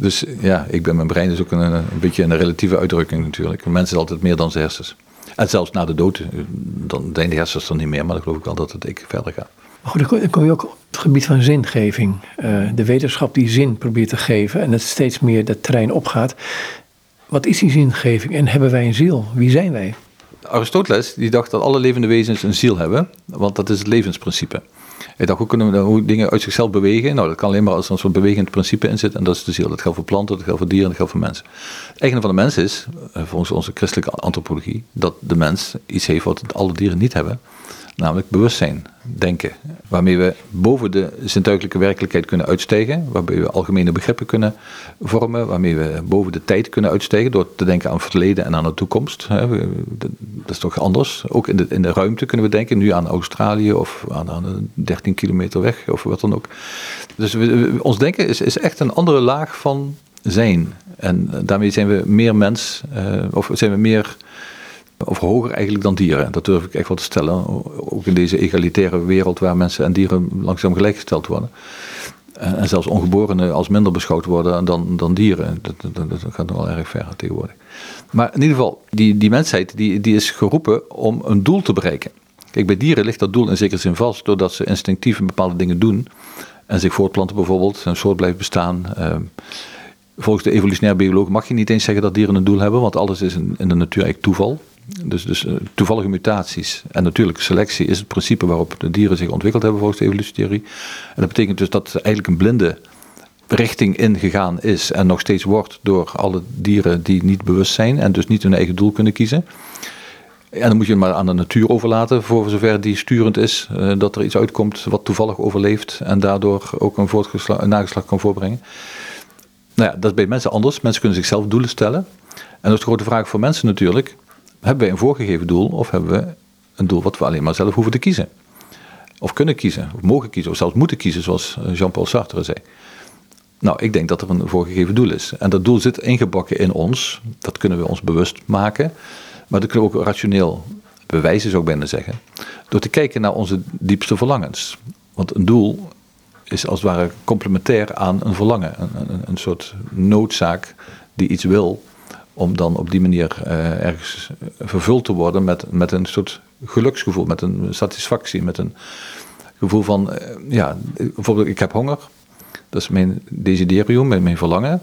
Dus 0.00 0.24
ja, 0.40 0.66
ik 0.70 0.82
ben 0.82 0.96
mijn 0.96 1.08
brein 1.08 1.30
is 1.30 1.40
ook 1.40 1.50
een, 1.50 1.72
een 1.72 1.84
beetje 2.00 2.22
een 2.22 2.36
relatieve 2.36 2.78
uitdrukking 2.78 3.24
natuurlijk. 3.24 3.64
Een 3.64 3.72
mens 3.72 3.90
is 3.90 3.96
altijd 3.96 4.22
meer 4.22 4.36
dan 4.36 4.50
zijn 4.50 4.64
hersens. 4.64 4.96
En 5.36 5.48
zelfs 5.48 5.70
na 5.70 5.84
de 5.84 5.94
dood, 5.94 6.22
dan 6.86 7.10
zijn 7.12 7.30
de 7.30 7.36
hersens 7.36 7.68
er 7.68 7.76
niet 7.76 7.86
meer, 7.86 8.04
maar 8.04 8.14
dan 8.14 8.22
geloof 8.22 8.38
ik 8.38 8.44
wel 8.44 8.54
dat 8.54 8.72
het 8.72 8.88
ik 8.88 9.04
verder 9.08 9.32
gaat. 9.32 9.48
Maar 9.80 9.92
goed, 9.92 10.20
dan 10.20 10.30
kom 10.30 10.44
je 10.44 10.50
ook 10.50 10.64
op 10.64 10.76
het 10.90 11.00
gebied 11.00 11.26
van 11.26 11.42
zingeving. 11.42 12.14
Uh, 12.38 12.68
de 12.74 12.84
wetenschap 12.84 13.34
die 13.34 13.48
zin 13.48 13.78
probeert 13.78 14.08
te 14.08 14.16
geven 14.16 14.60
en 14.60 14.72
het 14.72 14.82
steeds 14.82 15.20
meer 15.20 15.44
dat 15.44 15.62
terrein 15.62 15.92
opgaat. 15.92 16.34
Wat 17.26 17.46
is 17.46 17.58
die 17.58 17.70
zingeving 17.70 18.34
en 18.34 18.48
hebben 18.48 18.70
wij 18.70 18.86
een 18.86 18.94
ziel? 18.94 19.24
Wie 19.34 19.50
zijn 19.50 19.72
wij? 19.72 19.94
Aristoteles 20.42 21.14
die 21.14 21.30
dacht 21.30 21.50
dat 21.50 21.62
alle 21.62 21.78
levende 21.78 22.06
wezens 22.06 22.42
een 22.42 22.54
ziel 22.54 22.76
hebben, 22.76 23.08
want 23.24 23.56
dat 23.56 23.70
is 23.70 23.78
het 23.78 23.86
levensprincipe. 23.86 24.62
Hij 25.16 25.26
dacht, 25.26 25.38
hoe 25.38 25.46
kunnen 25.46 25.70
we 25.70 25.78
hoe 25.78 26.04
dingen 26.04 26.30
uit 26.30 26.42
zichzelf 26.42 26.70
bewegen? 26.70 27.14
Nou, 27.14 27.28
dat 27.28 27.36
kan 27.36 27.48
alleen 27.48 27.64
maar 27.64 27.74
als 27.74 27.86
er 27.86 27.92
een 27.92 27.98
soort 27.98 28.12
bewegend 28.12 28.50
principe 28.50 28.88
in 28.88 28.98
zit. 28.98 29.14
En 29.14 29.24
dat 29.24 29.36
is 29.36 29.44
de 29.44 29.52
ziel. 29.52 29.68
Dat 29.68 29.80
geldt 29.80 29.96
voor 29.96 30.06
planten, 30.06 30.36
dat 30.36 30.44
geldt 30.44 30.60
voor 30.60 30.68
dieren, 30.68 30.88
dat 30.88 30.96
geldt 30.96 31.12
voor 31.12 31.20
mensen. 31.20 31.44
Het 31.92 32.00
eigen 32.00 32.20
van 32.20 32.30
de 32.30 32.36
mens 32.36 32.56
is, 32.56 32.86
eh, 33.12 33.22
volgens 33.24 33.50
onze 33.50 33.70
christelijke 33.74 34.10
antropologie, 34.10 34.84
dat 34.92 35.14
de 35.20 35.36
mens 35.36 35.74
iets 35.86 36.06
heeft 36.06 36.24
wat 36.24 36.54
alle 36.54 36.72
dieren 36.72 36.98
niet 36.98 37.12
hebben 37.12 37.40
namelijk 37.98 38.30
bewustzijn 38.30 38.84
denken. 39.02 39.52
Waarmee 39.88 40.18
we 40.18 40.34
boven 40.50 40.90
de 40.90 41.12
zintuigelijke 41.24 41.78
werkelijkheid 41.78 42.26
kunnen 42.26 42.46
uitstijgen, 42.46 43.08
waarbij 43.12 43.40
we 43.40 43.50
algemene 43.50 43.92
begrippen 43.92 44.26
kunnen 44.26 44.54
vormen, 45.00 45.46
waarmee 45.46 45.76
we 45.76 46.00
boven 46.04 46.32
de 46.32 46.44
tijd 46.44 46.68
kunnen 46.68 46.90
uitstijgen 46.90 47.30
door 47.30 47.54
te 47.54 47.64
denken 47.64 47.90
aan 47.90 47.96
het 47.96 48.04
verleden 48.04 48.44
en 48.44 48.54
aan 48.54 48.64
de 48.64 48.74
toekomst. 48.74 49.28
Dat 50.20 50.50
is 50.50 50.58
toch 50.58 50.80
anders. 50.80 51.24
Ook 51.28 51.48
in 51.48 51.56
de, 51.56 51.66
in 51.68 51.82
de 51.82 51.92
ruimte 51.92 52.26
kunnen 52.26 52.46
we 52.46 52.56
denken, 52.56 52.78
nu 52.78 52.92
aan 52.92 53.06
Australië 53.06 53.72
of 53.72 54.04
aan, 54.10 54.30
aan 54.30 54.70
13 54.74 55.14
kilometer 55.14 55.60
weg 55.60 55.88
of 55.88 56.02
wat 56.02 56.20
dan 56.20 56.34
ook. 56.34 56.48
Dus 57.16 57.36
ons 57.78 57.98
denken 57.98 58.28
is, 58.28 58.40
is 58.40 58.58
echt 58.58 58.80
een 58.80 58.92
andere 58.92 59.20
laag 59.20 59.58
van 59.58 59.96
zijn. 60.22 60.72
En 60.96 61.30
daarmee 61.42 61.70
zijn 61.70 61.88
we 61.88 62.02
meer 62.06 62.36
mens, 62.36 62.82
uh, 62.96 63.24
of 63.30 63.50
zijn 63.52 63.70
we 63.70 63.76
meer 63.76 64.16
of 65.04 65.18
hoger 65.18 65.50
eigenlijk 65.50 65.84
dan 65.84 65.94
dieren. 65.94 66.32
Dat 66.32 66.44
durf 66.44 66.64
ik 66.64 66.74
echt 66.74 66.88
wel 66.88 66.96
te 66.96 67.02
stellen. 67.02 67.44
Ook 67.92 68.06
in 68.06 68.14
deze 68.14 68.38
egalitaire 68.38 69.04
wereld 69.04 69.38
waar 69.38 69.56
mensen 69.56 69.84
en 69.84 69.92
dieren 69.92 70.28
langzaam 70.40 70.74
gelijkgesteld 70.74 71.26
worden. 71.26 71.50
En 72.32 72.68
zelfs 72.68 72.86
ongeborenen 72.86 73.54
als 73.54 73.68
minder 73.68 73.92
beschouwd 73.92 74.24
worden 74.24 74.64
dan, 74.64 74.96
dan 74.96 75.14
dieren. 75.14 75.58
Dat, 75.62 75.74
dat, 75.92 76.10
dat 76.10 76.20
gaat 76.30 76.46
nog 76.46 76.56
wel 76.56 76.68
erg 76.68 76.88
ver 76.88 77.06
tegenwoordig. 77.16 77.54
Maar 78.10 78.34
in 78.34 78.40
ieder 78.40 78.56
geval, 78.56 78.82
die, 78.90 79.16
die 79.16 79.30
mensheid 79.30 79.76
die, 79.76 80.00
die 80.00 80.14
is 80.14 80.30
geroepen 80.30 80.90
om 80.90 81.22
een 81.24 81.42
doel 81.42 81.62
te 81.62 81.72
bereiken. 81.72 82.10
Kijk, 82.50 82.66
bij 82.66 82.76
dieren 82.76 83.04
ligt 83.04 83.18
dat 83.18 83.32
doel 83.32 83.50
in 83.50 83.56
zekere 83.56 83.80
zin 83.80 83.96
vast, 83.96 84.24
doordat 84.24 84.52
ze 84.52 84.64
instinctief 84.64 85.20
bepaalde 85.20 85.56
dingen 85.56 85.78
doen. 85.78 86.06
en 86.66 86.80
zich 86.80 86.94
voortplanten 86.94 87.36
bijvoorbeeld, 87.36 87.82
een 87.84 87.96
soort 87.96 88.16
blijft 88.16 88.36
bestaan. 88.36 88.86
Ehm, 88.96 89.22
volgens 90.18 90.44
de 90.44 90.50
evolutionair 90.50 90.96
bioloog 90.96 91.28
mag 91.28 91.48
je 91.48 91.54
niet 91.54 91.70
eens 91.70 91.84
zeggen 91.84 92.02
dat 92.02 92.14
dieren 92.14 92.34
een 92.34 92.44
doel 92.44 92.58
hebben, 92.58 92.80
want 92.80 92.96
alles 92.96 93.22
is 93.22 93.34
in 93.34 93.54
de 93.56 93.74
natuur 93.74 94.02
eigenlijk 94.02 94.22
toeval. 94.22 94.60
Dus, 95.04 95.24
dus 95.24 95.44
uh, 95.44 95.52
toevallige 95.74 96.08
mutaties 96.08 96.82
en 96.90 97.02
natuurlijke 97.02 97.42
selectie 97.42 97.86
is 97.86 97.98
het 97.98 98.06
principe 98.06 98.46
waarop 98.46 98.74
de 98.78 98.90
dieren 98.90 99.16
zich 99.16 99.28
ontwikkeld 99.28 99.62
hebben 99.62 99.80
volgens 99.80 100.00
de 100.00 100.06
evolutietheorie. 100.06 100.62
En 101.08 101.20
dat 101.20 101.28
betekent 101.28 101.58
dus 101.58 101.70
dat 101.70 101.94
eigenlijk 101.94 102.26
een 102.26 102.36
blinde 102.36 102.78
richting 103.46 103.96
ingegaan 103.96 104.60
is 104.60 104.92
en 104.92 105.06
nog 105.06 105.20
steeds 105.20 105.44
wordt 105.44 105.78
door 105.82 106.12
alle 106.14 106.42
dieren 106.48 107.02
die 107.02 107.24
niet 107.24 107.44
bewust 107.44 107.72
zijn 107.72 107.98
en 107.98 108.12
dus 108.12 108.26
niet 108.26 108.42
hun 108.42 108.54
eigen 108.54 108.74
doel 108.74 108.92
kunnen 108.92 109.12
kiezen. 109.12 109.46
En 110.50 110.68
dan 110.68 110.76
moet 110.76 110.86
je 110.86 110.92
het 110.92 111.00
maar 111.00 111.12
aan 111.12 111.26
de 111.26 111.32
natuur 111.32 111.68
overlaten, 111.68 112.22
voor 112.22 112.50
zover 112.50 112.80
die 112.80 112.96
sturend 112.96 113.36
is, 113.36 113.68
uh, 113.72 113.92
dat 113.98 114.16
er 114.16 114.24
iets 114.24 114.36
uitkomt 114.36 114.84
wat 114.84 115.04
toevallig 115.04 115.38
overleeft 115.38 116.00
en 116.04 116.20
daardoor 116.20 116.70
ook 116.78 116.98
een, 116.98 117.08
een 117.46 117.68
nageslag 117.68 118.04
kan 118.04 118.20
voorbrengen. 118.20 118.60
Nou 119.74 119.90
ja, 119.90 119.96
dat 119.96 120.10
is 120.10 120.16
bij 120.16 120.26
mensen 120.26 120.50
anders. 120.50 120.80
Mensen 120.80 121.00
kunnen 121.00 121.18
zichzelf 121.18 121.46
doelen 121.46 121.68
stellen. 121.68 122.06
En 122.34 122.58
dat 122.60 122.72
is 122.72 122.78
de 122.78 122.84
grote 122.84 123.04
vraag 123.04 123.28
voor 123.28 123.40
mensen 123.40 123.66
natuurlijk. 123.66 124.16
Hebben 124.60 124.78
wij 124.78 124.90
een 124.90 124.98
voorgegeven 124.98 125.46
doel 125.46 125.66
of 125.66 125.90
hebben 125.90 126.10
we 126.10 126.26
een 126.76 126.86
doel 126.86 127.02
wat 127.02 127.18
we 127.18 127.24
alleen 127.24 127.42
maar 127.42 127.54
zelf 127.54 127.74
hoeven 127.74 127.92
te 127.92 127.98
kiezen? 127.98 128.28
Of 129.18 129.32
kunnen 129.32 129.54
kiezen, 129.54 129.90
of 129.94 130.02
mogen 130.02 130.30
kiezen, 130.30 130.50
of 130.50 130.56
zelfs 130.56 130.74
moeten 130.74 130.96
kiezen, 130.96 131.22
zoals 131.22 131.58
Jean-Paul 131.72 132.06
Sartre 132.06 132.42
zei. 132.42 132.56
Nou, 133.60 133.82
ik 133.82 133.92
denk 133.92 134.08
dat 134.08 134.22
er 134.22 134.30
een 134.30 134.48
voorgegeven 134.48 134.94
doel 134.94 135.12
is. 135.12 135.32
En 135.38 135.50
dat 135.50 135.64
doel 135.64 135.78
zit 135.78 135.98
ingebakken 135.98 136.58
in 136.58 136.72
ons. 136.72 137.20
Dat 137.38 137.58
kunnen 137.58 137.78
we 137.78 137.88
ons 137.88 138.00
bewust 138.00 138.38
maken. 138.44 138.92
Maar 139.48 139.60
dat 139.60 139.70
kunnen 139.70 139.90
we 139.90 139.98
ook 139.98 140.04
rationeel 140.04 140.64
bewijzen, 141.06 141.50
zou 141.50 141.62
ik 141.62 141.68
bijna 141.68 141.86
zeggen. 141.86 142.14
Door 142.68 142.80
te 142.80 142.88
kijken 142.88 143.20
naar 143.20 143.32
onze 143.32 143.60
diepste 143.70 144.16
verlangens. 144.16 144.78
Want 145.14 145.34
een 145.34 145.44
doel 145.44 145.88
is 146.44 146.66
als 146.66 146.82
het 146.82 146.90
ware 146.90 147.10
complementair 147.24 147.94
aan 147.94 148.20
een 148.22 148.34
verlangen. 148.34 148.74
Een, 148.78 148.90
een, 148.94 149.20
een 149.24 149.36
soort 149.36 149.74
noodzaak 149.90 150.74
die 151.14 151.28
iets 151.28 151.44
wil. 151.44 151.82
Om 152.38 152.56
dan 152.56 152.76
op 152.76 152.90
die 152.90 153.00
manier 153.00 153.36
uh, 153.46 153.84
ergens 153.84 154.30
vervuld 154.60 155.04
te 155.04 155.12
worden 155.12 155.44
met, 155.44 155.64
met 155.70 155.92
een 155.92 156.06
soort 156.06 156.40
geluksgevoel. 156.64 157.24
Met 157.24 157.40
een 157.40 157.66
satisfactie. 157.70 158.42
Met 158.42 158.58
een 158.58 158.74
gevoel 159.58 159.82
van, 159.82 160.10
uh, 160.12 160.16
ja, 160.48 160.76
bijvoorbeeld 160.94 161.46
ik 161.46 161.58
heb 161.58 161.72
honger. 161.72 161.98
Dat 162.68 162.82
is 162.82 162.88
mijn 162.88 163.22
desiderium, 163.28 164.08
mijn, 164.08 164.22
mijn 164.22 164.36
verlangen. 164.36 164.82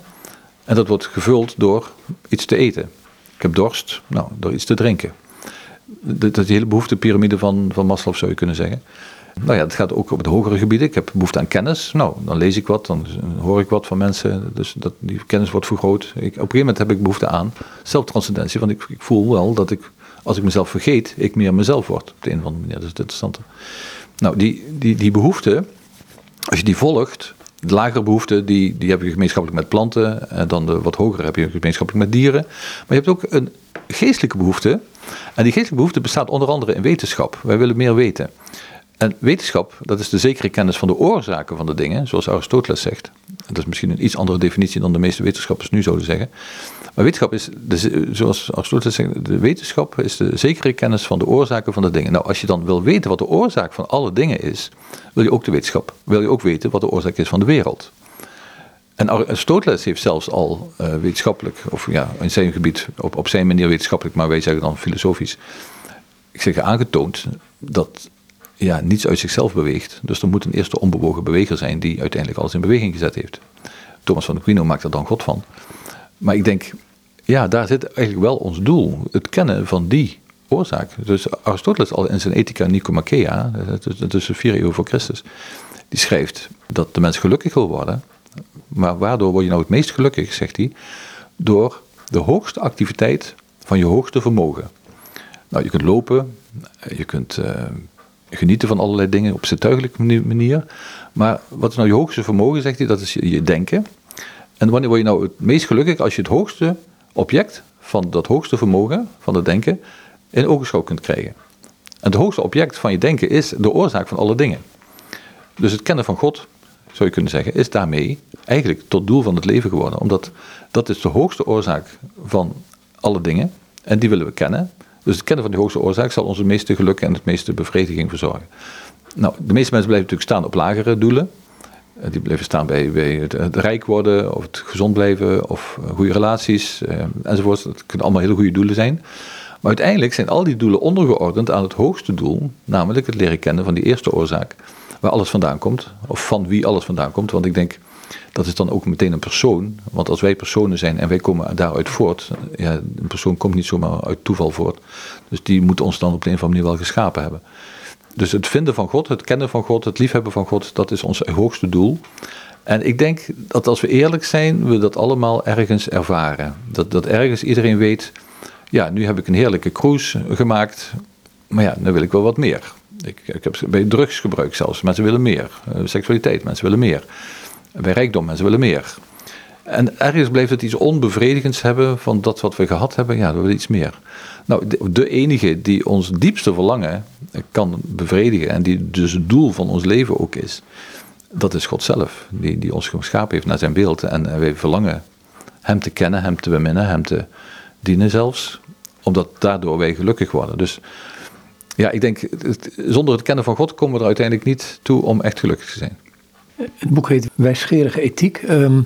En 0.66 0.76
dat 0.76 0.88
wordt 0.88 1.06
gevuld 1.06 1.54
door 1.58 1.92
iets 2.30 2.46
te 2.46 2.56
eten. 2.56 2.90
Ik 3.36 3.42
heb 3.42 3.56
dorst, 3.56 4.02
nou, 4.08 4.28
door 4.38 4.54
iets 4.54 4.66
te 4.66 4.74
drinken. 4.74 5.14
Dat 6.00 6.38
is 6.38 6.48
de 6.48 6.54
hele 6.54 6.66
behoeftepyramide 6.66 7.38
van, 7.38 7.70
van 7.74 7.86
Maslow 7.86 8.16
zou 8.16 8.32
je 8.32 8.38
kunnen 8.38 8.56
zeggen. 8.56 8.82
Nou 9.42 9.58
ja, 9.58 9.64
het 9.64 9.74
gaat 9.74 9.94
ook 9.94 10.12
op 10.12 10.18
het 10.18 10.28
hogere 10.28 10.58
gebieden. 10.58 10.88
Ik 10.88 10.96
heb 10.96 11.10
behoefte 11.14 11.40
aan 11.40 11.48
kennis. 11.48 11.92
Nou, 11.92 12.16
dan 12.20 12.38
lees 12.38 12.58
ik 12.58 12.68
wat, 12.68 12.86
dan 12.86 13.06
hoor 13.40 13.60
ik 13.60 13.70
wat 13.70 13.88
van 13.88 13.98
mensen. 13.98 14.52
Dus 14.54 14.74
dat, 14.78 14.94
die 15.00 15.22
kennis 15.28 15.52
wordt 15.52 15.68
vergroot. 15.68 16.04
Ik, 16.04 16.14
op 16.16 16.24
een 16.24 16.32
gegeven 16.34 16.58
moment 16.58 16.78
heb 16.78 16.92
ik 16.92 17.02
behoefte 17.02 17.28
aan 17.28 17.54
zelftranscendentie. 17.84 18.60
Want 18.60 18.72
ik, 18.72 18.86
ik 18.90 19.02
voel 19.02 19.32
wel 19.32 19.54
dat 19.54 19.72
ik, 19.72 19.92
als 20.24 20.38
ik 20.38 20.44
mezelf 20.44 20.70
vergeet, 20.70 21.14
ik 21.18 21.36
meer 21.36 21.54
mezelf 21.54 21.88
word. 21.88 22.12
Op 22.12 22.16
de 22.20 22.32
een 22.32 22.40
of 22.40 22.46
andere 22.46 22.62
manier. 22.62 22.76
Dat 22.76 22.84
is 22.84 22.90
het 22.90 23.00
interessante. 23.00 23.40
Nou, 24.18 24.38
die, 24.38 24.64
die, 24.72 24.96
die 24.96 25.12
behoefte, 25.12 25.64
als 26.50 26.60
je 26.60 26.66
die 26.66 26.78
volgt, 26.78 27.34
de 27.60 27.74
lagere 27.74 28.04
behoeften, 28.04 28.46
die, 28.46 28.78
die 28.78 28.90
heb 28.90 29.02
je 29.02 29.12
gemeenschappelijk 29.12 29.62
met 29.62 29.70
planten. 29.70 30.30
En 30.30 30.48
dan 30.48 30.66
de 30.66 30.82
wat 30.82 30.96
hogere 30.96 31.24
heb 31.24 31.36
je 31.36 31.50
gemeenschappelijk 31.50 32.06
met 32.06 32.14
dieren. 32.14 32.46
Maar 32.52 32.86
je 32.88 32.94
hebt 32.94 33.08
ook 33.08 33.24
een 33.30 33.50
geestelijke 33.88 34.38
behoefte. 34.38 34.80
En 35.34 35.44
die 35.44 35.52
geestelijke 35.52 35.76
behoefte 35.76 36.02
bestaat 36.02 36.30
onder 36.30 36.48
andere 36.48 36.74
in 36.74 36.82
wetenschap. 36.82 37.40
Wij 37.44 37.58
willen 37.58 37.78
meer 37.78 37.96
weten. 37.96 38.30
En 38.98 39.16
wetenschap, 39.20 39.78
dat 39.82 40.00
is 40.00 40.10
de 40.10 40.18
zekere 40.18 40.50
kennis 40.50 40.78
van 40.78 40.88
de 40.88 40.96
oorzaken 40.96 41.58
van 41.58 41.66
de 41.66 41.74
dingen, 41.74 42.08
zoals 42.08 42.30
Aristoteles 42.30 42.82
zegt. 42.82 43.12
Dat 43.48 43.58
is 43.58 43.66
misschien 43.66 43.90
een 43.90 44.04
iets 44.04 44.18
andere 44.18 44.38
definitie 44.38 44.82
dan 44.82 44.94
de 44.94 45.00
meeste 45.00 45.24
wetenschappers 45.24 45.70
nu 45.70 45.84
zouden 45.84 46.06
zeggen. 46.06 46.30
Maar 46.94 47.04
wetenschap 47.04 47.34
is, 47.34 47.50
zoals 48.12 48.54
Aristoteles 48.54 48.96
zegt, 48.96 49.26
de 49.26 49.38
wetenschap 49.38 50.02
is 50.02 50.18
de 50.18 50.38
zekere 50.38 50.74
kennis 50.74 51.08
van 51.08 51.20
de 51.20 51.26
oorzaken 51.26 51.74
van 51.74 51.82
de 51.82 51.92
dingen. 51.92 52.12
Nou, 52.12 52.26
als 52.26 52.42
je 52.42 52.48
dan 52.48 52.66
wil 52.66 52.84
weten 52.84 53.10
wat 53.10 53.20
de 53.20 53.26
oorzaak 53.26 53.74
van 53.74 53.88
alle 53.88 54.14
dingen 54.14 54.42
is, 54.42 54.70
wil 55.14 55.24
je 55.24 55.32
ook 55.32 55.44
de 55.44 55.52
wetenschap, 55.52 55.94
wil 56.04 56.22
je 56.22 56.28
ook 56.28 56.42
weten 56.42 56.70
wat 56.70 56.82
de 56.82 56.90
oorzaak 56.90 57.18
is 57.18 57.28
van 57.28 57.40
de 57.40 57.46
wereld. 57.46 57.92
En 58.96 59.10
Aristoteles 59.10 59.84
heeft 59.84 60.02
zelfs 60.02 60.30
al 60.30 60.74
uh, 60.82 60.96
wetenschappelijk, 60.96 61.58
of 61.70 61.92
ja, 61.92 62.12
in 62.20 62.32
zijn 62.32 62.52
gebied, 62.52 62.88
op, 62.98 63.16
op 63.16 63.28
zijn 63.28 63.48
manier 63.48 63.68
wetenschappelijk, 63.68 64.16
maar 64.16 64.28
wij 64.28 64.42
zeggen 64.42 64.64
dan 64.64 64.78
filosofisch, 64.78 65.38
ik 66.32 66.42
zeg 66.42 66.58
aangetoond 66.58 67.26
dat 67.58 68.10
ja, 68.56 68.82
niets 68.84 69.08
uit 69.08 69.20
zichzelf 69.20 69.54
beweegt. 69.54 70.00
Dus 70.02 70.22
er 70.22 70.28
moet 70.28 70.46
een 70.46 70.52
eerste 70.52 70.80
onbewogen 70.80 71.24
beweger 71.24 71.58
zijn 71.58 71.80
die 71.80 72.00
uiteindelijk 72.02 72.42
alles 72.42 72.54
in 72.54 72.62
beweging 72.62 72.94
gezet 72.94 73.16
heeft. 73.16 73.40
Thomas 74.04 74.26
van 74.26 74.38
Aquino 74.38 74.66
maakt 74.66 74.84
er 74.84 74.92
dan 74.92 75.06
God 75.06 75.24
van. 75.24 75.44
Maar 76.18 76.36
ik 76.36 76.44
denk, 76.44 76.72
ja, 77.24 77.48
daar 77.48 77.68
zit 77.68 77.84
eigenlijk 77.84 78.28
wel 78.28 78.36
ons 78.36 78.62
doel. 78.62 79.04
Het 79.12 79.30
kennen 79.30 79.68
van 79.68 79.88
die 79.88 80.20
oorzaak. 80.48 80.92
Dus 81.06 81.44
Aristoteles 81.44 81.94
al 81.94 82.10
in 82.10 82.22
zijn 82.22 82.34
Ethica 82.34 82.66
Nicomachea, 82.66 83.52
tussen 84.08 84.36
vier 84.36 84.54
eeuwen 84.54 84.74
voor 84.74 84.86
Christus, 84.86 85.24
die 85.90 86.00
schrijft 86.00 86.50
dat 86.68 86.94
de 86.94 87.00
mens 87.00 87.18
gelukkig 87.18 87.54
wil 87.54 87.68
worden. 87.68 88.04
Maar 88.68 88.98
waardoor 88.98 89.32
word 89.32 89.44
je 89.44 89.50
nou 89.50 89.62
het 89.62 89.70
meest 89.70 89.92
gelukkig, 89.92 90.34
zegt 90.34 90.58
hij, 90.58 90.72
door 91.36 91.82
de 92.10 92.20
hoogste 92.20 92.60
activiteit 92.60 93.36
van 93.60 93.78
je 93.78 93.86
hoogste 93.86 94.22
vermogen. 94.22 94.70
Nou, 95.50 95.64
je 95.64 95.70
kunt 95.70 95.82
lopen, 95.82 96.38
je 96.96 97.04
kunt 97.04 97.38
uh, 97.38 97.64
genieten 98.30 98.68
van 98.68 98.80
allerlei 98.80 99.10
dingen 99.10 99.34
op 99.34 99.46
zintuigelijke 99.46 100.04
manier. 100.04 100.66
Maar 101.14 101.42
wat 101.48 101.70
is 101.70 101.76
nou 101.76 101.88
je 101.88 101.94
hoogste 101.94 102.24
vermogen, 102.24 102.62
zegt 102.62 102.78
hij, 102.78 102.88
dat 102.88 103.02
is 103.02 103.14
je, 103.14 103.42
denken. 103.42 103.86
En 104.58 104.70
wanneer 104.70 104.90
word 104.90 105.02
je 105.02 105.08
nou 105.08 105.24
het 105.24 105.40
meest 105.40 105.66
gelukkig 105.66 106.00
als 106.00 106.16
je 106.16 106.22
het 106.22 106.30
hoogste 106.30 106.76
object 107.14 107.64
van 107.80 108.06
dat 108.10 108.28
hoogste 108.28 108.58
vermogen, 108.58 109.10
van 109.20 109.36
het 109.36 109.46
denken, 109.46 109.82
in 110.30 110.48
ogenschouw 110.48 110.82
kunt 110.82 111.00
krijgen. 111.00 111.34
En 112.00 112.12
het 112.12 112.14
hoogste 112.16 112.44
object 112.44 112.78
van 112.78 112.92
je 112.92 112.98
denken 112.98 113.30
is 113.30 113.54
de 113.58 113.72
oorzaak 113.72 114.08
van 114.08 114.18
alle 114.18 114.36
dingen. 114.36 114.60
Dus 115.56 115.72
het 115.72 115.82
kennen 115.82 116.06
van 116.06 116.18
God, 116.18 116.48
zou 116.92 117.10
je 117.10 117.16
kunnen 117.16 117.32
zeggen, 117.32 117.54
is 117.54 117.70
daarmee 117.70 118.20
eigenlijk 118.46 118.82
tot 118.88 119.08
doel 119.08 119.22
van 119.22 119.36
het 119.36 119.46
leven 119.46 119.70
geworden. 119.70 120.00
Omdat 120.00 120.32
dat 120.72 120.90
is 120.90 121.02
de 121.02 121.08
hoogste 121.08 121.46
oorzaak 121.46 121.98
van 122.26 122.54
alle 123.00 123.22
dingen. 123.22 123.52
En 123.84 124.00
die 124.00 124.10
willen 124.10 124.26
we 124.26 124.32
kennen. 124.32 124.72
Dus 125.06 125.16
het 125.16 125.24
kennen 125.24 125.44
van 125.44 125.54
die 125.54 125.62
hoogste 125.62 125.80
oorzaak 125.80 126.12
zal 126.12 126.24
onze 126.24 126.44
meeste 126.44 126.76
geluk 126.76 127.02
en 127.02 127.14
het 127.14 127.26
meeste 127.26 127.54
bevrediging 127.54 128.10
verzorgen. 128.10 128.48
Nou, 129.16 129.34
de 129.38 129.54
meeste 129.54 129.74
mensen 129.74 129.92
blijven 129.92 130.10
natuurlijk 130.12 130.22
staan 130.22 130.46
op 130.46 130.54
lagere 130.54 130.98
doelen. 130.98 131.30
Eh, 132.00 132.12
die 132.12 132.22
blijven 132.22 132.46
staan 132.46 132.66
bij, 132.66 132.92
bij 132.92 133.14
het, 133.14 133.56
rijk 133.56 133.86
worden, 133.86 134.36
of 134.36 134.44
het 134.44 134.64
gezond 134.66 134.94
blijven, 134.94 135.50
of 135.50 135.80
eh, 135.84 135.90
goede 135.90 136.12
relaties, 136.12 136.82
eh, 136.82 137.04
enzovoort. 137.24 137.64
Dat 137.64 137.86
kunnen 137.86 138.06
allemaal 138.06 138.22
hele 138.24 138.36
goede 138.36 138.52
doelen 138.52 138.76
zijn. 138.76 139.02
Maar 139.62 139.76
uiteindelijk 139.76 140.14
zijn 140.14 140.30
al 140.30 140.44
die 140.44 140.56
doelen 140.56 140.80
ondergeordend 140.80 141.52
aan 141.52 141.64
het 141.64 141.74
hoogste 141.74 142.14
doel, 142.14 142.52
namelijk 142.66 143.06
het 143.06 143.16
leren 143.16 143.40
kennen 143.40 143.64
van 143.64 143.74
die 143.74 143.84
eerste 143.84 144.12
oorzaak, 144.12 144.56
waar 145.00 145.12
alles 145.12 145.30
vandaan 145.30 145.58
komt, 145.58 145.92
of 146.08 146.28
van 146.28 146.48
wie 146.48 146.66
alles 146.66 146.86
vandaan 146.86 147.12
komt. 147.12 147.32
Want 147.32 147.46
ik 147.46 147.54
denk, 147.54 147.80
dat 148.32 148.46
is 148.46 148.56
dan 148.56 148.70
ook 148.70 148.86
meteen 148.86 149.12
een 149.12 149.20
persoon. 149.20 149.80
Want 149.92 150.10
als 150.10 150.22
wij 150.22 150.36
personen 150.36 150.78
zijn 150.78 151.00
en 151.00 151.08
wij 151.08 151.18
komen 151.18 151.56
daaruit 151.56 151.90
voort, 151.90 152.32
ja, 152.56 152.72
een 152.72 153.08
persoon 153.08 153.38
komt 153.38 153.56
niet 153.56 153.66
zomaar 153.66 154.04
uit 154.04 154.18
toeval 154.24 154.52
voort. 154.52 154.80
Dus 155.30 155.44
die 155.44 155.62
moet 155.62 155.82
ons 155.82 156.00
dan 156.00 156.14
op 156.14 156.24
de 156.24 156.30
een 156.30 156.36
of 156.36 156.44
andere 156.44 156.62
manier 156.62 156.76
wel 156.78 156.86
geschapen 156.86 157.22
hebben. 157.22 157.42
Dus 158.16 158.32
het 158.32 158.48
vinden 158.48 158.74
van 158.74 158.88
God, 158.88 159.08
het 159.08 159.22
kennen 159.22 159.50
van 159.50 159.64
God, 159.64 159.84
het 159.84 160.00
liefhebben 160.00 160.32
van 160.32 160.46
God, 160.46 160.76
dat 160.76 160.92
is 160.92 161.04
ons 161.04 161.20
hoogste 161.20 161.70
doel. 161.70 162.00
En 162.64 162.86
ik 162.86 162.98
denk 162.98 163.26
dat 163.36 163.68
als 163.68 163.82
we 163.82 163.88
eerlijk 163.88 164.24
zijn, 164.24 164.66
we 164.66 164.78
dat 164.78 164.98
allemaal 164.98 165.46
ergens 165.46 165.90
ervaren. 165.90 166.56
Dat, 166.72 166.92
dat 166.92 167.06
ergens 167.06 167.44
iedereen 167.44 167.78
weet, 167.78 168.12
ja, 168.70 168.90
nu 168.90 169.06
heb 169.06 169.18
ik 169.18 169.28
een 169.28 169.34
heerlijke 169.34 169.72
cruise 169.72 170.22
gemaakt, 170.30 170.94
maar 171.48 171.64
ja, 171.64 171.76
dan 171.80 171.94
wil 171.94 172.02
ik 172.02 172.12
wel 172.12 172.22
wat 172.22 172.38
meer. 172.38 172.74
Ik, 173.02 173.22
ik 173.26 173.44
heb 173.44 173.60
bij 173.68 173.84
drugsgebruik 173.84 174.56
zelfs, 174.56 174.82
mensen 174.82 175.04
willen 175.04 175.22
meer. 175.22 175.50
Uh, 175.76 175.82
seksualiteit, 175.84 176.44
mensen 176.44 176.64
willen 176.64 176.80
meer 176.80 177.04
bij 177.82 177.94
rijkdom. 177.94 178.26
Mensen 178.26 178.44
willen 178.44 178.60
meer. 178.60 178.96
En 179.64 180.00
ergens 180.00 180.30
blijft 180.30 180.50
het 180.50 180.62
iets 180.62 180.74
onbevredigends 180.74 181.62
hebben 181.62 182.00
van 182.00 182.22
dat 182.22 182.42
wat 182.42 182.56
we 182.56 182.68
gehad 182.68 182.96
hebben. 182.96 183.18
Ja, 183.18 183.34
we 183.34 183.40
willen 183.40 183.56
iets 183.56 183.68
meer. 183.68 184.00
Nou, 184.46 184.64
de, 184.90 185.10
enige 185.10 185.62
die 185.62 185.86
ons 185.86 186.12
diepste 186.12 186.54
verlangen 186.54 187.06
kan 187.52 187.76
bevredigen 187.82 188.50
en 188.50 188.64
die 188.64 188.90
dus 188.90 189.12
het 189.12 189.30
doel 189.30 189.52
van 189.52 189.70
ons 189.70 189.86
leven 189.86 190.20
ook 190.20 190.36
is, 190.36 190.62
dat 191.32 191.54
is 191.54 191.66
God 191.66 191.84
zelf. 191.84 192.28
Die, 192.30 192.60
die 192.60 192.74
ons 192.74 192.88
geschapen 192.88 193.36
heeft 193.36 193.48
naar 193.48 193.58
zijn 193.58 193.74
beeld. 193.74 194.04
En 194.04 194.40
wij 194.40 194.56
verlangen 194.56 195.04
hem 195.62 195.80
te 195.80 195.90
kennen, 195.90 196.24
hem 196.24 196.40
te 196.40 196.50
beminnen, 196.50 196.88
hem 196.88 197.04
te 197.04 197.26
dienen 197.80 198.10
zelfs. 198.10 198.60
Omdat 199.04 199.30
daardoor 199.40 199.78
wij 199.78 199.96
gelukkig 199.96 200.32
worden. 200.32 200.58
Dus 200.58 200.80
ja, 201.76 201.90
ik 201.90 202.02
denk, 202.02 202.20
zonder 202.76 203.14
het 203.14 203.24
kennen 203.24 203.44
van 203.44 203.56
God 203.56 203.76
komen 203.76 203.94
we 203.94 204.00
er 204.00 204.06
uiteindelijk 204.06 204.48
niet 204.48 204.80
toe 204.82 205.02
om 205.04 205.22
echt 205.22 205.40
gelukkig 205.40 205.72
te 205.72 205.78
zijn. 205.78 205.98
Het 206.56 206.90
boek 206.90 207.10
heet 207.10 207.30
Wijsgerige 207.36 208.02
Ethiek. 208.02 208.38
Ehm, 208.38 208.82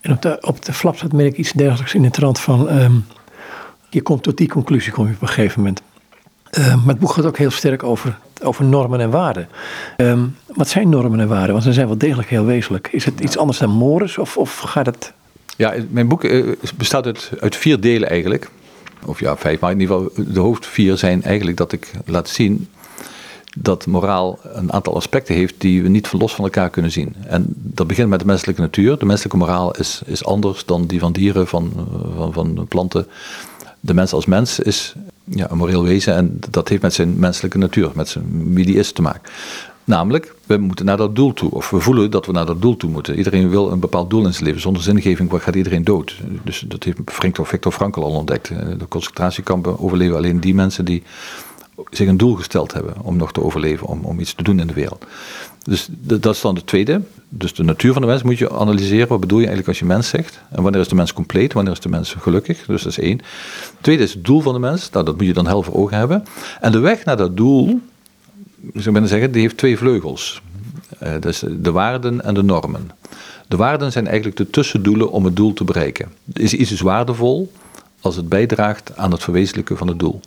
en 0.00 0.12
op 0.12 0.22
de, 0.22 0.38
op 0.40 0.64
de 0.64 0.72
flapsat 0.72 1.12
merk 1.12 1.32
ik 1.32 1.38
iets 1.38 1.52
dergelijks 1.52 1.94
in 1.94 2.02
de 2.02 2.10
trant 2.10 2.40
van... 2.40 2.68
Ehm, 2.68 2.94
je 3.88 4.02
komt 4.02 4.22
tot 4.22 4.36
die 4.36 4.48
conclusie 4.48 4.92
kom 4.92 5.06
je 5.06 5.14
op 5.14 5.22
een 5.22 5.28
gegeven 5.28 5.60
moment. 5.60 5.82
Ehm, 6.50 6.78
maar 6.78 6.88
het 6.88 6.98
boek 6.98 7.12
gaat 7.12 7.26
ook 7.26 7.38
heel 7.38 7.50
sterk 7.50 7.82
over 7.82 8.18
over 8.42 8.64
normen 8.64 9.00
en 9.00 9.10
waarden. 9.10 9.48
Wat 10.46 10.68
zijn 10.68 10.88
normen 10.88 11.20
en 11.20 11.28
waarden? 11.28 11.52
Want 11.52 11.62
ze 11.62 11.72
zijn 11.72 11.86
wel 11.86 11.98
degelijk 11.98 12.28
heel 12.28 12.44
wezenlijk. 12.44 12.88
Is 12.92 13.04
het 13.04 13.20
iets 13.20 13.38
anders 13.38 13.58
dan 13.58 13.70
mores 13.70 14.18
of, 14.18 14.36
of 14.36 14.58
gaat 14.58 14.86
het... 14.86 15.12
Ja, 15.56 15.74
mijn 15.88 16.08
boek 16.08 16.24
eh, 16.24 16.44
bestaat 16.76 17.06
uit, 17.06 17.30
uit 17.40 17.56
vier 17.56 17.80
delen 17.80 18.08
eigenlijk. 18.08 18.50
Of 19.04 19.20
ja, 19.20 19.36
vijf, 19.36 19.60
maar 19.60 19.70
in 19.70 19.80
ieder 19.80 19.96
geval 19.96 20.24
de 20.32 20.40
hoofdvier 20.40 20.96
zijn 20.96 21.22
eigenlijk 21.22 21.56
dat 21.56 21.72
ik 21.72 21.90
laat 22.06 22.28
zien 22.28 22.68
dat 23.56 23.86
moraal 23.86 24.38
een 24.42 24.72
aantal 24.72 24.96
aspecten 24.96 25.34
heeft 25.34 25.54
die 25.58 25.82
we 25.82 25.88
niet 25.88 26.12
los 26.12 26.34
van 26.34 26.44
elkaar 26.44 26.70
kunnen 26.70 26.90
zien. 26.90 27.14
En 27.26 27.44
dat 27.56 27.86
begint 27.86 28.08
met 28.08 28.20
de 28.20 28.26
menselijke 28.26 28.60
natuur. 28.60 28.98
De 28.98 29.04
menselijke 29.04 29.36
moraal 29.36 29.70
is, 29.76 30.02
is 30.06 30.24
anders 30.24 30.64
dan 30.64 30.86
die 30.86 31.00
van 31.00 31.12
dieren, 31.12 31.46
van, 31.46 31.72
van, 32.16 32.32
van 32.32 32.66
planten. 32.68 33.06
De 33.80 33.94
mens 33.94 34.12
als 34.12 34.26
mens 34.26 34.58
is 34.58 34.94
ja, 35.24 35.50
een 35.50 35.56
moreel 35.56 35.82
wezen 35.82 36.14
en 36.14 36.38
dat 36.50 36.68
heeft 36.68 36.82
met 36.82 36.94
zijn 36.94 37.18
menselijke 37.18 37.58
natuur, 37.58 37.90
met 37.94 38.08
zijn, 38.08 38.54
wie 38.54 38.66
die 38.66 38.76
is 38.76 38.92
te 38.92 39.02
maken. 39.02 39.32
Namelijk, 39.84 40.34
we 40.46 40.56
moeten 40.56 40.84
naar 40.84 40.96
dat 40.96 41.16
doel 41.16 41.32
toe. 41.32 41.50
Of 41.50 41.70
we 41.70 41.80
voelen 41.80 42.10
dat 42.10 42.26
we 42.26 42.32
naar 42.32 42.46
dat 42.46 42.62
doel 42.62 42.76
toe 42.76 42.90
moeten. 42.90 43.16
Iedereen 43.16 43.48
wil 43.48 43.70
een 43.72 43.80
bepaald 43.80 44.10
doel 44.10 44.26
in 44.26 44.32
zijn 44.32 44.44
leven. 44.44 44.60
Zonder 44.60 44.82
zingeving 44.82 45.30
gaat 45.32 45.54
iedereen 45.54 45.84
dood. 45.84 46.16
Dus 46.44 46.64
dat 46.68 46.84
heeft 46.84 46.98
Victor 47.06 47.72
Frankl 47.72 48.00
al 48.00 48.10
ontdekt. 48.10 48.48
De 48.78 48.88
concentratiekampen 48.88 49.80
overleven 49.80 50.16
alleen 50.16 50.40
die 50.40 50.54
mensen 50.54 50.84
die 50.84 51.02
zich 51.90 52.08
een 52.08 52.16
doel 52.16 52.34
gesteld 52.34 52.72
hebben 52.72 52.94
om 53.02 53.16
nog 53.16 53.32
te 53.32 53.42
overleven, 53.42 53.86
om, 53.86 54.04
om 54.04 54.20
iets 54.20 54.34
te 54.34 54.42
doen 54.42 54.60
in 54.60 54.66
de 54.66 54.74
wereld. 54.74 55.04
Dus 55.62 55.88
dat 56.00 56.34
is 56.34 56.40
dan 56.40 56.54
de 56.54 56.64
tweede. 56.64 57.00
Dus 57.28 57.54
de 57.54 57.62
natuur 57.62 57.92
van 57.92 58.02
de 58.02 58.08
mens 58.08 58.22
moet 58.22 58.38
je 58.38 58.52
analyseren. 58.52 59.08
Wat 59.08 59.20
bedoel 59.20 59.38
je 59.38 59.46
eigenlijk 59.46 59.68
als 59.68 59.78
je 59.88 59.94
mens 59.94 60.08
zegt? 60.08 60.40
En 60.50 60.62
wanneer 60.62 60.80
is 60.80 60.88
de 60.88 60.94
mens 60.94 61.12
compleet? 61.12 61.52
Wanneer 61.52 61.72
is 61.72 61.80
de 61.80 61.88
mens 61.88 62.14
gelukkig? 62.18 62.66
Dus 62.66 62.82
dat 62.82 62.92
is 62.92 62.98
één. 62.98 63.20
Tweede 63.80 64.02
is 64.02 64.14
het 64.14 64.24
doel 64.24 64.40
van 64.40 64.52
de 64.52 64.58
mens. 64.58 64.90
Nou, 64.90 65.04
dat 65.04 65.16
moet 65.16 65.26
je 65.26 65.32
dan 65.32 65.46
helder 65.46 65.74
ogen 65.74 65.96
hebben. 65.96 66.24
En 66.60 66.72
de 66.72 66.78
weg 66.78 67.04
naar 67.04 67.16
dat 67.16 67.36
doel, 67.36 67.80
zou 68.74 69.00
ik 69.00 69.06
zeggen, 69.06 69.32
die 69.32 69.42
heeft 69.42 69.56
twee 69.56 69.78
vleugels. 69.78 70.42
Dus 71.20 71.44
de 71.48 71.70
waarden 71.70 72.24
en 72.24 72.34
de 72.34 72.42
normen. 72.42 72.90
De 73.48 73.56
waarden 73.56 73.92
zijn 73.92 74.06
eigenlijk 74.06 74.36
de 74.36 74.50
tussendoelen 74.50 75.10
om 75.10 75.24
het 75.24 75.36
doel 75.36 75.52
te 75.52 75.64
bereiken. 75.64 76.12
Is 76.32 76.54
iets 76.54 76.72
is 76.72 76.80
waardevol 76.80 77.52
als 78.00 78.16
het 78.16 78.28
bijdraagt 78.28 78.96
aan 78.96 79.10
het 79.10 79.22
verwezenlijken 79.22 79.76
van 79.76 79.88
het 79.88 79.98
doel 79.98 80.20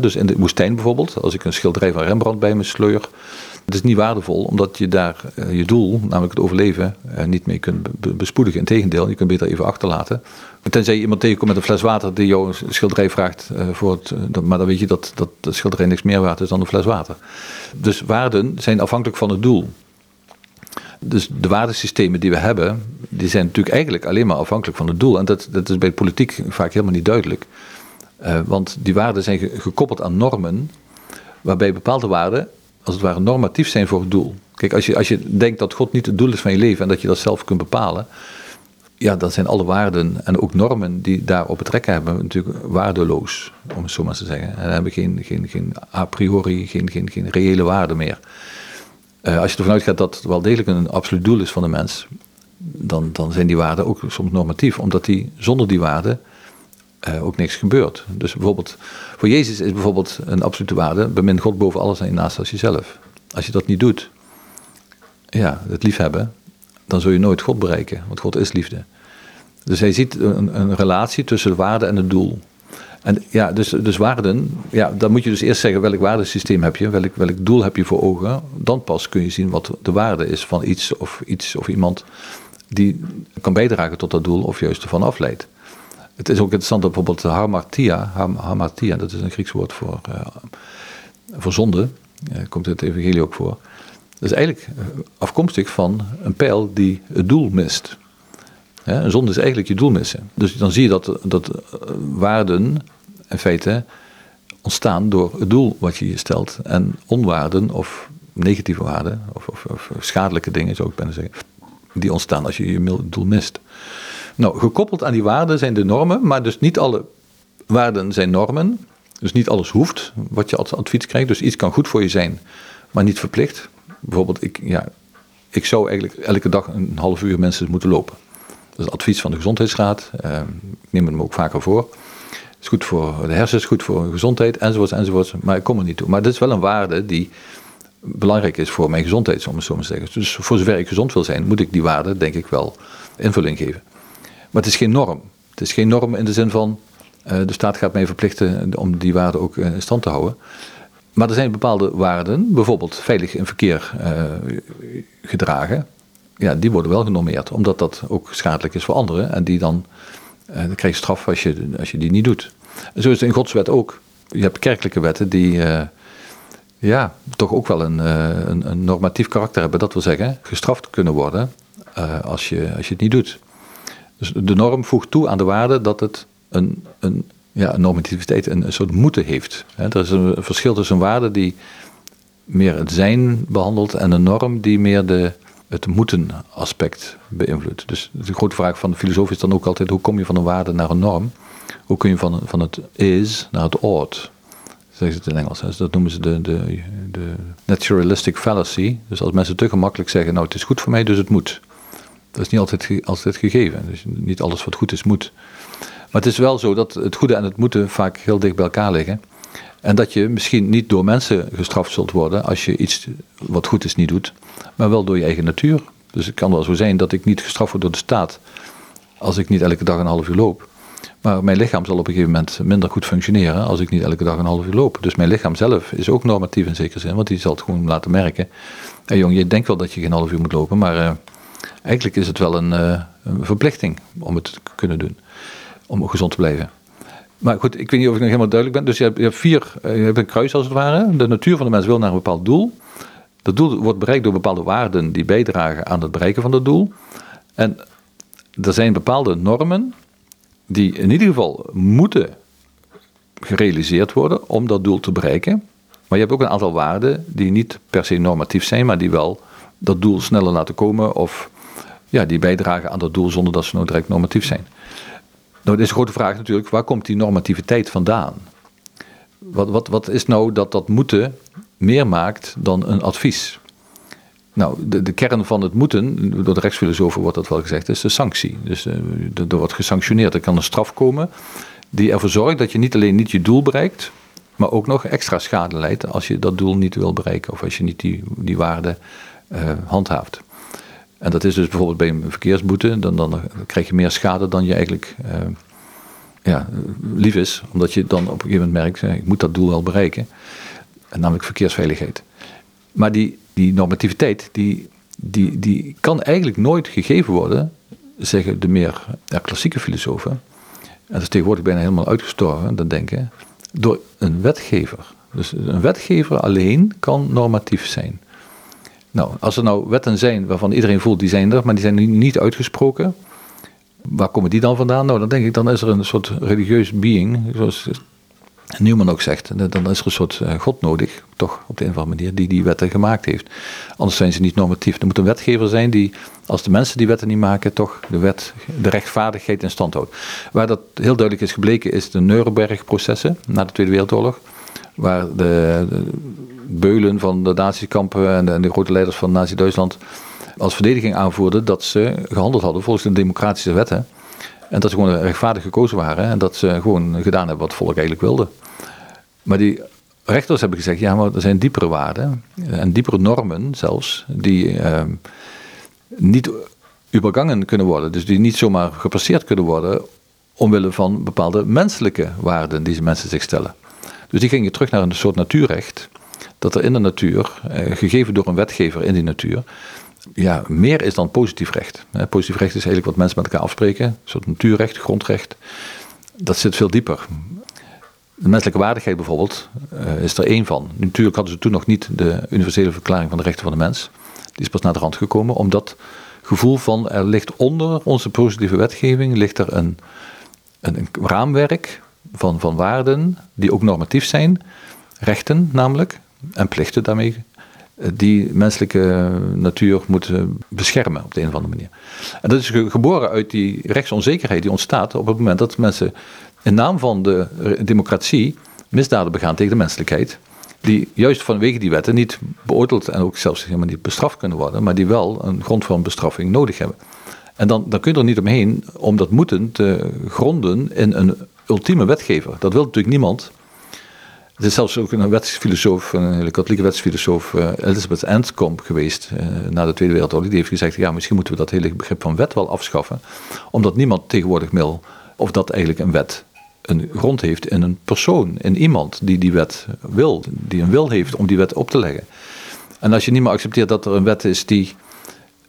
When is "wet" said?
163.52-163.68, 338.18-338.54, 442.36-442.54, 446.10-446.44, 449.52-449.86, 451.56-451.74, 454.24-454.44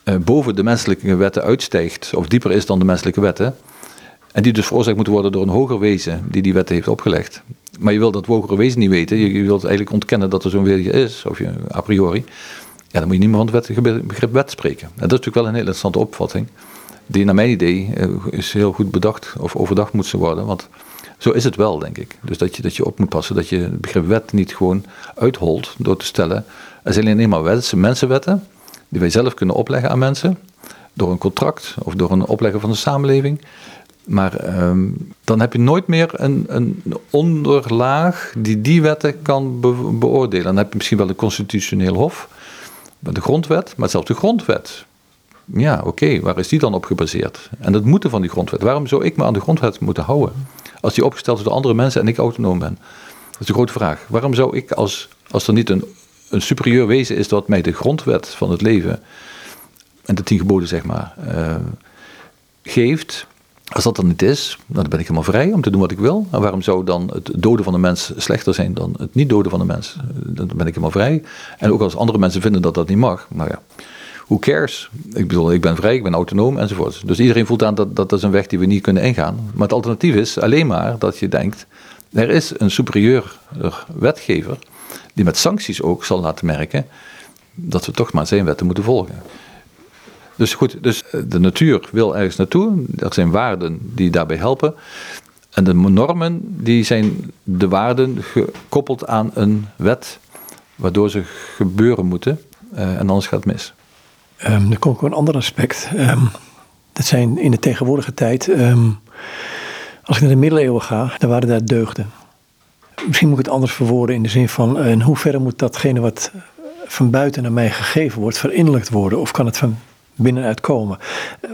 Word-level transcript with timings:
uh, 0.04 0.16
boven 0.16 0.56
de 0.56 0.64
menselijke 0.64 1.16
wetten 1.16 1.44
uitstijgt, 1.44 2.12
of 2.16 2.28
dieper 2.28 2.52
is 2.52 2.66
dan 2.66 2.80
de 2.80 2.86
menselijke 2.86 3.22
wetten, 3.22 3.56
en 4.32 4.44
die 4.44 4.54
dus 4.54 4.66
veroorzaakt 4.66 4.98
moet 4.98 5.08
worden 5.08 5.32
door 5.32 5.42
een 5.42 5.50
hoger 5.50 5.80
wezen 5.80 6.26
die 6.30 6.42
die 6.42 6.54
wetten 6.54 6.76
heeft 6.76 6.88
opgelegd. 6.88 7.44
Maar 7.80 7.94
je 7.94 8.00
wil 8.00 8.12
dat 8.12 8.26
hogere 8.26 8.58
wezen 8.58 8.80
niet 8.80 8.90
weten. 8.90 9.18
Je, 9.18 9.44
wilt 9.44 9.64
eigenlijk 9.64 9.94
ontkennen 9.94 10.30
dat 10.30 10.44
er 10.44 10.50
zo'n 10.50 10.64
wezen 10.64 10.94
is, 10.94 11.26
of 11.26 11.38
je, 11.38 11.54
a 11.76 11.82
priori. 11.82 12.24
Ja, 12.88 13.00
dan 13.00 13.04
moet 13.04 13.14
je 13.14 13.22
niet 13.22 13.30
meer 13.30 13.38
van 13.38 13.84
het 13.84 14.08
begrip 14.08 14.34
wet 14.34 14.52
spreken. 14.52 14.88
En 14.88 14.94
dat 15.08 15.12
is 15.12 15.18
natuurlijk 15.18 15.36
wel 15.36 15.44
een 15.46 15.50
hele 15.50 15.60
interessante 15.60 16.00
opvatting. 16.00 16.48
Die 17.06 17.26
naar 17.26 17.36
mijn 17.36 17.50
idee 17.50 17.90
eh, 17.96 18.10
is 18.30 18.54
heel 18.54 18.72
goed 18.72 18.92
bedacht 18.92 19.34
of 19.40 19.56
overdacht 19.56 19.94
moet 19.94 20.12
worden. 20.12 20.46
Want 20.46 20.68
zo 21.18 21.32
is 21.32 21.44
het 21.44 21.56
wel, 21.56 21.80
denk 21.80 21.98
ik. 21.98 22.18
Dus 22.22 22.38
dat 22.38 22.56
je, 22.56 22.62
dat 22.62 22.76
je 22.76 22.86
op 22.86 23.00
moet 23.00 23.10
passen 23.10 23.36
dat 23.36 23.50
je 23.50 23.58
het 23.58 23.82
begrip 23.82 24.08
wet 24.08 24.34
niet 24.34 24.56
gewoon 24.56 24.86
uitholt 25.16 25.76
door 25.78 25.98
te 25.98 26.06
stellen. 26.06 26.46
Er 26.84 26.94
zijn 26.94 27.08
alleen 27.08 27.30
maar 27.30 27.44
wetten, 27.44 27.80
mensenwetten 27.80 28.44
die 28.90 29.00
wij 29.00 29.10
zelf 29.10 29.34
kunnen 29.34 29.56
opleggen 29.56 29.90
aan 29.90 30.00
mensen. 30.00 30.40
Door 30.94 31.12
een 31.12 31.18
contract 31.18 31.76
of 31.84 31.94
door 31.94 32.12
een 32.12 32.26
opleggen 32.26 32.62
van 32.62 32.70
de 32.70 32.76
samenleving. 32.76 33.42
Maar 34.04 34.64
um, 34.64 35.14
dan 35.24 35.40
heb 35.40 35.54
je 35.54 35.60
nooit 35.60 35.88
meer 35.88 36.10
een, 36.14 36.46
een 36.48 36.84
onderlaag 37.10 38.34
die 38.38 38.62
die 38.62 38.82
wetten 38.82 39.22
kan 39.22 39.60
be 39.60 39.74
beoordelen. 40.00 40.46
Dan 40.46 40.58
heb 40.58 40.70
je 40.70 40.76
misschien 40.76 40.98
wel 40.98 41.10
een 41.10 41.16
constitutioneel 41.16 41.94
hof, 41.94 42.30
de 43.00 43.22
grondwet, 43.22 43.74
maar 43.78 43.90
zelfs 43.90 44.08
de 44.08 44.14
grondwet. 44.14 44.86
Ja, 45.46 45.82
oké, 45.86 46.20
waar 46.20 46.40
is 46.40 46.48
die 46.48 46.60
dan 46.60 46.74
op 46.74 46.86
gebaseerd? 46.86 47.50
En 47.60 47.74
het 47.74 47.86
moeten 47.86 48.10
van 48.10 48.22
die 48.22 48.30
grondwet. 48.30 48.62
Waarom 48.62 48.88
zou 48.88 49.06
ik 49.06 49.18
me 49.18 49.24
aan 49.24 49.34
de 49.34 49.42
grondwet 49.42 49.80
moeten 49.80 50.04
houden? 50.04 50.34
Als 50.82 50.94
die 50.94 51.06
opgesteld 51.06 51.38
is 51.38 51.44
door 51.44 51.54
andere 51.54 51.74
mensen 51.74 52.02
en 52.02 52.08
ik 52.08 52.18
autonoom 52.18 52.60
ben. 52.60 52.78
Dat 53.32 53.40
is 53.40 53.46
de 53.46 53.54
grote 53.54 53.74
vraag. 53.74 54.06
Waarom 54.08 54.34
zou 54.34 54.58
ik, 54.58 54.72
als, 54.72 55.10
als 55.32 55.48
er 55.48 55.54
niet 55.54 55.70
een, 55.70 55.84
een 56.30 56.42
superieur 56.42 56.88
wezen 56.88 57.18
is 57.18 57.28
dat 57.28 57.48
mij 57.48 57.62
de 57.62 57.72
grondwet 57.72 58.28
van 58.28 58.52
het 58.52 58.62
leven 58.62 59.00
en 60.06 60.16
de 60.16 60.24
tien 60.24 60.38
geboden, 60.38 60.68
zeg 60.68 60.84
maar, 60.84 61.14
uh, 61.28 61.56
geeft, 62.64 63.28
Als 63.72 63.84
dat 63.84 63.96
dan 63.96 64.08
niet 64.08 64.22
is, 64.22 64.58
dan 64.66 64.84
ben 64.90 65.00
ik 65.00 65.06
helemaal 65.06 65.24
vrij 65.24 65.52
om 65.52 65.62
te 65.62 65.70
doen 65.70 65.82
wat 65.82 65.92
ik 65.92 66.00
wil. 66.00 66.28
En 66.32 66.42
waarom 66.42 66.62
zou 66.62 66.86
dan 66.86 67.10
het 67.14 67.32
doden 67.36 67.64
van 67.64 67.74
de 67.74 67.80
mens 67.80 68.12
slechter 68.18 68.54
zijn 68.54 68.74
dan 68.74 68.96
het 68.98 69.16
niet 69.16 69.30
doden 69.30 69.52
van 69.52 69.60
de 69.60 69.66
mens? 69.66 69.96
Dan 70.14 70.48
ben 70.48 70.68
ik 70.68 70.74
helemaal 70.74 70.92
vrij. 70.92 71.24
En 71.58 71.72
ook 71.72 71.82
als 71.82 71.96
andere 71.96 72.18
mensen 72.18 72.42
vinden 72.42 72.62
dat 72.62 72.74
dat 72.74 72.88
niet 72.88 72.98
mag, 72.98 73.28
nou 73.30 73.50
ja, 73.50 73.62
who 74.26 74.40
cares? 74.40 74.90
Ik 75.14 75.28
bedoel, 75.28 75.54
ik 75.54 75.62
ben 75.62 75.76
vrij, 75.76 75.96
ik 75.96 76.04
ben 76.04 76.14
autonoom 76.14 76.58
enzovoort. 76.58 77.02
Dus 77.08 77.20
iedereen 77.20 77.46
voelt 77.46 77.64
aan 77.64 77.76
dat, 77.76 77.96
dat 77.96 78.12
is 78.12 78.24
een 78.24 78.32
weg 78.32 78.48
die 78.48 78.60
we 78.60 78.66
niet 78.66 78.82
kunnen 78.82 79.04
ingaan. 79.04 79.36
Maar 79.54 79.64
het 79.64 79.74
alternatief 79.74 80.16
is 80.16 80.40
alleen 80.40 80.68
maar 80.68 80.96
dat 81.00 81.18
je 81.18 81.28
denkt, 81.28 81.66
er 82.14 82.30
is 82.30 82.54
een 82.58 82.72
superieur 82.72 83.38
wetgever 83.94 84.58
die 85.14 85.26
met 85.26 85.38
sancties 85.38 85.82
ook 85.82 86.06
zal 86.06 86.20
laten 86.20 86.46
merken 86.46 86.86
dat 87.54 87.86
we 87.86 87.92
toch 87.92 88.14
maar 88.14 88.28
zijn 88.28 88.46
wetten 88.46 88.66
moeten 88.66 88.84
volgen. 88.84 89.16
Dus 90.42 90.54
goed, 90.54 90.84
dus 90.84 91.04
eh, 91.04 91.22
de 91.28 91.40
natuur 91.40 91.90
wil 91.92 92.18
ergens 92.18 92.36
naartoe. 92.36 92.84
Er 92.98 93.14
zijn 93.14 93.32
waarden 93.32 93.80
die 93.82 94.10
daarbij 94.10 94.38
helpen. 94.38 94.74
En 95.52 95.64
de 95.64 95.74
normen, 95.74 96.40
die 96.44 96.84
zijn 96.84 97.32
de 97.44 97.68
waarden 97.68 98.24
gekoppeld 98.24 99.08
aan 99.08 99.32
een 99.34 99.68
wet, 99.76 100.20
waardoor 100.76 101.10
ze 101.10 101.22
gebeuren 101.56 102.06
moeten. 102.06 102.42
Uh, 102.74 102.80
en 102.80 103.10
anders 103.10 103.28
gaat 103.28 103.44
het 103.44 103.54
mis. 103.54 103.74
Um, 104.48 104.72
er 104.72 104.80
komt 104.80 104.96
ook 104.96 105.02
een 105.02 105.14
ander 105.14 105.36
aspect. 105.36 105.90
Um, 105.98 106.30
dat 106.94 107.06
zijn 107.06 107.38
in 107.38 107.52
de 107.52 107.60
tegenwoordige 107.60 108.14
tijd. 108.14 108.48
Um, 108.48 109.00
als 110.04 110.16
ik 110.16 110.22
naar 110.22 110.32
de 110.32 110.38
middeleeuwen 110.38 110.82
ga, 110.82 111.14
dan 111.18 111.30
waren 111.30 111.48
daar 111.48 111.66
deugden. 111.66 112.10
Misschien 113.08 113.30
moet 113.30 113.40
ik 113.40 113.46
het 113.46 113.54
anders 113.54 113.74
verwoorden 113.74 114.16
in 114.16 114.24
de 114.24 114.30
zin 114.30 114.50
van: 114.50 114.80
uh, 114.80 114.90
in 114.90 115.02
hoeverre 115.02 115.40
moet 115.40 115.60
datgene 115.60 116.00
wat 116.00 116.32
van 116.86 117.10
buiten 117.10 117.42
naar 117.42 117.52
mij 117.52 117.70
gegeven 117.70 118.22
wordt, 118.22 118.38
verinnerlijkt 118.38 118.90
worden? 118.90 119.20
Of 119.20 119.32
kan 119.32 119.46
het 119.46 119.58
van 119.58 119.78
binnenuit 120.16 120.62
komen. 120.62 120.98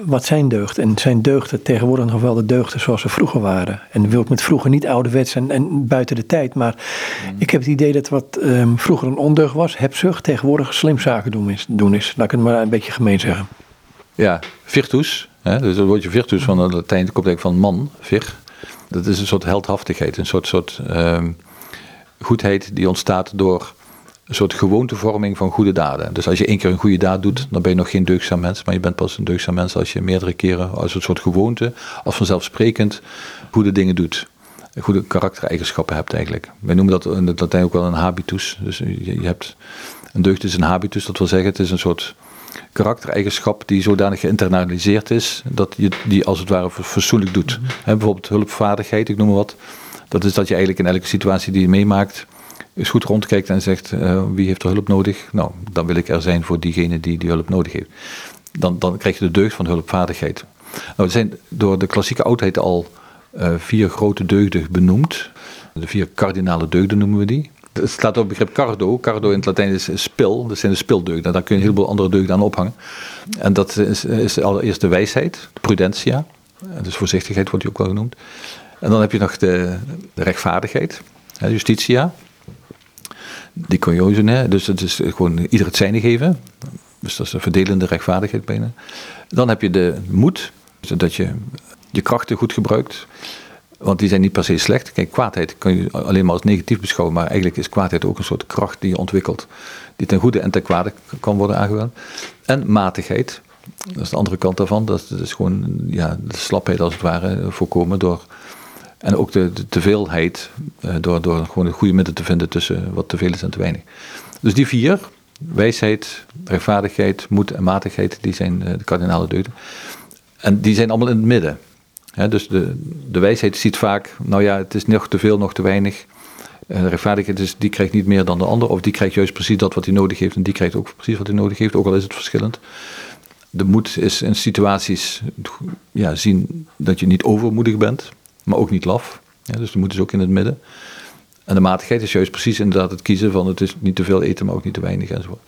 Wat 0.06 0.26
zijn 0.26 0.48
deugden? 0.50 0.84
En 0.84 0.98
zijn 0.98 1.22
deugden 1.22 1.62
tegenwoordig 1.62 2.06
nog 2.06 2.22
wel 2.22 2.34
de 2.34 2.46
deugden 2.46 2.80
zoals 2.80 3.02
ze 3.02 3.10
vroeger 3.10 3.42
waren? 3.42 3.82
En 3.92 4.10
wil 4.10 4.22
ik 4.22 4.30
met 4.30 4.42
vroeger 4.42 4.70
niet 4.70 4.88
ouderwets 4.88 5.36
en, 5.36 5.52
en 5.52 5.88
buiten 5.88 6.16
de 6.16 6.26
tijd, 6.26 6.54
maar 6.54 6.76
mm. 6.76 7.36
ik 7.38 7.50
heb 7.50 7.62
het 7.62 7.70
idee 7.70 7.92
dat 7.92 8.10
wat 8.10 8.38
ehm, 8.42 8.76
vroeger 8.76 9.08
een 9.08 9.18
ondeugd 9.18 9.54
was, 9.54 9.78
hebzucht, 9.78 10.24
tegenwoordig 10.24 10.74
slim 10.74 11.00
zaken 11.00 11.32
doen 11.32 11.50
is, 11.50 11.66
doen 11.70 11.94
is. 11.94 12.14
Laat 12.16 12.26
ik 12.26 12.32
het 12.32 12.42
maar 12.42 12.62
een 12.62 12.70
beetje 12.70 12.92
gemeen 12.92 13.20
zeggen. 13.20 13.48
Ja, 14.16 14.40
virtus, 14.64 15.30
hè, 15.42 15.60
dus 15.60 15.78
het 15.78 15.86
woordje 15.86 16.10
virtus 16.10 16.44
van 16.44 16.60
het 16.60 16.74
Latijn 16.74 17.12
komt 17.12 17.26
eigenlijk 17.26 17.40
van 17.40 17.60
man, 17.60 17.92
vir. 18.00 18.36
Dat 18.90 19.06
is 19.06 19.20
een 19.20 19.28
soort 19.28 19.44
heldhaftigheid, 19.44 20.18
een 20.18 20.26
soort, 20.26 20.48
soort 20.48 20.80
um, 20.90 21.38
goedheid 22.22 22.76
die 22.76 22.88
ontstaat 22.88 23.32
door 23.36 23.74
een 24.28 24.36
soort 24.36 24.54
gewoontevorming 24.54 25.38
van 25.38 25.52
goede 25.52 25.72
daden. 25.72 26.14
Dus 26.14 26.28
als 26.28 26.38
je 26.38 26.46
één 26.46 26.58
keer 26.58 26.70
een 26.70 26.78
goede 26.78 26.98
daad 26.98 27.22
doet, 27.22 27.48
dan 27.50 27.62
ben 27.62 27.72
je 27.72 27.78
nog 27.78 27.90
geen 27.90 28.06
deugdzaam 28.06 28.40
mens. 28.40 28.64
Maar 28.64 28.74
je 28.74 28.80
bent 28.80 28.96
pas 28.96 29.18
een 29.18 29.24
deugdzaam 29.24 29.56
mens 29.56 29.76
als 29.76 29.94
je 29.94 30.02
meerdere 30.02 30.34
keren 30.34 30.72
als 30.72 30.96
een 30.96 31.02
soort 31.02 31.20
gewoonte, 31.20 31.74
als 32.04 32.16
vanzelfsprekend, 32.16 33.02
goede 33.52 33.72
dingen 33.72 33.96
doet. 33.96 34.28
Goede 34.80 35.04
karaktereigenschappen 35.04 35.96
hebt 35.96 36.14
eigenlijk. 36.14 36.52
Wij 36.60 36.76
noemen 36.76 37.00
dat 37.00 37.16
in 37.16 37.28
het 37.28 37.40
Latijn 37.40 37.64
ook 37.64 37.74
wel 37.74 37.84
een 37.84 37.94
habitus. 37.94 38.60
Dus 38.62 38.78
je, 38.78 39.20
hebt, 39.22 39.56
een 40.14 40.22
deugd 40.22 40.44
is 40.44 40.54
een 40.54 40.62
habitus, 40.62 41.06
dat 41.06 41.18
wil 41.18 41.28
zeggen, 41.28 41.50
het 41.50 41.60
is 41.60 41.72
een 41.72 41.80
soort 41.80 42.16
karaktereigenschap 42.72 43.64
die 43.66 43.82
zodanig 43.82 44.20
geïnternaliseerd 44.20 45.12
is, 45.12 45.44
dat 45.50 45.74
je 45.78 45.90
die 46.06 46.26
als 46.26 46.40
het 46.40 46.50
ware 46.50 46.70
fatsoenlijk 46.70 47.34
doet. 47.34 47.60
Mm 47.60 47.68
bijvoorbeeld 47.86 48.28
hulpvaardigheid, 48.28 49.10
ik 49.10 49.18
noem 49.18 49.28
maar 49.28 49.36
wat. 49.36 49.56
Dat 50.08 50.24
is 50.24 50.34
dat 50.34 50.48
je 50.48 50.56
eigenlijk 50.56 50.88
in 50.88 50.94
elke 50.94 51.08
situatie 51.08 51.52
die 51.52 51.62
je 51.62 51.70
meemaakt, 51.70 52.26
eens 52.78 52.90
goed 52.90 53.04
rondkijkt 53.04 53.50
en 53.50 53.62
zegt 53.62 53.92
uh, 53.92 54.24
wie 54.34 54.48
heeft 54.48 54.64
er 54.64 54.70
hulp 54.70 54.88
nodig? 54.88 55.30
Nou, 55.32 55.52
dan 55.72 55.86
wil 55.86 55.96
ik 55.96 56.10
er 56.10 56.22
zijn 56.22 56.44
voor 56.44 56.60
diegene 56.60 57.00
die 57.00 57.18
die 57.18 57.30
hulp 57.30 57.50
nodig 57.50 57.72
heeft. 57.72 57.90
Dan, 58.60 58.80
dan 58.80 58.98
krijg 58.98 59.20
je 59.20 59.26
de 59.26 59.32
deugd 59.32 59.56
van 59.56 59.66
hulpvaardigheid. 59.66 60.46
Nou, 60.72 60.94
er 60.96 61.12
zijn 61.12 61.34
door 61.48 61.80
de 61.80 61.88
klassieke 61.88 62.24
oudheid 62.24 62.58
al 62.58 62.88
uh, 63.40 63.54
vier 63.58 63.90
grote 63.90 64.26
deugden 64.26 64.68
benoemd. 64.72 65.30
De 65.74 65.88
vier 65.88 66.08
kardinale 66.08 66.70
deugden 66.70 66.98
noemen 66.98 67.20
we 67.20 67.26
die. 67.26 67.52
Het 67.74 67.90
staat 67.90 68.18
op 68.18 68.30
het 68.30 68.38
begrip 68.38 68.54
cardo. 68.54 69.00
Cardo 69.00 69.30
in 69.30 69.36
het 69.36 69.46
Latijn 69.46 69.74
is 69.74 69.90
spil. 69.94 70.48
Dat 70.48 70.58
zijn 70.58 70.72
de 70.72 70.78
spildeugden. 70.78 71.34
Daar 71.34 71.44
kun 71.44 71.56
je 71.56 71.62
een 71.62 71.68
heleboel 71.68 71.90
andere 71.90 72.10
deugden 72.10 72.36
aan 72.36 72.42
ophangen. 72.42 72.74
En 73.40 73.54
dat 73.54 73.78
is, 73.78 74.06
is 74.06 74.42
allereerst 74.42 74.82
de 74.82 74.88
wijsheid, 74.88 75.50
de 75.54 75.60
prudentia. 75.60 76.26
Dus 76.82 76.96
voorzichtigheid 76.96 77.50
wordt 77.50 77.66
die 77.66 77.74
ook 77.74 77.80
wel 77.80 77.88
genoemd. 77.88 78.16
En 78.80 78.90
dan 78.90 79.02
heb 79.02 79.12
je 79.12 79.20
nog 79.20 79.38
de, 79.38 79.78
de 80.14 80.24
rechtvaardigheid, 80.24 81.02
justitia 81.40 82.14
die 83.68 83.80
conjose, 83.80 84.46
dus 84.50 84.68
het 84.68 84.82
is 84.82 85.00
gewoon 85.04 85.38
ieder 85.50 85.68
het 85.68 85.76
zijne 85.76 86.00
geven. 86.00 86.40
Dus 87.00 87.16
dat 87.16 87.28
is 87.28 87.34
een 87.34 87.40
verdelende 87.40 87.86
rechtvaardigheid 87.86 88.46
bijna. 88.46 88.72
Dan 89.28 89.50
heb 89.50 89.62
je 89.62 89.70
de 89.70 89.96
moed, 90.10 90.52
zodat 90.82 91.14
je 91.14 91.30
je 91.92 92.02
krachten 92.02 92.38
goed 92.38 92.54
gebruikt. 92.54 93.08
Want 93.78 94.00
die 94.00 94.10
zijn 94.10 94.22
niet 94.22 94.32
per 94.32 94.44
se 94.44 94.58
slecht. 94.58 94.92
Kijk, 94.92 95.12
kwaadheid 95.12 95.56
kan 95.58 95.76
je 95.76 95.92
alleen 95.92 96.26
maar 96.26 96.34
als 96.34 96.44
negatief 96.44 96.80
beschouwen, 96.80 97.16
maar 97.16 97.26
eigenlijk 97.28 97.58
is 97.58 97.70
kwaadheid 97.70 98.06
ook 98.06 98.18
een 98.18 98.24
soort 98.24 98.46
kracht 98.46 98.78
die 98.80 98.90
je 98.90 98.98
ontwikkelt, 98.98 99.48
die 99.96 100.08
ten 100.08 100.20
goede 100.20 100.40
en 100.40 100.52
ten 100.52 100.62
kwade 100.62 100.94
kan 101.20 101.38
worden 101.38 101.58
aangewend. 101.58 101.94
En 102.46 102.72
matigheid, 102.72 103.42
dat 103.94 104.04
is 104.04 104.10
de 104.10 104.16
andere 104.16 104.38
kant 104.38 104.58
daarvan. 104.58 104.86
Dat 104.86 105.06
is 105.22 105.34
gewoon 105.34 105.82
ja, 105.88 106.18
de 106.22 106.38
slapheid 106.38 106.80
als 106.80 106.94
het 106.94 107.02
ware 107.02 107.52
voorkomen 107.52 108.00
door 108.00 108.26
en 108.98 109.16
ook 109.16 109.32
de, 109.32 109.52
teveelheid, 109.70 110.50
uh, 110.86 110.96
door, 111.02 111.22
door 111.22 111.46
gewoon 111.46 111.66
een 111.66 111.74
goede 111.74 111.94
midden 111.94 112.14
te 112.14 112.24
vinden 112.24 112.50
tussen 112.50 112.94
wat 112.94 113.10
te 113.10 113.18
veel 113.18 113.32
is 113.32 113.44
en 113.44 113.50
te 113.50 113.58
weinig. 113.58 113.82
Dus 114.40 114.54
die 114.54 114.68
vier, 114.68 115.00
wijsheid, 115.38 116.26
rechtvaardigheid, 116.46 117.26
moed 117.30 117.52
en 117.52 117.64
matigheid, 117.64 118.18
die 118.22 118.34
zijn 118.34 118.62
uh, 118.62 118.70
de 118.78 118.84
kardinale 118.84 119.28
deugden. 119.28 119.54
En 120.38 120.62
die 120.62 120.76
zijn 120.76 120.90
allemaal 120.90 121.08
in 121.08 121.18
het 121.18 121.26
midden. 121.26 121.60
dus 122.30 122.48
de, 122.48 122.76
de 123.12 123.20
wijsheid 123.20 123.58
ziet 123.58 123.78
vaak, 123.78 124.16
nou 124.24 124.44
ja, 124.44 124.58
het 124.58 124.74
is 124.76 124.86
nog 124.86 125.08
te 125.08 125.20
veel, 125.20 125.38
nog 125.38 125.54
te 125.54 125.62
weinig. 125.62 126.06
Uh, 126.68 126.82
de 126.82 126.88
rechtvaardigheid 126.88 127.40
is, 127.40 127.56
die 127.58 127.70
krijgt 127.70 127.94
niet 127.94 128.06
meer 128.06 128.26
dan 128.26 128.38
de 128.38 128.46
ander, 128.46 128.70
of 128.70 128.82
die 128.82 128.94
krijgt 128.94 129.14
juist 129.14 129.34
precies 129.34 129.58
dat 129.58 129.74
wat 129.74 129.86
hij 129.86 129.94
nodig 129.94 130.20
heeft, 130.20 130.36
en 130.36 130.44
die 130.44 130.54
krijgt 130.54 130.76
ook 130.76 130.94
precies 130.96 131.18
wat 131.18 131.28
hij 131.28 131.36
nodig 131.36 131.58
heeft, 131.58 131.76
ook 131.76 131.86
al 131.86 131.96
is 131.96 132.04
het 132.04 132.14
verschillend. 132.14 132.60
De 133.50 133.64
moed 133.64 133.98
is 133.98 134.22
in 134.22 134.36
situaties 134.36 135.22
ja, 135.92 136.16
zien 136.16 136.68
dat 136.76 137.00
je 137.00 137.08
niet 137.08 137.24
overmoedig 137.24 137.78
bent 137.78 138.12
maar 138.48 138.58
ook 138.58 138.70
niet 138.70 138.86
laf. 138.86 139.22
Ja, 139.44 139.58
dus 139.58 139.72
dan 139.72 139.80
moeten 139.80 139.98
ze 139.98 140.04
ook 140.04 140.12
in 140.12 140.20
het 140.20 140.30
midden. 140.30 140.60
En 141.44 141.56
de 141.56 141.62
matigheid 141.62 142.02
is 142.02 142.12
juist 142.12 142.32
precies 142.32 142.60
inderdaad 142.60 142.92
het 142.92 143.02
kiezen 143.02 143.32
van 143.32 143.48
het 143.48 143.62
is 143.62 143.76
niet 143.80 143.96
te 143.96 144.04
veel 144.04 144.22
eten, 144.22 144.46
maar 144.46 144.56
ook 144.56 144.64
niet 144.64 144.74
te 144.74 144.82
weinig 144.82 145.10
enzovoort. 145.10 145.42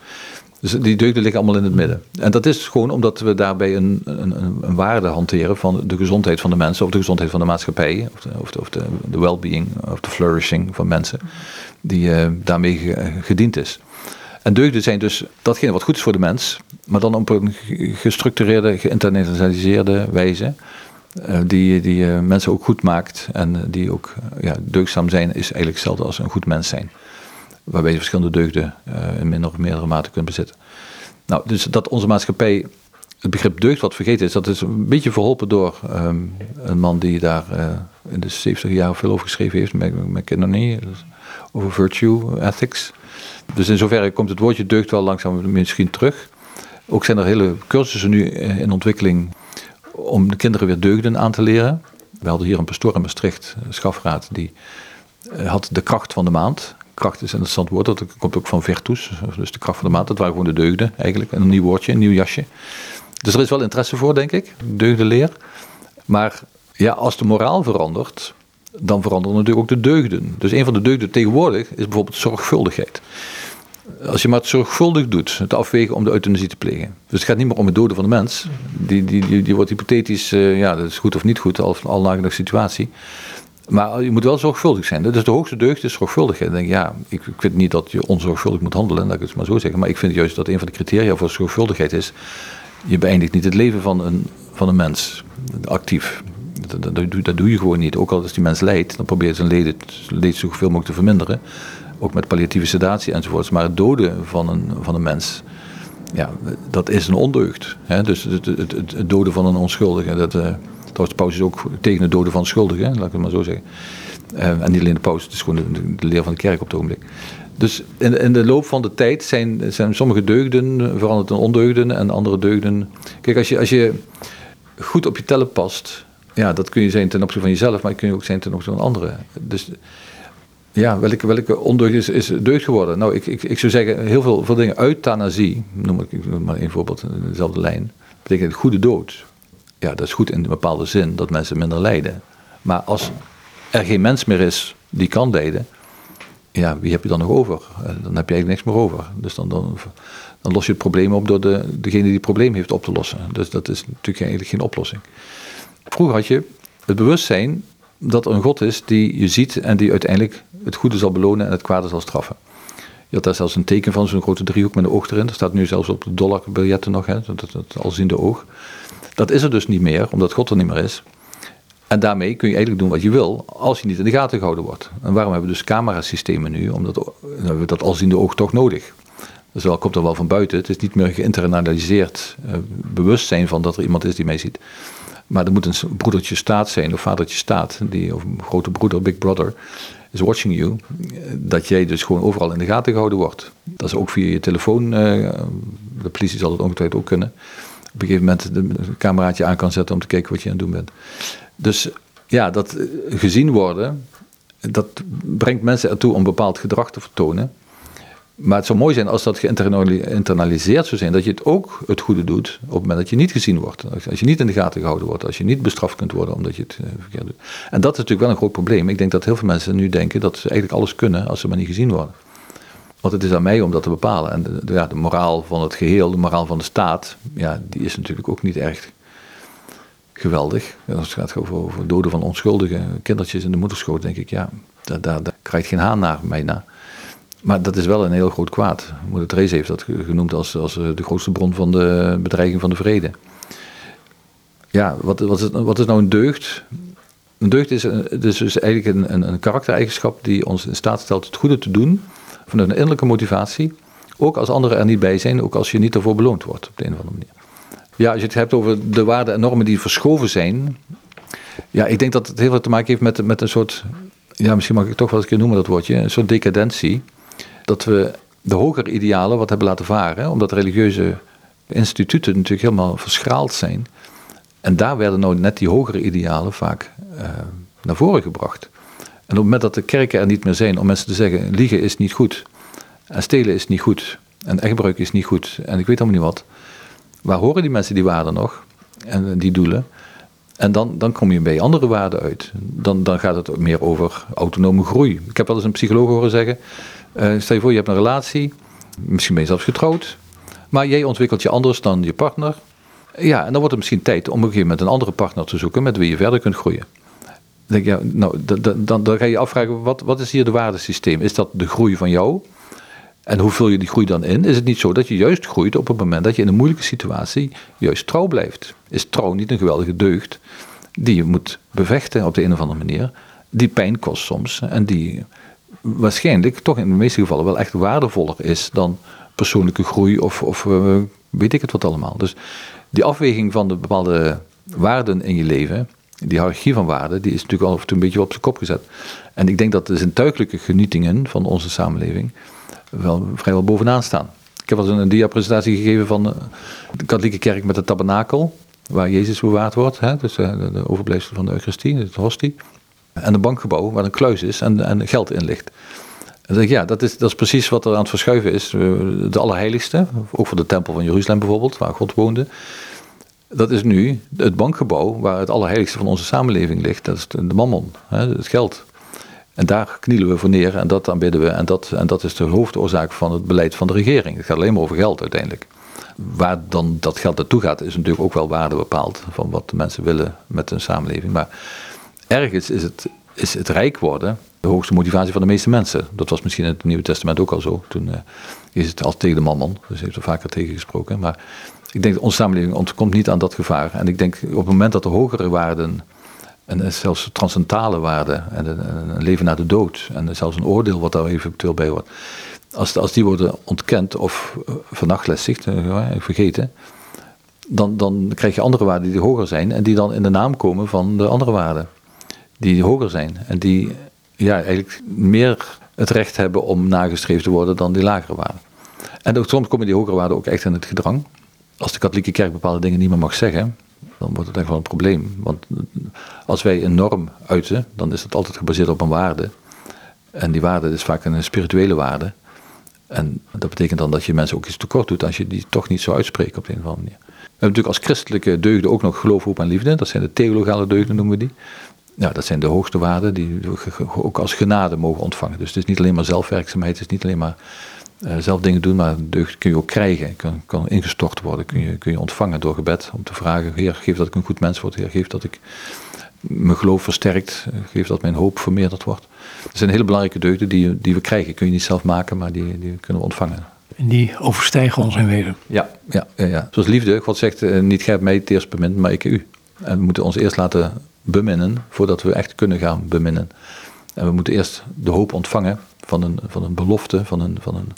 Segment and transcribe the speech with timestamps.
[0.59, 2.03] Dus die deugden liggen allemaal in het midden.
[2.19, 6.41] En dat is gewoon omdat we daarbij een, een, een waarde hanteren van de gezondheid
[6.41, 8.83] van de mensen, of de gezondheid van de maatschappij, of de, of de, of de,
[9.05, 11.19] de well-being, of de flourishing van mensen,
[11.81, 13.79] die uh, daarmee gediend is.
[14.41, 17.55] En deugden zijn dus datgene wat goed is voor de mens, maar dan op een
[17.93, 20.53] gestructureerde, geïnternaliseerde wijze.
[21.13, 25.29] Eh, die, die uh, mensen ook goed maakt en uh, die ook ja, deugdzaam zijn,
[25.29, 26.91] is eigenlijk hetzelfde als een goed mens zijn.
[27.63, 28.73] Waarbij je verschillende deugden
[29.19, 30.55] in minder of meerdere mate kunt bezitten.
[31.25, 32.65] Nou, dus dat onze maatschappij
[33.19, 36.99] het begrip deugd wat vergeten is, dat is een beetje verholpen door um, een man
[36.99, 37.45] die daar
[38.09, 41.05] in de 70 jaar veel over geschreven heeft, McKinney, dus
[41.51, 42.91] over virtue ethics.
[43.53, 46.29] Dus in zoverre komt het woordje deugd wel langzaam misschien terug.
[46.85, 49.29] Ook zijn er hele cursussen nu in ontwikkeling
[50.03, 51.81] om de kinderen weer deugden aan te leren.
[52.19, 54.51] We hadden hier een pastoor in Maastricht, Schafraad, die
[55.31, 56.75] eh, had de kracht van de maand.
[56.93, 59.93] Kracht is een interessant woord, dat komt ook van virtus, dus de kracht van de
[59.95, 60.07] maand.
[60.07, 62.43] Dat waren gewoon de deugden eigenlijk, een nieuw woordje, een nieuw jasje.
[63.21, 65.31] Dus er is wel interesse voor, denk ik, deugdenleer.
[66.05, 66.39] Maar
[66.73, 68.33] ja, als de moraal verandert,
[68.71, 70.35] dan veranderen natuurlijk ook de deugden.
[70.37, 73.01] Dus een van de deugden tegenwoordig is bijvoorbeeld zorgvuldigheid
[74.05, 76.95] als je maar het zorgvuldig doet, het afwegen om de euthanasie te plegen.
[77.07, 78.47] Dus het gaat niet meer om het doden van de mens.
[78.71, 82.21] Die, die, die, wordt hypothetisch, uh, ja, dat is goed of niet goed, al, al
[82.21, 82.89] de situatie.
[83.67, 85.03] Maar je moet wel zorgvuldig zijn.
[85.03, 86.51] Dat is de hoogste deugd, is zorgvuldigheid.
[86.51, 89.45] Denk ja, ik, ik vind niet dat je onzorgvuldig moet handelen, laat ik het maar
[89.45, 89.79] zo zeggen.
[89.79, 92.13] Maar ik vind juist dat een van de criteria voor zorgvuldigheid is,
[92.85, 95.23] je beëindigt niet het leven van een, van een mens,
[95.63, 96.23] actief.
[96.67, 97.95] dat, dat, dat, doe je gewoon niet.
[97.95, 99.75] Ook al als die mens lijdt, dan probeer je zijn
[100.09, 101.41] leed zoveel mogelijk te verminderen.
[101.99, 103.49] Ook met palliatieve sedatie enzovoorts.
[103.49, 105.43] Maar het doden van een, van een mens,
[106.13, 106.29] ja,
[106.69, 107.77] dat is een ondeugd.
[107.83, 108.03] Hè?
[108.03, 110.41] Dus het, het, het, doden van een onschuldige, dat, uh,
[110.81, 113.43] trouwens de paus is ook tegen het doden van schuldigen, laat ik het maar zo
[113.43, 113.63] zeggen.
[114.33, 115.63] Uh, en niet alleen de paus, het is gewoon
[115.97, 117.05] de, leer van de kerk op het ogenblik.
[117.55, 121.91] Dus in, in, de loop van de tijd zijn, zijn sommige deugden veranderd in ondeugden
[121.91, 122.89] en andere deugden.
[123.21, 123.93] Kijk, als je, als je
[124.77, 127.91] goed op je tellen past, ja, dat kun je zijn ten opzichte van jezelf, maar
[127.91, 129.25] dat kun je ook zijn ten opzichte van anderen.
[129.39, 129.69] Dus
[130.71, 132.97] ja, welke, welke ondeugd is, is deugd geworden?
[132.97, 134.81] Nou, ik, ik, ik zou zeggen, heel veel, veel dingen.
[134.81, 137.91] Euthanasie, noem ik, maar één voorbeeld in dezelfde lijn,
[138.23, 139.25] betekent goede dood.
[139.79, 142.21] Ja, dat is goed in een bepaalde zin, dat mensen minder lijden.
[142.61, 143.11] Maar als
[143.69, 145.67] er geen mens meer is die kan lijden,
[146.51, 147.61] ja, wie heb je dan nog over?
[147.77, 149.05] Eh, dan heb je eigenlijk niks meer over.
[149.15, 149.77] Dus dan, dan,
[150.41, 152.91] dan los je het probleem op door de, degene die het probleem heeft op te
[152.91, 153.19] lossen.
[153.31, 155.01] Dus dat is natuurlijk eigenlijk geen oplossing.
[155.83, 156.43] Vroeger had je
[156.85, 157.63] het bewustzijn
[157.99, 161.45] dat er een God is die je ziet en die uiteindelijk het goede zal belonen
[161.45, 162.35] en het kwade zal straffen.
[163.09, 165.25] Je had daar zelfs een teken van, zo'n grote driehoek met een oog erin.
[165.25, 168.45] Dat staat nu zelfs op de dollarbiljetten nog, dat, dat, alziende oog.
[169.15, 171.03] Dat is er dus niet meer, omdat God er niet meer is.
[171.87, 174.37] En daarmee kun je eigenlijk doen wat je wil, als je niet in de gaten
[174.37, 174.89] gehouden wordt.
[175.01, 176.69] En waarom hebben we dus camerasystemen nu?
[176.69, 178.93] Omdat we dat alziende oog toch nodig.
[179.51, 180.57] Dus komt er wel van buiten.
[180.57, 184.59] Het is niet meer geïnternaliseerd uh, bewustzijn van dat er iemand is die mij ziet.
[185.29, 189.01] Maar er moet een broedertje staat zijn, of vadertje staat, die, of een grote broeder,
[189.01, 189.53] big brother,
[190.11, 190.75] is watching you.
[191.33, 193.51] Dat jij dus gewoon overal in de gaten gehouden wordt.
[193.63, 195.29] Dat is ook via je telefoon, uh,
[196.01, 197.33] de politie zal het ongetwijfeld ook kunnen.
[197.93, 200.55] Op een gegeven moment een cameraatje aan kan zetten om te kijken wat je aan
[200.55, 200.91] het doen bent.
[201.55, 201.89] Dus
[202.27, 202.75] ja, dat
[203.09, 204.05] gezien worden,
[204.59, 207.51] dat brengt mensen ertoe om bepaald gedrag te vertonen.
[208.41, 212.01] Maar het zou mooi zijn als dat geïnternaliseerd zou zijn, dat je het ook het
[212.01, 213.83] goede doet op het moment dat je niet gezien wordt.
[214.09, 216.55] Als je niet in de gaten gehouden wordt, als je niet bestraft kunt worden omdat
[216.55, 217.35] je het uh, verkeerd doet.
[217.69, 218.89] En dat is natuurlijk wel een groot probleem.
[218.89, 221.47] Ik denk dat heel veel mensen nu denken dat ze eigenlijk alles kunnen als ze
[221.47, 222.13] maar niet gezien worden.
[222.99, 224.31] Want het is aan mij om dat te bepalen.
[224.31, 227.81] En de, ja, de moraal van het geheel, de moraal van de staat, ja, die
[227.81, 228.91] is natuurlijk ook niet echt
[230.13, 230.75] geweldig.
[230.95, 234.49] Als het gaat over, over doden van onschuldige kindertjes in de moederschoot, denk ik, ja,
[234.83, 236.65] daar, daar, daar krijgt geen haan naar mij na.
[237.41, 238.93] Maar dat is wel een heel groot kwaad.
[239.09, 242.69] Moeder Therese heeft dat genoemd als, als eh, de grootste bron van de bedreiging van
[242.69, 243.11] de vrede.
[244.69, 246.63] Ja, wat, is, wat is nou een deugd?
[247.37, 251.25] Een deugd is, is dus eigenlijk een, een, een karaktereigenschap die ons in staat stelt
[251.25, 252.01] het goede te doen
[252.47, 253.73] vanuit een innerlijke motivatie.
[254.17, 256.77] Ook als anderen er niet bij zijn, ook als je niet ervoor beloond wordt op
[256.77, 257.33] de een of andere manier.
[257.95, 260.77] Ja, als je het hebt over de waarden en normen die verschoven zijn.
[261.71, 263.83] Ja, ik denk dat het heel veel te maken heeft met, met een soort.
[264.31, 265.95] Ja, misschien mag ik toch wel eens een keer noemen dat woordje.
[265.95, 267.01] Een soort decadentie
[267.69, 268.11] dat we
[268.41, 271.17] de hogere idealen wat hebben laten varen, omdat religieuze
[271.67, 273.85] instituten natuurlijk helemaal verschraald zijn.
[274.61, 277.23] En daar werden nou net die hogere idealen vaak uh,
[277.83, 278.69] naar voren gebracht.
[278.99, 281.49] En op het moment dat de kerken er niet meer zijn om mensen te zeggen:
[281.49, 282.43] liegen is niet goed,
[283.05, 286.33] en stelen is niet goed, en echtbruik is niet goed, en ik weet allemaal niet
[286.33, 286.43] wat.
[287.21, 288.63] Waar horen die mensen die waarden nog?
[289.05, 289.87] En die doelen?
[290.57, 292.51] En dan, dan kom je bij andere waarden uit.
[292.55, 295.19] Dan, dan gaat het meer over autonome groei.
[295.29, 296.57] Ik heb wel eens een psycholoog horen zeggen:
[297.13, 298.53] uh, stel je voor, je hebt een relatie,
[298.99, 300.17] misschien ben je zelfs getrouwd,
[300.69, 302.55] maar jij ontwikkelt je anders dan je partner.
[303.17, 305.57] Ja, en dan wordt het misschien tijd om een gegeven moment een andere partner te
[305.57, 306.83] zoeken met wie je verder kunt groeien.
[307.67, 310.45] Dan, denk je, nou, dan, dan, dan ga je je afvragen, wat, wat is hier
[310.45, 311.21] de waardesysteem?
[311.21, 312.41] Is dat de groei van jou?
[313.23, 314.45] En hoe vul je die groei dan in?
[314.45, 316.55] Is het niet zo dat je juist groeit op het moment dat je in een
[316.55, 318.73] moeilijke situatie juist trouw blijft?
[318.89, 320.39] Is trouw niet een geweldige deugd
[320.91, 323.11] die je moet bevechten op de een of andere manier?
[323.49, 325.25] Die pijn kost soms en die
[325.81, 328.97] waarschijnlijk toch in de meeste gevallen wel echt waardevoller is dan
[329.35, 330.95] persoonlijke groei of, of uh,
[331.29, 332.15] weet ik het wat allemaal.
[332.17, 332.35] Dus
[332.89, 337.41] die afweging van de bepaalde waarden in je leven, die hiërarchie van waarden, die is
[337.41, 338.81] natuurlijk al een beetje op zijn kop gezet.
[339.33, 342.31] En ik denk dat de zintuigelijke genietingen van onze samenleving
[342.89, 344.29] wel vrijwel bovenaan staan.
[344.63, 346.33] Ik heb wel eens een diapresentatie gegeven van eh,
[346.95, 348.57] de katholieke kerk met de tabernakel,
[348.87, 352.55] waar Jezus bewaard wordt, hè, dus eh, de, de overblijfsel van de Eucharistie, het hostie
[353.13, 355.71] en een bankgebouw waar een kluis is en, en geld in ligt.
[356.45, 358.69] En dan ik, ja, dat is, dat is precies wat er aan het verschuiven is.
[359.29, 362.45] De Allerheiligste, ook voor de tempel van Jeruzalem bijvoorbeeld, waar God woonde.
[363.47, 367.05] Dat is nu het bankgebouw waar het Allerheiligste van onze samenleving ligt.
[367.05, 368.83] Dat is de mammon, het geld.
[369.53, 371.47] En daar knielen we voor neer en dat aanbidden we.
[371.47, 374.37] En dat, en dat is de hoofdoorzaak van het beleid van de regering.
[374.37, 375.67] Het gaat alleen maar over geld uiteindelijk.
[376.15, 379.75] Waar dan dat geld naartoe gaat, is natuurlijk ook wel waarde bepaald van wat de
[379.75, 381.33] mensen willen met hun samenleving.
[381.33, 381.47] Maar
[382.29, 386.07] ergens is het, is het rijk worden de hoogste motivatie van de meeste mensen.
[386.11, 387.83] Dat was misschien in het Nieuwe Testament ook al zo.
[387.87, 388.13] Toen uh,
[388.71, 391.19] is het al tegen de mammon, dus heeft er vaker tegen gesproken.
[391.19, 391.39] Maar
[391.91, 393.93] ik denk onze samenleving ontkomt niet aan dat gevaar.
[393.93, 396.01] En ik denk op het moment dat er hogere waarden
[396.65, 400.09] En zelfs transcendentale waarden en een leven na de dood.
[400.13, 402.09] En zelfs een oordeel wat daar eventueel bij wordt.
[402.73, 406.71] Als, als die worden ontkend of eh, vernachlässigd, eh, vergeten,
[407.67, 410.57] dan, dan krijg je andere waarden die hoger zijn en die dan in de naam
[410.57, 411.87] komen van de andere waarden.
[412.61, 413.91] Die hoger zijn en die
[414.35, 418.61] ja, eigenlijk meer het recht hebben om nagestreefd te worden dan die lagere waarden.
[419.21, 421.25] En ook, soms komen die hogere waarden ook echt in het gedrang.
[421.77, 423.75] Als de katholieke kerk bepaalde dingen niet meer mag zeggen,
[424.17, 425.35] dan wordt het echt wel een probleem.
[425.37, 425.65] Want
[426.45, 429.49] als wij een norm uiten, dan is dat altijd gebaseerd op een waarde.
[430.31, 432.33] En die waarde is vaak een spirituele waarde.
[433.07, 435.89] En dat betekent dan dat je mensen ook iets tekort doet als je die toch
[435.89, 437.17] niet zou uitspreken op een of andere manier.
[437.19, 439.95] We hebben natuurlijk als christelijke deugden ook nog geloof, hoop en liefde.
[439.95, 441.55] Dat zijn de theologale deugden, noemen we die.
[442.19, 445.57] Ja, dat zijn de hoogste waarden die we ook als genade mogen ontvangen.
[445.57, 447.55] Dus het is niet alleen maar zelfwerkzaamheid, het is niet alleen maar
[448.19, 450.35] uh, zelf dingen doen, maar deugd kun je ook krijgen.
[450.35, 453.09] Kan, kan ingestort worden, kun je, kun je ontvangen door gebed.
[453.13, 454.95] Om te vragen, Heer, geef dat ik een goed mens word.
[454.95, 455.59] Heer, geef dat ik
[456.41, 457.65] mijn geloof versterkt.
[457.91, 459.27] Geef dat mijn hoop vermeerderd wordt.
[459.63, 461.53] Dat zijn hele belangrijke deugden die, die we krijgen.
[461.53, 463.65] Kun je niet zelf maken, maar die, die kunnen we ontvangen.
[463.95, 465.55] En die overstijgen ons in wezen.
[465.67, 466.67] Ja, ja, ja, ja.
[466.71, 467.19] zoals liefde.
[467.19, 469.47] God zegt, uh, niet gij mij het eerst bemint, maar ik u.
[469.83, 470.93] En we moeten ons eerst laten
[471.31, 473.49] beminnen, voordat we echt kunnen gaan beminnen.
[474.13, 477.75] En we moeten eerst de hoop ontvangen van een, van een belofte, van een, van,
[477.75, 477.91] een,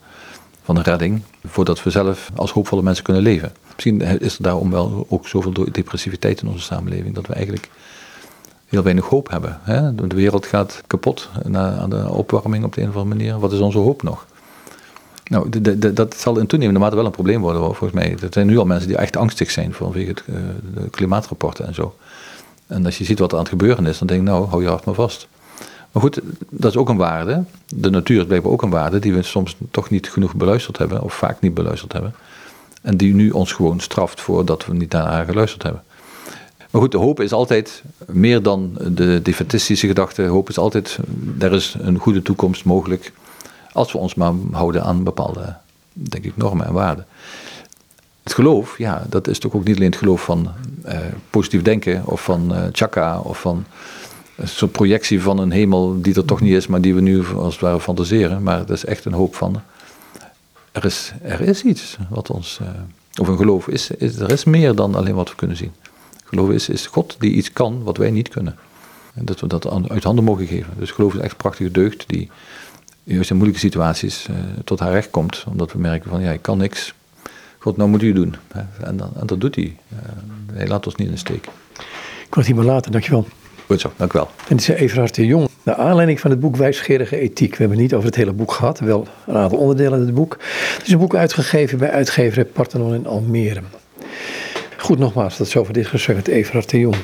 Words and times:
van 0.63 0.75
een 0.75 0.84
redding, 0.84 1.21
voordat 1.45 1.84
we 1.84 1.89
zelf 1.89 2.32
als 2.36 2.51
hoopvolle 2.51 2.82
mensen 2.82 3.03
kunnen 3.03 3.23
leven. 3.23 3.51
Misschien 3.73 4.01
is 4.01 4.38
er 4.38 4.43
daarom 4.43 4.71
wel 4.71 5.05
ook 5.09 5.27
zoveel 5.27 5.53
depressiviteit 5.71 6.41
in 6.41 6.47
onze 6.47 6.63
samenleving, 6.63 7.15
dat 7.15 7.27
we 7.27 7.34
eigenlijk 7.34 7.69
heel 8.67 8.84
weinig 8.84 9.05
hoop 9.05 9.29
hebben. 9.29 9.59
Hè? 9.63 9.95
De 9.95 10.15
wereld 10.15 10.45
gaat 10.45 10.82
kapot 10.88 11.29
aan 11.53 11.89
de 11.89 12.09
opwarming 12.09 12.63
op 12.63 12.73
de 12.73 12.82
een 12.82 12.89
of 12.89 12.95
andere 12.95 13.15
manier. 13.15 13.39
Wat 13.39 13.51
is 13.51 13.59
onze 13.59 13.77
hoop 13.77 14.03
nog? 14.03 14.25
Nou, 15.23 15.61
de, 15.61 15.93
dat 15.93 16.15
zal 16.15 16.39
in 16.39 16.47
toenemende 16.47 16.79
mate 16.79 16.95
wel 16.95 17.05
een 17.05 17.11
probleem 17.11 17.41
worden, 17.41 17.61
volgens 17.61 17.91
mij. 17.91 18.11
Er 18.21 18.27
zijn 18.29 18.47
nu 18.47 18.57
al 18.57 18.65
mensen 18.65 18.88
die 18.88 18.97
echt 18.97 19.17
angstig 19.17 19.51
zijn 19.51 19.73
vanwege 19.73 20.09
het, 20.09 20.23
uh, 20.29 20.36
de 20.73 20.89
klimaatrapporten 20.89 21.67
en 21.67 21.73
zo. 21.73 21.95
En 22.72 22.86
als 22.86 22.97
je 22.97 23.03
ziet 23.03 23.19
wat 23.19 23.32
er 23.32 23.38
aan 23.38 23.43
het 23.43 23.51
gebeuren 23.51 23.86
is, 23.86 23.97
dan 23.97 24.07
denk 24.07 24.19
ik, 24.19 24.28
nou, 24.28 24.47
hou 24.47 24.61
je 24.61 24.69
hart 24.69 24.86
maar 24.86 24.95
vast. 24.95 25.28
Maar 25.91 26.01
goed, 26.01 26.19
dat 26.49 26.72
is 26.72 26.78
ook 26.78 26.89
een 26.89 26.97
waarde. 26.97 27.43
De 27.76 27.89
natuur 27.89 28.19
is 28.19 28.26
blijkbaar 28.26 28.51
ook 28.51 28.61
een 28.61 28.69
waarde 28.69 28.99
die 28.99 29.13
we 29.13 29.22
soms 29.22 29.55
toch 29.72 29.89
niet 29.89 30.09
genoeg 30.09 30.36
beluisterd 30.36 30.78
hebben, 30.78 31.01
of 31.01 31.13
vaak 31.13 31.41
niet 31.41 31.53
beluisterd 31.53 31.93
hebben. 31.93 32.15
En 32.82 32.97
die 32.97 33.13
nu 33.13 33.30
ons 33.30 33.51
gewoon 33.51 33.80
straft 33.80 34.22
voordat 34.22 34.65
we 34.65 34.74
niet 34.74 34.91
naar 34.91 35.05
haar 35.05 35.26
geluisterd 35.26 35.63
hebben. 35.63 35.84
Maar 36.69 36.82
goed, 36.82 36.91
de 36.91 36.97
hoop 36.97 37.19
is 37.19 37.32
altijd 37.32 37.84
meer 38.05 38.41
dan 38.41 38.78
de 38.88 39.19
defetistische 39.24 39.88
gedachte. 39.88 40.24
Hoop 40.24 40.49
is 40.49 40.57
altijd, 40.57 40.99
er 41.39 41.53
is 41.53 41.76
een 41.80 41.97
goede 41.97 42.22
toekomst 42.22 42.65
mogelijk. 42.65 43.11
Als 43.72 43.91
we 43.91 43.97
ons 43.97 44.15
maar 44.15 44.34
houden 44.51 44.84
aan 44.84 45.03
bepaalde, 45.03 45.55
denk 45.93 46.24
ik, 46.24 46.38
normen 46.38 46.65
en 46.65 46.74
waarden. 46.74 47.05
Het 48.24 48.34
geloof, 48.34 48.78
ja, 48.78 49.05
dat 49.09 49.28
is 49.28 49.39
toch 49.39 49.53
ook 49.53 49.63
niet 49.63 49.76
alleen 49.76 49.89
het 49.89 49.99
geloof 49.99 50.24
van 50.24 50.51
eh, 50.84 50.99
positief 51.30 51.61
denken 51.61 52.05
of 52.05 52.24
van 52.24 52.55
uh, 52.55 52.63
chakra 52.72 53.19
of 53.19 53.39
van 53.39 53.65
een 54.36 54.47
soort 54.47 54.72
projectie 54.72 55.22
van 55.22 55.38
een 55.38 55.51
hemel 55.51 56.01
die 56.01 56.15
er 56.15 56.26
toch 56.26 56.41
niet 56.41 56.53
is, 56.53 56.67
maar 56.67 56.82
die 56.82 56.95
we 56.95 57.01
nu 57.01 57.26
als 57.36 57.53
het 57.53 57.61
ware 57.61 57.80
fantaseren. 57.80 58.43
Maar 58.43 58.57
dat 58.57 58.69
is 58.69 58.86
echt 58.86 59.05
een 59.05 59.13
hoop 59.13 59.36
van. 59.36 59.61
Er 60.72 60.86
is, 60.86 61.13
er 61.22 61.41
is 61.41 61.63
iets 61.63 61.97
wat 62.09 62.30
ons. 62.30 62.59
Of 63.19 63.28
een 63.28 63.38
geloof 63.38 63.67
is, 63.67 63.91
is. 63.91 64.15
Er 64.15 64.32
is 64.32 64.43
meer 64.43 64.76
dan 64.76 64.95
alleen 64.95 65.15
wat 65.15 65.30
we 65.30 65.36
kunnen 65.36 65.57
zien. 65.57 65.72
Geloof 66.24 66.49
is, 66.49 66.69
is 66.69 66.88
God 66.88 67.15
die 67.19 67.32
iets 67.32 67.53
kan 67.53 67.84
wat 67.84 67.97
wij 67.97 68.11
niet 68.11 68.30
kunnen. 68.30 68.55
En 69.13 69.26
dat 69.26 69.39
we 69.39 69.47
dat 69.47 69.89
uit 69.89 70.03
handen 70.03 70.24
mogen 70.24 70.47
geven. 70.47 70.74
Dus 70.78 70.91
geloof 70.91 71.13
is 71.13 71.19
echt 71.19 71.32
een 71.32 71.38
prachtige 71.38 71.72
deugd 71.72 72.03
die 72.07 72.30
juist 73.03 73.30
in 73.30 73.36
moeilijke 73.36 73.65
situaties 73.65 74.28
tot 74.63 74.80
haar 74.80 74.91
recht 74.91 75.09
komt. 75.09 75.43
Omdat 75.47 75.72
we 75.72 75.80
merken 75.80 76.09
van 76.09 76.22
ja, 76.22 76.32
ik 76.32 76.41
kan 76.41 76.57
niks. 76.57 76.93
God, 77.62 77.78
nou 77.78 77.89
moet 77.89 78.01
u 78.01 78.14
doen. 78.14 78.36
En, 78.84 78.97
dan, 78.97 79.12
en 79.20 79.28
dat 79.28 79.41
doet 79.41 79.55
hij. 79.55 79.78
Uh, 79.93 79.99
hij 80.53 80.68
laat 80.68 80.86
ons 80.86 80.95
niet 80.95 81.07
in 81.07 81.14
de 81.14 81.20
steek. 81.20 81.45
Ik 82.26 82.34
word 82.34 82.45
hier 82.45 82.55
maar 82.55 82.66
later, 82.66 82.91
dankjewel. 82.91 83.26
Goed 83.66 83.82
zo, 83.82 83.91
dank 83.97 84.14
u 84.14 84.18
wel. 84.18 84.30
En 84.47 84.57
dit 84.57 84.59
is 84.59 84.68
Everhard 84.68 85.16
de 85.16 85.26
Jong. 85.26 85.49
Naar 85.64 85.76
aanleiding 85.76 86.20
van 86.20 86.32
het 86.32 86.39
boek 86.39 86.55
Wijsgerige 86.55 87.18
Ethiek. 87.18 87.51
We 87.51 87.57
hebben 87.57 87.78
het 87.78 87.80
niet 87.80 87.93
over 87.93 88.05
het 88.05 88.16
hele 88.16 88.34
boek 88.34 88.51
gehad, 88.51 88.80
wel 88.80 89.07
een 89.28 89.36
aantal 89.36 89.57
onderdelen 89.57 89.99
in 89.99 90.05
het 90.05 90.14
boek. 90.14 90.38
Het 90.78 90.86
is 90.86 90.91
een 90.91 90.99
boek 90.99 91.16
uitgegeven 91.16 91.78
bij 91.78 91.91
uitgever 91.91 92.45
Parthenon 92.45 92.93
in 92.93 93.07
Almere. 93.07 93.62
Goed 94.78 94.99
nogmaals, 94.99 95.38
dat 95.38 95.47
is 95.47 95.57
over 95.57 95.74
dit 95.74 95.88
gesprek 95.88 96.16
met 96.16 96.28
Everhard 96.28 96.70
de 96.70 96.80
Jong. 96.80 96.95